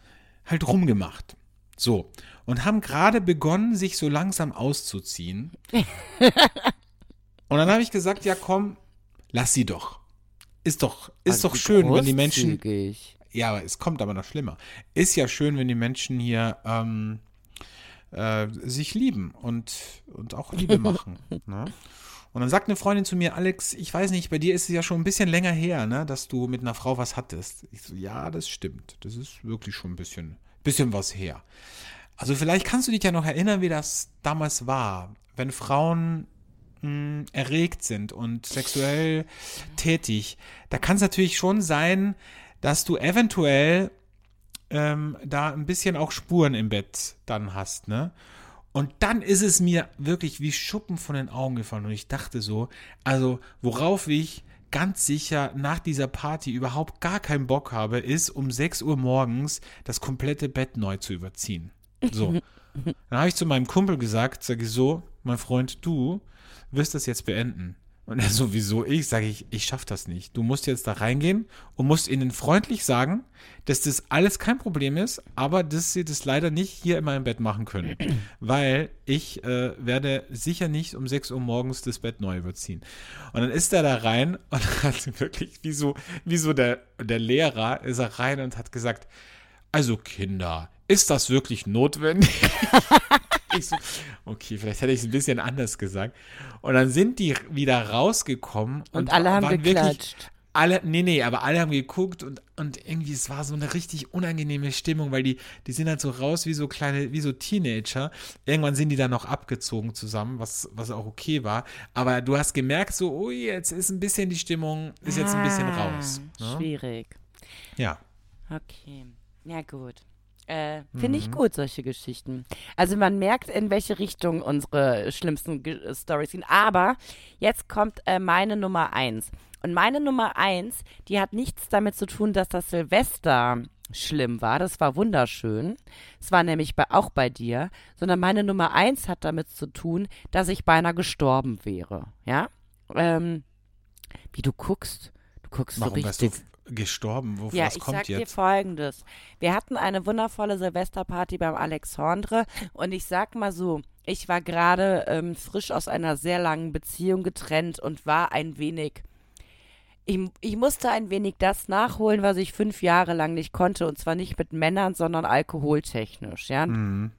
halt 0.45 0.67
rumgemacht. 0.67 1.35
So. 1.77 2.11
Und 2.45 2.65
haben 2.65 2.81
gerade 2.81 3.21
begonnen, 3.21 3.75
sich 3.75 3.97
so 3.97 4.09
langsam 4.09 4.51
auszuziehen. 4.51 5.51
und 5.71 7.57
dann 7.57 7.69
habe 7.69 7.81
ich 7.81 7.91
gesagt, 7.91 8.25
ja, 8.25 8.35
komm, 8.35 8.77
lass 9.31 9.53
sie 9.53 9.65
doch. 9.65 9.99
Ist 10.63 10.83
doch, 10.83 11.09
ist 11.23 11.33
Also 11.43 11.49
doch 11.49 11.55
schön, 11.55 11.93
wenn 11.93 12.05
die 12.05 12.13
Menschen. 12.13 12.59
Ja, 13.31 13.49
aber 13.49 13.63
es 13.63 13.79
kommt 13.79 14.01
aber 14.01 14.13
noch 14.13 14.23
schlimmer. 14.23 14.57
Ist 14.93 15.15
ja 15.15 15.27
schön, 15.27 15.57
wenn 15.57 15.67
die 15.67 15.75
Menschen 15.75 16.19
hier 16.19 16.57
ähm, 16.65 17.19
äh, 18.11 18.47
sich 18.51 18.93
lieben 18.93 19.31
und, 19.31 19.73
und 20.07 20.33
auch 20.35 20.53
Liebe 20.53 20.77
machen. 20.89 21.17
ne? 21.45 21.65
Und 22.33 22.41
dann 22.41 22.49
sagt 22.49 22.67
eine 22.67 22.75
Freundin 22.75 23.05
zu 23.05 23.15
mir, 23.15 23.35
Alex, 23.35 23.73
ich 23.73 23.93
weiß 23.93 24.09
nicht, 24.11 24.31
bei 24.31 24.39
dir 24.39 24.55
ist 24.55 24.63
es 24.63 24.69
ja 24.69 24.81
schon 24.81 24.99
ein 24.99 25.03
bisschen 25.03 25.29
länger 25.29 25.51
her, 25.51 25.85
ne, 25.85 26.05
dass 26.05 26.27
du 26.27 26.47
mit 26.47 26.61
einer 26.61 26.73
Frau 26.73 26.97
was 26.97 27.15
hattest. 27.15 27.67
Ich 27.71 27.83
so, 27.83 27.93
ja, 27.95 28.31
das 28.31 28.49
stimmt. 28.49 28.97
Das 29.01 29.15
ist 29.15 29.43
wirklich 29.45 29.75
schon 29.75 29.91
ein 29.91 29.95
bisschen, 29.95 30.37
bisschen 30.63 30.93
was 30.93 31.15
her. 31.15 31.43
Also 32.17 32.33
vielleicht 32.35 32.65
kannst 32.65 32.87
du 32.87 32.91
dich 32.91 33.03
ja 33.03 33.11
noch 33.11 33.25
erinnern, 33.25 33.61
wie 33.61 33.69
das 33.69 34.09
damals 34.23 34.65
war, 34.65 35.13
wenn 35.35 35.51
Frauen 35.51 36.25
mh, 36.81 37.25
erregt 37.33 37.83
sind 37.83 38.13
und 38.13 38.47
sexuell 38.47 39.25
tätig. 39.75 40.37
Da 40.69 40.79
kann 40.79 40.95
es 40.95 41.01
natürlich 41.01 41.37
schon 41.37 41.61
sein, 41.61 42.15
dass 42.61 42.83
du 42.83 42.97
eventuell 42.97 43.91
ähm, 44.71 45.17
da 45.23 45.51
ein 45.51 45.65
bisschen 45.65 45.95
auch 45.95 46.11
Spuren 46.11 46.55
im 46.55 46.69
Bett 46.69 47.15
dann 47.25 47.53
hast, 47.53 47.87
ne? 47.87 48.11
Und 48.73 48.91
dann 48.99 49.21
ist 49.21 49.43
es 49.43 49.59
mir 49.59 49.87
wirklich 49.97 50.39
wie 50.41 50.51
Schuppen 50.51 50.97
von 50.97 51.15
den 51.15 51.29
Augen 51.29 51.55
gefallen. 51.55 51.85
Und 51.85 51.91
ich 51.91 52.07
dachte 52.07 52.41
so, 52.41 52.69
also 53.03 53.39
worauf 53.61 54.07
ich 54.07 54.43
ganz 54.71 55.05
sicher 55.05 55.53
nach 55.55 55.77
dieser 55.77 56.07
Party 56.07 56.51
überhaupt 56.51 56.99
gar 56.99 57.19
keinen 57.19 57.45
Bock 57.45 57.71
habe, 57.71 57.99
ist 57.99 58.31
um 58.31 58.49
6 58.49 58.81
Uhr 58.81 58.97
morgens 58.97 59.61
das 59.83 60.01
komplette 60.01 60.49
Bett 60.49 60.75
neu 60.77 60.97
zu 60.97 61.13
überziehen. 61.13 61.71
So. 62.11 62.33
Dann 62.73 63.19
habe 63.19 63.27
ich 63.27 63.35
zu 63.35 63.45
meinem 63.45 63.67
Kumpel 63.67 63.99
gesagt, 63.99 64.43
sage 64.43 64.63
ich 64.63 64.71
so, 64.71 65.03
mein 65.21 65.37
Freund, 65.37 65.85
du 65.85 66.21
wirst 66.71 66.95
das 66.95 67.05
jetzt 67.05 67.25
beenden. 67.25 67.75
Und 68.05 68.19
er 68.19 68.29
sowieso 68.29 68.85
ich, 68.85 69.07
sage 69.07 69.27
ich, 69.27 69.45
ich 69.49 69.63
schaff 69.63 69.85
das 69.85 70.09
nicht. 70.09 70.35
Du 70.35 70.43
musst 70.43 70.67
jetzt 70.67 70.87
da 70.87 70.93
reingehen 70.93 71.45
und 71.75 71.87
musst 71.87 72.09
ihnen 72.09 72.31
freundlich 72.31 72.83
sagen, 72.83 73.23
dass 73.63 73.79
das 73.81 74.03
alles 74.09 74.39
kein 74.39 74.57
Problem 74.57 74.97
ist, 74.97 75.23
aber 75.35 75.63
dass 75.63 75.93
sie 75.93 76.03
das 76.03 76.25
leider 76.25 76.51
nicht 76.51 76.69
hier 76.69 76.97
in 76.97 77.05
meinem 77.05 77.23
Bett 77.23 77.39
machen 77.39 77.63
können. 77.63 77.95
Weil 78.41 78.89
ich 79.05 79.43
äh, 79.45 79.73
werde 79.77 80.25
sicher 80.29 80.67
nicht 80.67 80.95
um 80.95 81.07
6 81.07 81.31
Uhr 81.31 81.39
morgens 81.39 81.81
das 81.81 81.99
Bett 81.99 82.19
neu 82.19 82.37
überziehen. 82.37 82.81
Und 83.31 83.41
dann 83.41 83.51
ist 83.51 83.71
er 83.71 83.83
da 83.83 83.95
rein 83.95 84.37
und 84.49 84.83
hat 84.83 85.19
wirklich, 85.21 85.59
wie 85.61 85.71
so, 85.71 85.95
wie 86.25 86.37
so 86.37 86.51
der, 86.51 86.83
der 87.01 87.19
Lehrer, 87.19 87.83
ist 87.83 87.99
er 87.99 88.19
rein 88.19 88.41
und 88.41 88.57
hat 88.57 88.73
gesagt, 88.73 89.07
also 89.71 89.95
Kinder, 89.95 90.69
ist 90.89 91.09
das 91.09 91.29
wirklich 91.29 91.67
notwendig? 91.67 92.29
Ich 93.57 93.67
so, 93.67 93.77
okay, 94.25 94.57
vielleicht 94.57 94.81
hätte 94.81 94.91
ich 94.91 94.99
es 95.01 95.05
ein 95.05 95.11
bisschen 95.11 95.39
anders 95.39 95.77
gesagt. 95.77 96.15
Und 96.61 96.73
dann 96.73 96.89
sind 96.89 97.19
die 97.19 97.35
wieder 97.49 97.89
rausgekommen 97.89 98.81
und, 98.91 98.95
Und 98.95 99.13
alle 99.13 99.31
haben 99.31 99.43
waren 99.43 99.63
wirklich 99.63 99.73
geklatscht. 99.75 100.31
alle, 100.53 100.81
nee, 100.83 101.01
nee, 101.03 101.23
aber 101.23 101.43
alle 101.43 101.59
haben 101.59 101.71
geguckt 101.71 102.21
und, 102.23 102.41
und 102.57 102.77
irgendwie, 102.87 103.13
es 103.13 103.29
war 103.29 103.43
so 103.43 103.55
eine 103.55 103.73
richtig 103.73 104.13
unangenehme 104.13 104.71
Stimmung, 104.71 105.11
weil 105.11 105.23
die, 105.23 105.37
die 105.65 105.71
sind 105.71 105.87
halt 105.89 105.99
so 105.99 106.11
raus 106.11 106.45
wie 106.45 106.53
so 106.53 106.67
kleine, 106.67 107.11
wie 107.11 107.21
so 107.21 107.31
Teenager. 107.31 108.11
Irgendwann 108.45 108.75
sind 108.75 108.89
die 108.89 108.95
dann 108.95 109.09
noch 109.11 109.25
abgezogen 109.25 109.95
zusammen, 109.95 110.37
was, 110.39 110.69
was 110.73 110.91
auch 110.91 111.05
okay 111.07 111.43
war. 111.43 111.65
Aber 111.95 112.21
du 112.21 112.37
hast 112.37 112.53
gemerkt, 112.53 112.93
so, 112.93 113.11
ui, 113.17 113.45
jetzt 113.45 113.71
ist 113.71 113.89
ein 113.89 113.99
bisschen 113.99 114.29
die 114.29 114.37
Stimmung, 114.37 114.93
ist 115.01 115.17
jetzt 115.17 115.33
ein 115.35 115.41
bisschen 115.41 115.69
Ah, 115.69 115.75
raus. 115.75 116.21
Ne? 116.39 116.55
Schwierig. 116.57 117.07
Ja. 117.77 117.97
Okay. 118.49 119.05
Ja, 119.45 119.61
gut. 119.63 120.01
Äh, 120.47 120.81
Finde 120.95 121.17
ich 121.17 121.27
Mhm. 121.29 121.31
gut, 121.31 121.53
solche 121.53 121.83
Geschichten. 121.83 122.45
Also 122.75 122.97
man 122.97 123.17
merkt, 123.17 123.49
in 123.49 123.69
welche 123.69 123.97
Richtung 123.99 124.41
unsere 124.41 125.11
schlimmsten 125.11 125.63
Ge 125.63 125.75
äh, 125.75 125.95
Stories 125.95 126.31
gehen. 126.31 126.43
Aber 126.47 126.95
jetzt 127.39 127.69
kommt 127.69 128.01
äh, 128.05 128.19
meine 128.19 128.55
Nummer 128.57 128.93
eins. 128.93 129.31
Und 129.61 129.73
meine 129.73 130.01
Nummer 130.01 130.35
eins, 130.35 130.83
die 131.07 131.19
hat 131.19 131.31
nichts 131.31 131.69
damit 131.69 131.95
zu 131.95 132.05
tun, 132.05 132.33
dass 132.33 132.49
das 132.49 132.69
Silvester 132.69 133.63
schlimm 133.91 134.41
war. 134.41 134.59
Das 134.59 134.79
war 134.81 134.95
wunderschön. 134.97 135.77
Es 136.19 136.31
war 136.31 136.43
nämlich 136.43 136.75
bei, 136.75 136.85
auch 136.89 137.09
bei 137.09 137.29
dir. 137.29 137.69
Sondern 137.95 138.19
meine 138.19 138.43
Nummer 138.43 138.73
eins 138.73 139.07
hat 139.07 139.23
damit 139.23 139.49
zu 139.49 139.67
tun, 139.67 140.07
dass 140.31 140.49
ich 140.49 140.65
beinahe 140.65 140.93
gestorben 140.93 141.59
wäre. 141.63 142.07
Ja? 142.25 142.49
Ähm, 142.93 143.43
wie 144.33 144.41
du 144.41 144.51
guckst. 144.51 145.13
Du 145.43 145.49
guckst 145.49 145.79
Warum 145.79 145.99
so 145.99 146.05
wärst 146.05 146.21
richtig. 146.21 146.43
Gestorben? 146.65 147.39
Wo, 147.39 147.49
Ja, 147.49 147.65
was 147.67 147.75
ich 147.75 147.81
kommt 147.81 147.97
sag 147.97 148.05
dir 148.05 148.19
jetzt? 148.19 148.33
folgendes. 148.33 149.03
Wir 149.39 149.53
hatten 149.53 149.77
eine 149.77 150.05
wundervolle 150.05 150.57
Silvesterparty 150.57 151.37
beim 151.37 151.55
Alexandre 151.55 152.45
und 152.73 152.91
ich 152.91 153.05
sag 153.05 153.35
mal 153.35 153.51
so, 153.51 153.81
ich 154.05 154.27
war 154.27 154.41
gerade 154.41 155.05
ähm, 155.07 155.35
frisch 155.35 155.71
aus 155.71 155.87
einer 155.87 156.17
sehr 156.17 156.39
langen 156.39 156.71
Beziehung 156.73 157.23
getrennt 157.23 157.79
und 157.79 158.05
war 158.05 158.31
ein 158.31 158.57
wenig. 158.57 159.03
Ich, 160.05 160.19
ich 160.41 160.57
musste 160.57 160.89
ein 160.89 161.09
wenig 161.09 161.35
das 161.37 161.69
nachholen, 161.69 162.21
was 162.21 162.35
ich 162.35 162.51
fünf 162.51 162.81
Jahre 162.81 163.13
lang 163.13 163.33
nicht 163.33 163.53
konnte. 163.53 163.87
Und 163.87 163.97
zwar 163.97 164.15
nicht 164.15 164.37
mit 164.37 164.51
Männern, 164.51 164.93
sondern 164.95 165.23
alkoholtechnisch. 165.23 166.49
Ja? 166.49 166.65
Mhm. 166.65 167.11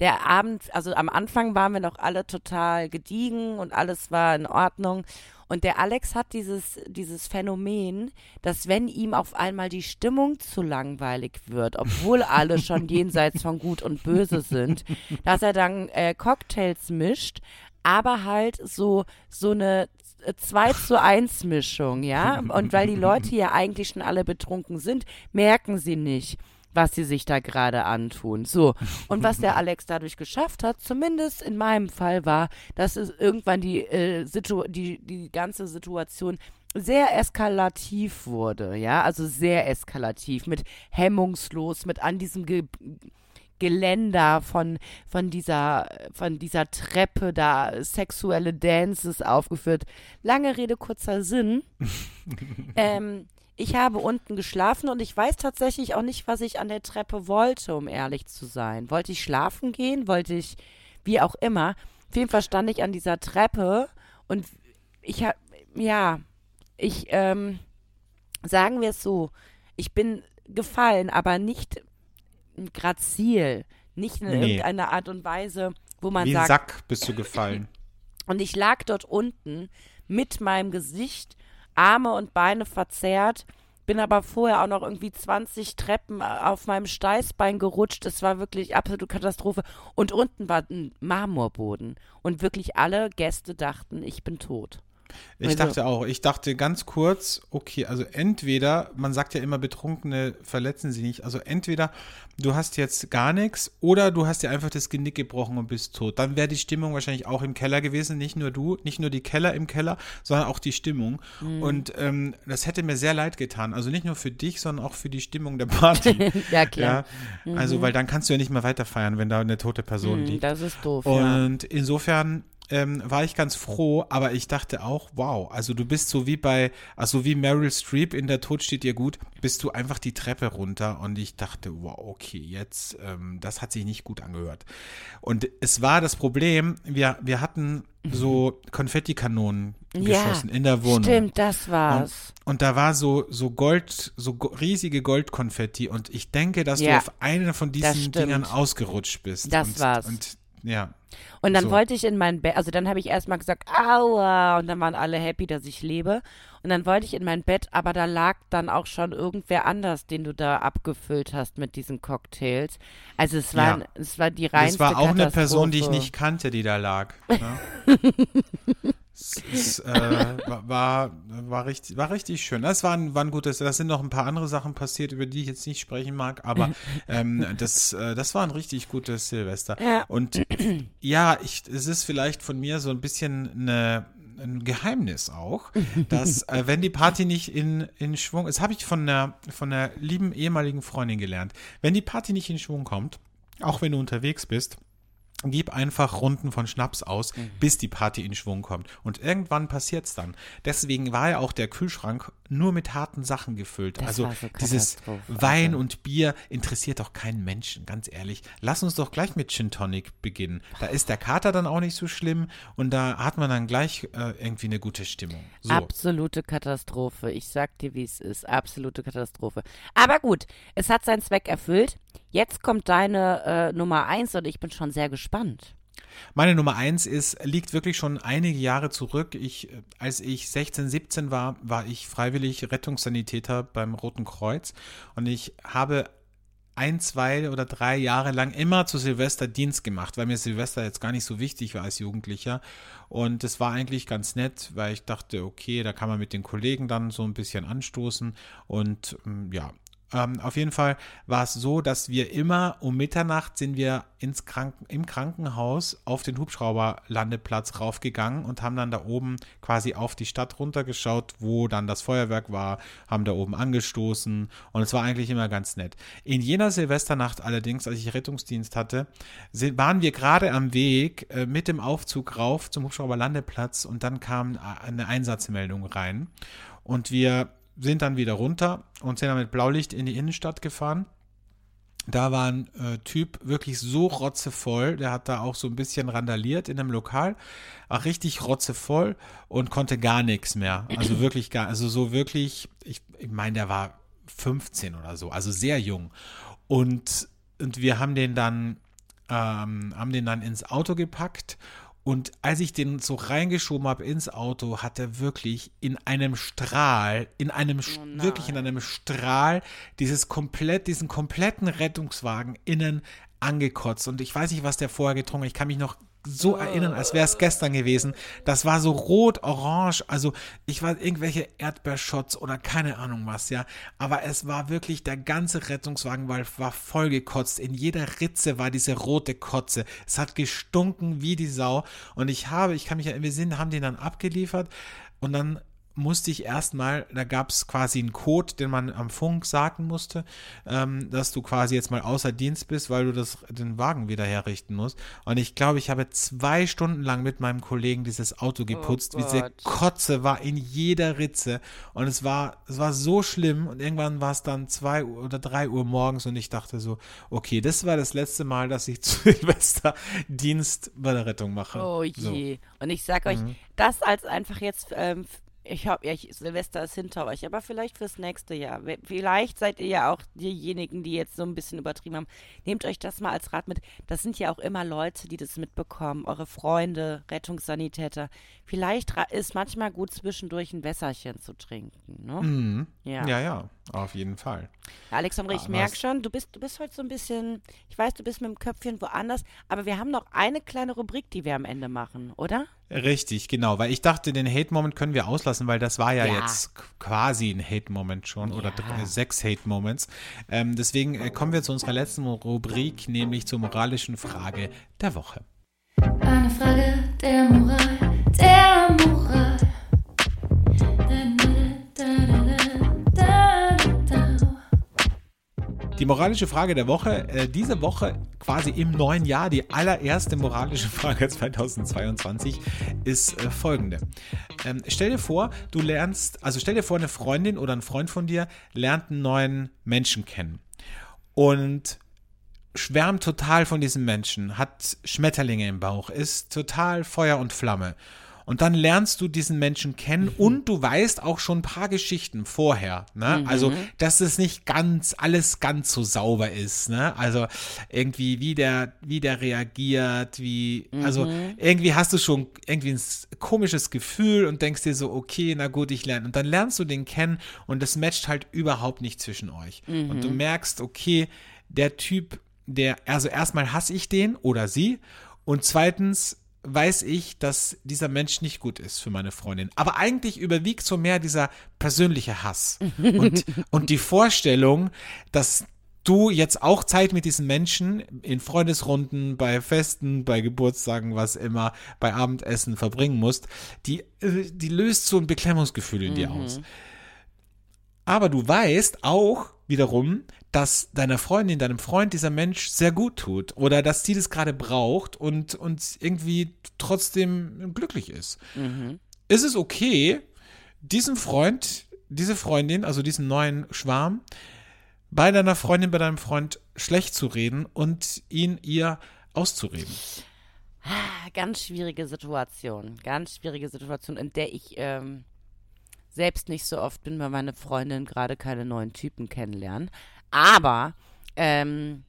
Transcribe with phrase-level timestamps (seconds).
[0.00, 4.46] Der Abend, also am Anfang waren wir noch alle total gediegen und alles war in
[4.46, 5.04] Ordnung.
[5.48, 8.10] Und der Alex hat dieses, dieses Phänomen,
[8.42, 13.58] dass wenn ihm auf einmal die Stimmung zu langweilig wird, obwohl alle schon jenseits von
[13.58, 14.84] Gut und Böse sind,
[15.24, 17.38] dass er dann äh, Cocktails mischt,
[17.84, 19.88] aber halt so, so eine
[20.36, 22.40] 2 zu 1 Mischung, ja.
[22.40, 26.38] Und weil die Leute ja eigentlich schon alle betrunken sind, merken sie nicht,
[26.76, 28.44] was sie sich da gerade antun.
[28.44, 28.74] So.
[29.08, 33.60] Und was der Alex dadurch geschafft hat, zumindest in meinem Fall, war, dass es irgendwann
[33.60, 36.38] die, äh, Situ die, die ganze Situation
[36.74, 42.64] sehr eskalativ wurde, ja, also sehr eskalativ, mit hemmungslos, mit an diesem Ge
[43.58, 49.84] Geländer von, von, dieser, von dieser Treppe da sexuelle Dances aufgeführt.
[50.22, 51.62] Lange Rede, kurzer Sinn.
[52.76, 53.26] ähm,
[53.56, 57.26] ich habe unten geschlafen und ich weiß tatsächlich auch nicht, was ich an der Treppe
[57.26, 58.90] wollte, um ehrlich zu sein.
[58.90, 60.06] Wollte ich schlafen gehen?
[60.08, 60.56] Wollte ich,
[61.04, 61.74] wie auch immer.
[62.10, 63.88] Auf jeden Fall stand ich an dieser Treppe
[64.28, 64.46] und
[65.02, 65.36] ich habe,
[65.74, 66.20] ja,
[66.76, 67.58] ich, ähm,
[68.44, 69.30] sagen wir es so,
[69.76, 71.82] ich bin gefallen, aber nicht
[72.72, 74.40] grazil, nicht in Nee.
[74.40, 77.68] irgendeiner Art und Weise, wo man Wie sagt, Sack bist du gefallen.
[78.26, 79.68] und ich lag dort unten
[80.08, 81.36] mit meinem Gesicht,
[81.76, 83.46] Arme und Beine verzerrt,
[83.86, 88.04] bin aber vorher auch noch irgendwie 20 Treppen auf meinem Steißbein gerutscht.
[88.04, 89.62] Es war wirklich absolute Katastrophe.
[89.94, 91.94] Und unten war ein Marmorboden.
[92.22, 94.82] Und wirklich alle Gäste dachten, ich bin tot.
[95.38, 99.58] Ich Also- dachte auch, ich dachte ganz kurz, okay, also entweder, man sagt ja immer,
[99.58, 101.90] Betrunkene verletzen sie nicht, also entweder
[102.38, 105.94] du hast jetzt gar nichts oder du hast dir einfach das Genick gebrochen und bist
[105.96, 106.18] tot.
[106.18, 109.20] Dann wäre die Stimmung wahrscheinlich auch im Keller gewesen, nicht nur du, nicht nur die
[109.22, 111.20] Keller im Keller, sondern auch die Stimmung.
[111.40, 111.62] Mhm.
[111.62, 114.94] Und ähm, das hätte mir sehr leid getan, also nicht nur für dich, sondern auch
[114.94, 116.16] für die Stimmung der Party.
[116.50, 117.04] ja, klar.
[117.44, 120.20] ja, also weil dann kannst du ja nicht mehr weiterfeiern, wenn da eine tote Person
[120.20, 120.44] Hm, liegt.
[120.44, 121.44] das ist doof, ja.
[121.44, 126.08] Und insofern ähm, war ich ganz froh, aber ich dachte auch, wow, also du bist
[126.08, 129.70] so wie bei, also wie Meryl Streep in Der Tod steht dir gut, bist du
[129.70, 134.04] einfach die Treppe runter und ich dachte, wow, okay, jetzt, ähm, das hat sich nicht
[134.04, 134.64] gut angehört.
[135.20, 141.02] Und es war das Problem, wir, wir hatten so Konfettikanonen Ja, geschossen in der Wohnung.
[141.04, 142.32] Stimmt, das war's.
[142.44, 146.96] Und da war so, so Gold, so riesige Goldkonfetti und ich denke, dass Ja, du
[146.98, 148.12] auf einen von diesen.
[148.12, 149.52] Dingern ausgerutscht bist.
[149.52, 150.06] Das und, war's.
[150.06, 150.94] Und ja.
[151.46, 151.70] Und dann So.
[151.70, 154.94] wollte ich in mein Bett, also dann habe ich erstmal gesagt, aua, und dann waren
[154.94, 156.22] alle happy, dass ich lebe.
[156.62, 160.06] Und dann wollte ich in mein Bett, aber da lag dann auch schon irgendwer anders,
[160.06, 162.78] den du da abgefüllt hast mit diesen Cocktails.
[163.16, 163.84] Also es war, Ja.
[163.94, 167.14] es war die reinste war auch eine Person, die ich nicht kannte, die da lag.
[167.28, 167.58] Ne?
[169.14, 172.62] es, es, äh, war, war, war, richtig, war richtig schön.
[172.62, 175.26] Das war ein, war ein gutes, da sind noch ein paar andere Sachen passiert, über
[175.26, 176.70] die ich jetzt nicht sprechen mag, aber
[177.08, 179.76] ähm, das, äh, das war ein richtig gutes Silvester.
[179.80, 180.04] Ja.
[180.08, 180.42] Und
[181.00, 184.06] ja, ich, es ist vielleicht von mir so ein bisschen eine,
[184.38, 185.70] ein Geheimnis auch,
[186.08, 189.72] dass äh, wenn die Party nicht in, in Schwung, das habe ich von einer, von
[189.72, 193.18] einer lieben ehemaligen Freundin gelernt, wenn die Party nicht in Schwung kommt,
[193.60, 194.76] auch wenn du unterwegs bist,
[195.44, 197.50] gib einfach Runden von Schnaps aus, Mhm.
[197.60, 198.88] bis die Party in Schwung kommt.
[199.02, 200.34] Und irgendwann passiert's dann.
[200.64, 203.98] Deswegen war ja auch der Kühlschrank nur mit harten Sachen gefüllt.
[203.98, 204.96] Das also so dieses
[205.28, 205.78] Wein also.
[205.78, 208.42] und Bier interessiert doch keinen Menschen, ganz ehrlich.
[208.60, 210.62] Lass uns doch gleich mit Gin Tonic beginnen.
[210.80, 214.08] Da ist der Kater dann auch nicht so schlimm und da hat man dann gleich
[214.14, 215.44] äh, irgendwie eine gute Stimmung.
[215.60, 215.74] So.
[215.74, 217.30] Absolute Katastrophe.
[217.30, 218.48] Ich sag dir, wie es ist.
[218.48, 219.62] Absolute Katastrophe.
[219.94, 221.98] Aber gut, es hat seinen Zweck erfüllt.
[222.30, 225.74] Jetzt kommt deine äh, Nummer eins und ich bin schon sehr gespannt.
[226.34, 229.34] Meine Nummer eins ist, liegt wirklich schon einige Jahre zurück.
[229.34, 229.68] Ich,
[229.98, 234.72] als ich 16, 17 war, war ich freiwillig Rettungssanitäter beim Roten Kreuz
[235.14, 236.10] und ich habe
[236.76, 241.00] ein, zwei oder drei Jahre lang immer zu Silvester Dienst gemacht, weil mir Silvester jetzt
[241.00, 242.60] gar nicht so wichtig war als Jugendlicher.
[243.08, 246.42] Und es war eigentlich ganz nett, weil ich dachte, okay, da kann man mit den
[246.42, 248.36] Kollegen dann so ein bisschen anstoßen.
[248.66, 249.72] Und ähm, ja,
[250.16, 250.96] ähm, auf jeden Fall
[251.26, 256.22] war es so, dass wir immer um Mitternacht sind wir ins Kranken, im Krankenhaus auf
[256.22, 261.86] den Hubschrauberlandeplatz raufgegangen und haben dann da oben quasi auf die Stadt runtergeschaut, wo dann
[261.86, 265.96] das Feuerwerk war, haben da oben angestoßen und es war eigentlich immer ganz nett.
[266.24, 269.06] In jener Silvesternacht allerdings, als ich Rettungsdienst hatte,
[269.52, 274.20] sind, waren wir gerade am Weg äh, mit dem Aufzug rauf zum Hubschrauberlandeplatz und dann
[274.20, 276.28] kam eine Einsatzmeldung rein
[276.86, 281.06] und wir sind dann wieder runter und sind dann mit Blaulicht in die Innenstadt gefahren.
[282.08, 286.08] Da war ein äh, Typ wirklich so rotzevoll, der hat da auch so ein bisschen
[286.08, 287.34] randaliert in einem Lokal,
[287.88, 289.16] auch richtig rotzevoll
[289.48, 290.86] und konnte gar nichts mehr.
[290.96, 293.98] Also wirklich gar, also so wirklich, ich, ich meine, der war
[294.28, 296.12] 15 oder so, also sehr jung.
[296.68, 297.28] Und,
[297.60, 298.76] und wir haben den dann,
[299.28, 301.58] ähm, haben den dann ins Auto gepackt
[302.06, 307.26] und als ich den so reingeschoben habe ins Auto, hat er wirklich in einem Strahl,
[307.36, 309.60] in einem, Oh wirklich in einem Strahl,
[309.98, 313.02] dieses komplett, diesen kompletten Rettungswagen innen
[313.40, 314.06] angekotzt.
[314.06, 315.48] Und ich weiß nicht, was der vorher getrunken hat.
[315.48, 315.96] Ich kann mich noch
[316.26, 318.14] so erinnern, als wäre es gestern gewesen.
[318.44, 320.32] Das war so rot, orange, also
[320.66, 323.64] ich war irgendwelche Erdbeershots oder keine Ahnung was, ja.
[323.98, 327.58] Aber es war wirklich, der ganze Rettungswagen war, war vollgekotzt.
[327.58, 329.84] In jeder Ritze war diese rote Kotze.
[330.06, 331.84] Es hat gestunken wie die Sau.
[332.14, 334.68] Und ich habe, ich kann mich erinnern, wir sind, haben den dann abgeliefert
[335.20, 335.60] und dann
[335.96, 340.24] musste ich erstmal, da gab es quasi einen Code, den man am Funk sagen musste,
[340.66, 344.24] ähm, dass du quasi jetzt mal außer Dienst bist, weil du das, den Wagen wieder
[344.24, 344.98] herrichten musst.
[345.24, 349.14] Und ich glaube, ich habe zwei Stunden lang mit meinem Kollegen dieses Auto geputzt.
[349.14, 349.50] Oh Diese.
[349.64, 351.60] Kotze war in jeder Ritze.
[351.94, 353.66] Und es war, es war so schlimm.
[353.66, 356.98] Und irgendwann war es dann zwei Uhr oder drei Uhr morgens und ich dachte so,
[357.30, 359.94] okay, das war das letzte Mal, dass ich zu Silvester
[360.28, 361.80] Dienst bei der Rettung mache.
[361.80, 362.30] Oh So.
[362.30, 362.58] je.
[362.78, 363.38] Und ich sag euch,
[363.76, 365.26] das als einfach jetzt, ähm,
[365.68, 368.80] ich hab ja, Silvester ist hinter euch, aber vielleicht fürs nächste Jahr.
[369.04, 372.26] Vielleicht seid ihr ja auch diejenigen, die jetzt so ein bisschen übertrieben haben.
[372.64, 373.80] Nehmt euch das mal als Rat mit.
[374.06, 378.28] Das sind ja auch immer Leute, die das mitbekommen, eure Freunde, Rettungssanitäter.
[378.64, 382.26] Vielleicht ist manchmal gut, zwischendurch ein Wässerchen zu trinken.
[382.26, 382.40] Ne?
[382.42, 382.86] Mhm.
[383.04, 383.26] Ja.
[383.26, 384.68] Ja, ja, auf jeden Fall.
[385.10, 388.14] Alexandre, ich Ah, merke schon, du bist, du bist heute so ein bisschen, ich weiß,
[388.14, 391.54] du bist mit dem Köpfchen woanders, aber wir haben noch eine kleine Rubrik, die wir
[391.54, 392.66] am Ende machen, oder?
[392.90, 396.40] Richtig, genau, weil ich dachte, den Hate-Moment können wir auslassen, weil das war ja, Ja.
[396.40, 396.70] jetzt
[397.00, 398.74] quasi ein Hate-Moment schon oder Ja.
[398.76, 400.06] drei, äh, sechs Hate-Moments.
[400.48, 404.70] Ähm, deswegen äh, kommen wir zu unserer letzten Rubrik, nämlich zur moralischen Frage
[405.00, 405.42] der Woche.
[406.20, 408.24] Eine Frage der Moral,
[415.98, 420.88] Die moralische Frage der Woche, äh, diese Woche quasi im neuen Jahr, die allererste moralische
[420.88, 422.60] Frage 2022
[423.04, 424.00] ist äh, folgende.
[424.66, 428.10] Ähm, stell dir vor, du lernst, also stell dir vor, eine Freundin oder ein Freund
[428.10, 430.58] von dir lernt einen neuen Menschen kennen
[431.32, 431.98] und
[432.74, 437.96] schwärmt total von diesem Menschen, hat Schmetterlinge im Bauch, ist total Feuer und Flamme.
[438.46, 442.44] Und dann lernst du diesen Menschen kennen und du weißt auch schon ein paar Geschichten
[442.44, 443.04] vorher.
[443.12, 443.42] Ne?
[443.46, 446.88] Also, dass es nicht ganz, alles ganz so sauber ist.
[446.88, 447.16] Ne?
[447.18, 447.48] Also
[447.90, 453.00] irgendwie, wie der, wie der reagiert, wie, also irgendwie hast du schon irgendwie ein
[453.40, 456.26] komisches Gefühl und denkst dir so, okay, na gut, ich lerne.
[456.26, 459.82] Und dann lernst du den kennen und das matcht halt überhaupt nicht zwischen euch.
[459.88, 461.26] Und du merkst, okay,
[461.68, 465.00] der Typ, der, also erstmal hasse ich den oder sie
[465.44, 469.70] und zweitens weiß ich, dass dieser Mensch nicht gut ist für meine Freundin.
[469.76, 474.90] Aber eigentlich überwiegt so mehr dieser persönliche Hass und, und die Vorstellung,
[475.32, 475.64] dass
[476.04, 481.72] du jetzt auch Zeit mit diesen Menschen in Freundesrunden, bei Festen, bei Geburtstagen, was immer,
[481.98, 483.48] bei Abendessen verbringen musst,
[483.86, 486.60] die, äh, die löst so ein Beklemmungsgefühl in dir aus.
[488.04, 493.56] Aber du weißt auch wiederum, dass deiner Freundin, deinem Freund dieser Mensch sehr gut tut
[493.56, 498.38] oder dass sie das gerade braucht und, und irgendwie trotzdem glücklich ist.
[499.28, 500.20] Ist es okay,
[500.80, 504.20] diesem Freund diese Freundin, also diesen neuen Schwarm,
[505.10, 508.98] bei deiner Freundin, bei deinem Freund schlecht zu reden und ihn ihr
[509.32, 509.94] auszureden?
[510.82, 512.96] Ah, Ganz schwierige Situation.
[513.02, 515.24] Ganz schwierige Situation, in der ich ähm,
[516.16, 519.90] selbst nicht so oft bin, weil meine Freundin gerade keine neuen Typen kennenlernen.
[520.30, 520.94] Aber
[521.36, 522.02] ähm,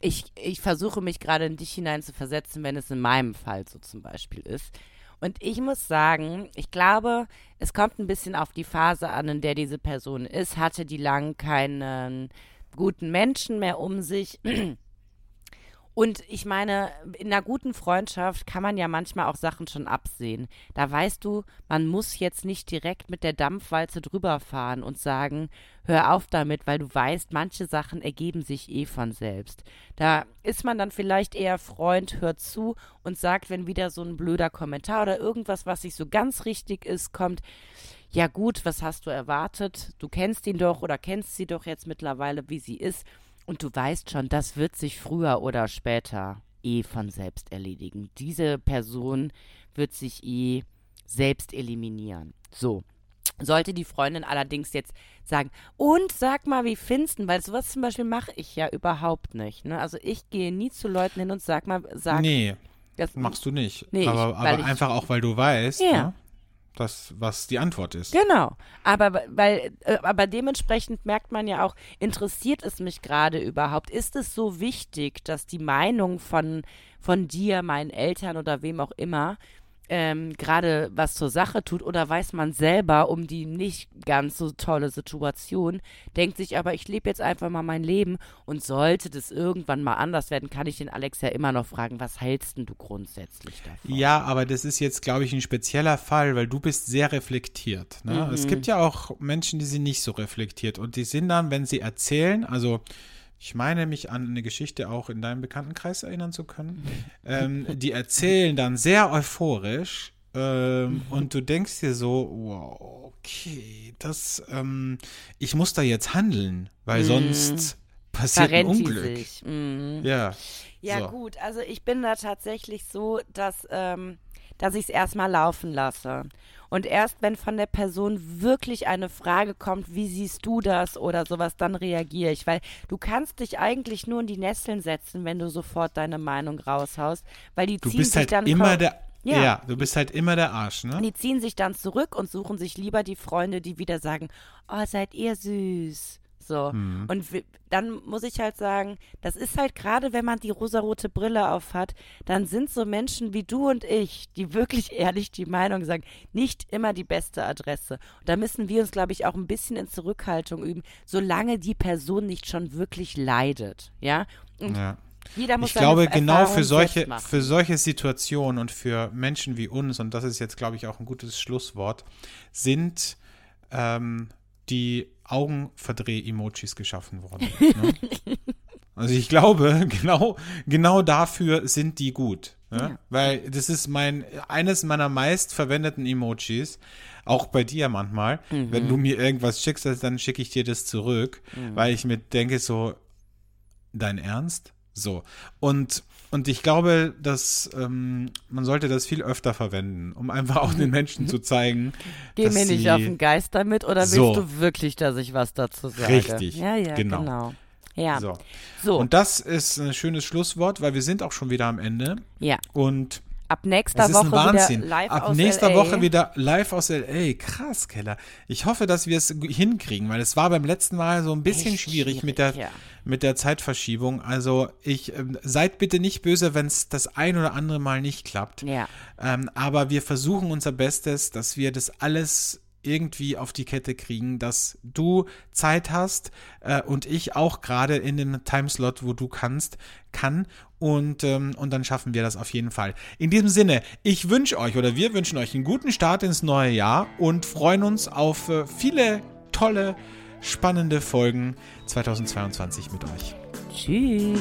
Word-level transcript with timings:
ich, 0.00 0.24
ich 0.34 0.60
versuche 0.60 1.00
mich 1.00 1.20
gerade 1.20 1.46
in 1.46 1.56
dich 1.56 1.72
hinein 1.72 2.02
zu 2.02 2.12
versetzen, 2.12 2.62
wenn 2.62 2.76
es 2.76 2.90
in 2.90 3.00
meinem 3.00 3.34
Fall 3.34 3.66
so 3.66 3.78
zum 3.78 4.02
Beispiel 4.02 4.40
ist. 4.40 4.78
Und 5.20 5.38
ich 5.40 5.60
muss 5.60 5.88
sagen, 5.88 6.50
ich 6.54 6.70
glaube, 6.70 7.26
es 7.58 7.72
kommt 7.72 7.98
ein 7.98 8.06
bisschen 8.06 8.34
auf 8.34 8.52
die 8.52 8.64
Phase 8.64 9.08
an, 9.08 9.28
in 9.28 9.40
der 9.40 9.54
diese 9.54 9.78
Person 9.78 10.26
ist. 10.26 10.58
Hatte 10.58 10.84
die 10.84 10.98
lang 10.98 11.38
keinen 11.38 12.28
guten 12.76 13.10
Menschen 13.10 13.58
mehr 13.58 13.78
um 13.78 14.02
sich. 14.02 14.40
Und 15.94 16.24
ich 16.28 16.44
meine, 16.44 16.90
in 17.18 17.32
einer 17.32 17.40
guten 17.40 17.72
Freundschaft 17.72 18.48
kann 18.48 18.64
man 18.64 18.76
ja 18.76 18.88
manchmal 18.88 19.26
auch 19.26 19.36
Sachen 19.36 19.68
schon 19.68 19.86
absehen. 19.86 20.48
Da 20.74 20.90
weißt 20.90 21.24
du, 21.24 21.44
man 21.68 21.86
muss 21.86 22.18
jetzt 22.18 22.44
nicht 22.44 22.68
direkt 22.72 23.10
mit 23.10 23.22
der 23.22 23.32
Dampfwalze 23.32 24.00
drüber 24.00 24.40
fahren 24.40 24.82
und 24.82 24.98
sagen, 24.98 25.50
hör 25.84 26.12
auf 26.12 26.26
damit, 26.26 26.66
weil 26.66 26.78
du 26.78 26.92
weißt, 26.92 27.32
manche 27.32 27.66
Sachen 27.66 28.02
ergeben 28.02 28.42
sich 28.42 28.68
eh 28.70 28.86
von 28.86 29.12
selbst. 29.12 29.62
Da 29.94 30.24
ist 30.42 30.64
man 30.64 30.78
dann 30.78 30.90
vielleicht 30.90 31.36
eher 31.36 31.58
Freund, 31.58 32.20
hört 32.20 32.40
zu 32.40 32.74
und 33.04 33.16
sagt, 33.16 33.48
wenn 33.48 33.68
wieder 33.68 33.90
so 33.90 34.02
ein 34.02 34.16
blöder 34.16 34.50
Kommentar 34.50 35.02
oder 35.02 35.20
irgendwas, 35.20 35.64
was 35.64 35.84
nicht 35.84 35.94
so 35.94 36.06
ganz 36.06 36.44
richtig 36.44 36.86
ist, 36.86 37.12
kommt, 37.12 37.40
ja 38.10 38.26
gut, 38.26 38.64
was 38.64 38.82
hast 38.82 39.06
du 39.06 39.10
erwartet? 39.10 39.92
Du 39.98 40.08
kennst 40.08 40.46
ihn 40.46 40.58
doch 40.58 40.82
oder 40.82 40.98
kennst 40.98 41.36
sie 41.36 41.46
doch 41.46 41.66
jetzt 41.66 41.86
mittlerweile, 41.86 42.48
wie 42.48 42.58
sie 42.58 42.76
ist. 42.76 43.04
Und 43.46 43.62
du 43.62 43.68
weißt 43.72 44.10
schon, 44.10 44.28
das 44.28 44.56
wird 44.56 44.74
sich 44.76 44.98
früher 45.00 45.42
oder 45.42 45.68
später 45.68 46.40
eh 46.62 46.82
von 46.82 47.10
selbst 47.10 47.52
erledigen. 47.52 48.10
Diese 48.18 48.58
Person 48.58 49.32
wird 49.74 49.92
sich 49.92 50.24
eh 50.24 50.62
selbst 51.06 51.52
eliminieren. 51.52 52.32
So. 52.50 52.82
Sollte 53.42 53.74
die 53.74 53.84
Freundin 53.84 54.22
allerdings 54.22 54.72
jetzt 54.72 54.92
sagen, 55.24 55.50
und 55.76 56.12
sag 56.12 56.46
mal, 56.46 56.64
wie 56.64 56.76
findest 56.76 57.18
du? 57.18 57.26
Weil 57.26 57.42
sowas 57.42 57.68
zum 57.70 57.82
Beispiel 57.82 58.04
mache 58.04 58.32
ich 58.36 58.54
ja 58.54 58.68
überhaupt 58.68 59.34
nicht. 59.34 59.64
Ne? 59.64 59.78
Also 59.80 59.98
ich 60.02 60.30
gehe 60.30 60.52
nie 60.52 60.70
zu 60.70 60.86
Leuten 60.88 61.20
hin 61.20 61.30
und 61.32 61.42
sag 61.42 61.66
mal, 61.66 61.82
sag. 61.94 62.20
Nee, 62.20 62.54
das, 62.96 63.14
machst 63.16 63.44
du 63.44 63.50
nicht. 63.50 63.86
Nee, 63.90 64.06
aber 64.06 64.30
ich- 64.30 64.36
aber 64.36 64.58
ich- 64.60 64.64
einfach 64.64 64.90
auch, 64.90 65.08
weil 65.08 65.20
du 65.20 65.36
weißt, 65.36 65.80
Ja. 65.80 65.92
ne, 66.08 66.14
das, 66.76 67.14
was 67.18 67.46
die 67.46 67.58
Antwort 67.58 67.94
ist. 67.94 68.12
Genau. 68.12 68.56
Aber 68.82 69.22
weil, 69.28 69.72
äh, 69.80 69.98
aber 70.02 70.26
dementsprechend 70.26 71.04
merkt 71.06 71.32
man 71.32 71.46
ja 71.46 71.64
auch, 71.64 71.74
interessiert 71.98 72.62
es 72.62 72.80
mich 72.80 73.02
gerade 73.02 73.38
überhaupt? 73.38 73.90
Ist 73.90 74.16
es 74.16 74.34
so 74.34 74.60
wichtig, 74.60 75.24
dass 75.24 75.46
die 75.46 75.58
Meinung 75.58 76.18
von, 76.18 76.62
von 77.00 77.28
dir, 77.28 77.62
meinen 77.62 77.90
Eltern 77.90 78.36
oder 78.36 78.62
wem 78.62 78.80
auch 78.80 78.92
immer, 78.96 79.38
ähm, 79.88 80.32
gerade 80.34 80.90
was 80.94 81.14
zur 81.14 81.28
Sache 81.28 81.62
tut 81.62 81.82
oder 81.82 82.08
weiß 82.08 82.32
man 82.32 82.52
selber 82.52 83.10
um 83.10 83.26
die 83.26 83.44
nicht 83.44 83.88
ganz 84.06 84.38
so 84.38 84.50
tolle 84.50 84.90
Situation, 84.90 85.80
denkt 86.16 86.38
sich 86.38 86.56
aber, 86.56 86.74
ich 86.74 86.88
lebe 86.88 87.08
jetzt 87.08 87.20
einfach 87.20 87.50
mal 87.50 87.62
mein 87.62 87.84
Leben 87.84 88.16
und 88.46 88.62
sollte 88.62 89.10
das 89.10 89.30
irgendwann 89.30 89.82
mal 89.82 89.94
anders 89.94 90.30
werden, 90.30 90.48
kann 90.48 90.66
ich 90.66 90.78
den 90.78 90.88
Alex 90.88 91.20
ja 91.20 91.28
immer 91.28 91.52
noch 91.52 91.66
fragen, 91.66 92.00
was 92.00 92.20
hältst 92.20 92.56
denn 92.56 92.66
du 92.66 92.74
grundsätzlich 92.74 93.62
davon? 93.62 93.94
Ja, 93.94 94.22
aber 94.22 94.46
das 94.46 94.64
ist 94.64 94.78
jetzt, 94.80 95.02
glaube 95.02 95.24
ich, 95.24 95.32
ein 95.32 95.42
spezieller 95.42 95.98
Fall, 95.98 96.34
weil 96.34 96.46
du 96.46 96.60
bist 96.60 96.86
sehr 96.86 97.12
reflektiert. 97.12 98.04
Ne? 98.04 98.26
Mhm. 98.26 98.34
Es 98.34 98.46
gibt 98.46 98.66
ja 98.66 98.78
auch 98.78 99.18
Menschen, 99.20 99.58
die 99.58 99.66
sind 99.66 99.82
nicht 99.82 100.02
so 100.02 100.12
reflektiert 100.12 100.78
und 100.78 100.96
die 100.96 101.04
sind 101.04 101.28
dann, 101.28 101.50
wenn 101.50 101.66
sie 101.66 101.80
erzählen, 101.80 102.44
also 102.44 102.80
ich 103.38 103.54
meine 103.54 103.86
mich 103.86 104.10
an 104.10 104.28
eine 104.28 104.42
Geschichte 104.42 104.88
auch 104.88 105.10
in 105.10 105.20
deinem 105.22 105.40
Bekanntenkreis 105.40 106.02
erinnern 106.02 106.32
zu 106.32 106.44
können, 106.44 106.82
ähm, 107.24 107.66
die 107.78 107.92
erzählen 107.92 108.56
dann 108.56 108.76
sehr 108.76 109.10
euphorisch 109.12 110.12
ähm, 110.34 111.02
und 111.10 111.34
du 111.34 111.40
denkst 111.40 111.80
dir 111.80 111.94
so, 111.94 112.28
wow, 112.32 113.12
okay, 113.18 113.94
das, 113.98 114.42
ähm, 114.48 114.98
ich 115.38 115.54
muss 115.54 115.72
da 115.72 115.82
jetzt 115.82 116.14
handeln, 116.14 116.70
weil 116.84 117.04
sonst 117.04 117.76
passiert 118.12 118.52
ein 118.52 118.64
Verrennt 118.64 118.78
die 118.78 118.84
Unglück. 118.84 119.18
Mhm. 119.44 120.00
Ja. 120.04 120.34
Ja, 120.80 121.00
So. 121.00 121.08
gut, 121.08 121.38
also 121.38 121.60
ich 121.60 121.82
bin 121.82 122.02
da 122.02 122.14
tatsächlich 122.14 122.84
so, 122.84 123.20
dass, 123.32 123.66
ähm, 123.70 124.18
dass 124.58 124.74
ich 124.74 124.84
es 124.84 124.88
erstmal 124.88 125.30
laufen 125.30 125.72
lasse. 125.72 126.24
Und 126.70 126.86
erst 126.86 127.18
wenn 127.20 127.36
von 127.36 127.56
der 127.56 127.66
Person 127.66 128.40
wirklich 128.40 128.88
eine 128.88 129.08
Frage 129.08 129.54
kommt, 129.54 129.94
wie 129.94 130.08
siehst 130.08 130.44
du 130.44 130.60
das 130.60 130.96
oder 130.96 131.24
sowas, 131.24 131.56
dann 131.56 131.74
reagiere 131.76 132.32
ich. 132.32 132.46
Weil 132.46 132.60
du 132.88 132.98
kannst 132.98 133.38
dich 133.40 133.58
eigentlich 133.58 134.06
nur 134.06 134.20
in 134.20 134.26
die 134.26 134.38
Nesseln 134.38 134.80
setzen, 134.80 135.24
wenn 135.24 135.38
du 135.38 135.48
sofort 135.48 135.96
deine 135.96 136.18
Meinung 136.18 136.58
raushaust. 136.58 137.24
Weil 137.54 137.68
die 137.68 137.76
Du 137.76 137.90
ziehen 137.90 138.04
sich 138.04 138.16
halt 138.16 138.32
dann 138.32 138.46
immer 138.46 138.76
der, 138.76 138.98
Ja. 139.22 139.42
ja. 139.42 139.62
du 139.68 139.76
bist 139.76 139.94
halt 139.94 140.10
immer 140.10 140.34
der 140.34 140.52
Arsch, 140.52 140.82
ne? 140.84 141.00
die 141.00 141.12
ziehen 141.12 141.40
sich 141.40 141.54
dann 141.54 141.74
zurück 141.74 142.16
und 142.16 142.28
suchen 142.30 142.58
sich 142.58 142.76
lieber 142.76 143.04
die 143.04 143.16
Freunde, 143.16 143.60
die 143.60 143.78
wieder 143.78 144.00
sagen, 144.00 144.28
oh, 144.68 144.84
seid 144.84 145.14
ihr 145.14 145.36
süß. 145.36 146.18
So. 146.46 146.72
Mhm. 146.72 147.06
Und 147.08 147.24
dann 147.70 147.90
muss 148.04 148.22
ich 148.22 148.38
halt 148.40 148.56
sagen, 148.56 148.98
das 149.20 149.36
ist 149.36 149.58
halt 149.58 149.74
gerade, 149.74 150.12
wenn 150.12 150.24
man 150.24 150.38
die 150.38 150.50
rosarote 150.50 151.08
Brille 151.08 151.50
auf 151.50 151.74
hat, 151.74 151.94
dann 152.24 152.46
sind 152.46 152.70
so 152.70 152.84
Menschen 152.84 153.32
wie 153.32 153.42
du 153.42 153.68
und 153.68 153.84
ich, 153.84 154.26
die 154.36 154.54
wirklich 154.54 154.92
ehrlich 154.98 155.30
die 155.30 155.46
Meinung 155.46 155.84
sagen, 155.84 156.04
nicht 156.32 156.66
immer 156.72 156.92
die 156.92 157.04
beste 157.04 157.44
Adresse. 157.44 157.94
Und 158.20 158.28
da 158.28 158.36
müssen 158.36 158.68
wir 158.68 158.82
uns, 158.82 158.90
glaube 158.90 159.12
ich, 159.12 159.26
auch 159.26 159.34
ein 159.34 159.46
bisschen 159.46 159.76
in 159.76 159.88
Zurückhaltung 159.88 160.62
üben, 160.62 160.82
solange 161.04 161.58
die 161.58 161.74
Person 161.74 162.26
nicht 162.26 162.46
schon 162.46 162.72
wirklich 162.72 163.16
leidet. 163.16 163.92
Ja? 164.00 164.26
Und 164.60 164.76
Ja. 164.76 164.96
jeder 165.36 165.58
muss 165.58 165.70
Ich 165.70 165.74
glaube, 165.74 166.06
genau 166.08 166.46
für 166.46 166.64
solche, 166.64 167.06
für 167.26 167.42
solche 167.42 167.78
Situationen 167.78 168.60
und 168.60 168.70
für 168.70 169.10
Menschen 169.12 169.56
wie 169.56 169.68
uns, 169.68 169.98
und 170.00 170.12
das 170.14 170.24
ist 170.24 170.38
jetzt, 170.38 170.56
glaube 170.56 170.76
ich, 170.76 170.86
auch 170.86 171.00
ein 171.00 171.06
gutes 171.06 171.40
Schlusswort, 171.40 172.04
sind 172.52 173.16
ähm, 173.70 174.28
die 174.68 175.08
Augenverdreh-Emojis 175.24 176.76
geschaffen 176.76 177.22
worden. 177.22 177.48
ne? 177.60 177.94
Also 178.96 179.12
ich 179.12 179.28
glaube, 179.28 179.88
genau, 180.00 180.36
genau 180.68 181.02
dafür 181.02 181.66
sind 181.66 181.98
die 181.98 182.12
gut. 182.12 182.56
Ne? 182.70 182.96
Weil 183.10 183.50
das 183.50 183.68
ist 183.68 183.88
mein, 183.88 184.24
eines 184.46 184.84
meiner 184.84 185.08
meist 185.08 185.52
verwendeten 185.52 186.06
Emojis, 186.06 186.78
auch 187.24 187.46
bei 187.48 187.64
dir 187.64 187.88
manchmal. 187.88 188.38
Mhm. 188.52 188.70
Wenn 188.70 188.86
du 188.88 188.96
mir 188.96 189.18
irgendwas 189.18 189.60
schickst, 189.60 189.84
dann 190.00 190.20
schicke 190.20 190.42
ich 190.42 190.50
dir 190.50 190.62
das 190.62 190.86
zurück, 190.86 191.42
Mhm. 191.56 191.74
weil 191.74 191.92
ich 191.92 192.04
mir 192.04 192.18
denke 192.18 192.60
so, 192.60 192.94
dein 193.92 194.18
Ernst? 194.18 194.72
So. 194.92 195.24
Und, 195.58 196.04
und 196.34 196.48
ich 196.48 196.62
glaube, 196.62 197.14
dass 197.22 197.70
ähm, 197.78 198.30
man 198.50 198.64
sollte 198.64 198.88
das 198.88 199.06
viel 199.06 199.22
öfter 199.22 199.54
verwenden, 199.54 200.12
um 200.12 200.30
einfach 200.30 200.56
auch 200.56 200.74
den 200.74 200.90
Menschen 200.90 201.28
zu 201.28 201.38
zeigen, 201.38 201.92
Geh 202.34 202.50
mir 202.50 202.66
nicht 202.66 202.90
auf 202.90 202.98
den 202.98 203.16
Geist 203.18 203.54
damit 203.54 203.84
oder 203.84 204.00
willst 204.00 204.14
So. 204.14 204.34
du 204.34 204.58
wirklich, 204.58 204.96
dass 204.96 205.16
ich 205.16 205.32
was 205.32 205.54
dazu 205.54 205.88
sage? 205.88 206.12
Richtig, 206.12 206.56
Ja, 206.56 206.76
ja, 206.76 206.94
genau. 206.94 207.20
genau. 207.20 207.54
Ja, 207.96 208.18
So. 208.20 208.32
so, 208.82 208.98
Und 208.98 209.14
das 209.14 209.38
ist 209.38 209.78
ein 209.78 209.94
schönes 209.94 210.24
Schlusswort, 210.24 210.80
weil 210.80 210.94
wir 210.94 211.02
sind 211.02 211.22
auch 211.22 211.30
schon 211.30 211.50
wieder 211.50 211.66
am 211.66 211.78
Ende. 211.78 212.16
ja. 212.40 212.58
Und 212.72 213.22
Ab 213.54 213.66
nächster 213.66 214.12
Woche 214.12 214.32
Wahnsinn. 214.32 214.82
wieder 214.82 214.88
live 214.88 215.10
Ab 215.12 215.22
aus 215.28 215.36
nächster 215.36 215.68
LA. 215.70 215.76
Woche 215.76 216.00
wieder 216.00 216.32
live 216.34 216.72
aus 216.72 216.90
L.A. 216.90 217.34
Krass, 217.34 217.86
Keller. 217.86 218.16
Ich 218.48 218.66
hoffe, 218.66 218.86
dass 218.86 219.06
wir 219.06 219.16
es 219.16 219.32
hinkriegen, 219.42 220.08
weil 220.08 220.20
es 220.20 220.36
war 220.36 220.50
beim 220.50 220.64
letzten 220.64 220.96
Mal 220.96 221.22
so 221.22 221.32
ein 221.32 221.44
bisschen 221.44 221.74
Echt 221.74 221.84
schwierig, 221.84 222.24
mit 222.24 222.38
der 222.38 222.50
schwierig, 222.50 222.68
ja. 222.68 222.72
mit 223.04 223.22
der 223.22 223.36
Zeitverschiebung. 223.36 224.20
Also 224.22 224.70
ich 224.82 225.16
ähm, 225.16 225.38
seid 225.44 225.78
bitte 225.78 226.00
nicht 226.00 226.22
böse, 226.22 226.54
wenn 226.54 226.66
es 226.66 226.88
das 226.88 227.16
ein 227.16 227.36
oder 227.36 227.52
andere 227.52 227.78
Mal 227.78 228.00
nicht 228.00 228.26
klappt. 228.26 228.62
Ja. 228.62 228.88
Ähm, 229.22 229.48
aber 229.54 229.88
wir 229.88 230.02
versuchen 230.02 230.50
unser 230.50 230.72
Bestes, 230.72 231.30
dass 231.30 231.56
wir 231.56 231.70
das 231.70 232.00
alles 232.00 232.60
irgendwie 232.86 233.36
auf 233.36 233.52
die 233.52 233.64
Kette 233.64 233.94
kriegen, 233.94 234.38
dass 234.38 234.78
du 234.82 235.26
Zeit 235.52 235.90
hast 235.90 236.30
äh, 236.60 236.82
und 236.82 237.06
ich 237.06 237.36
auch 237.36 237.60
gerade 237.60 237.96
in 237.96 238.16
dem 238.16 238.44
Timeslot, 238.44 239.02
wo 239.02 239.12
du 239.12 239.28
kannst, 239.28 239.78
kann 240.12 240.46
und, 240.78 241.24
ähm, 241.24 241.54
und 241.56 241.72
dann 241.72 241.84
schaffen 241.84 242.14
wir 242.14 242.22
das 242.22 242.36
auf 242.36 242.50
jeden 242.52 242.70
Fall. 242.70 242.94
In 243.18 243.30
diesem 243.30 243.48
Sinne, 243.48 243.82
ich 244.02 244.28
wünsche 244.28 244.58
euch 244.58 244.76
oder 244.76 244.96
wir 244.96 245.14
wünschen 245.14 245.38
euch 245.38 245.54
einen 245.54 245.64
guten 245.64 245.92
Start 245.92 246.22
ins 246.22 246.42
neue 246.42 246.70
Jahr 246.70 247.06
und 247.18 247.46
freuen 247.46 247.82
uns 247.82 248.08
auf 248.08 248.48
äh, 248.48 248.66
viele 248.66 249.22
tolle, 249.50 249.96
spannende 250.40 251.00
Folgen 251.00 251.56
2022 251.86 252.92
mit 252.92 253.04
euch. 253.04 253.34
Tschüss. 253.74 254.40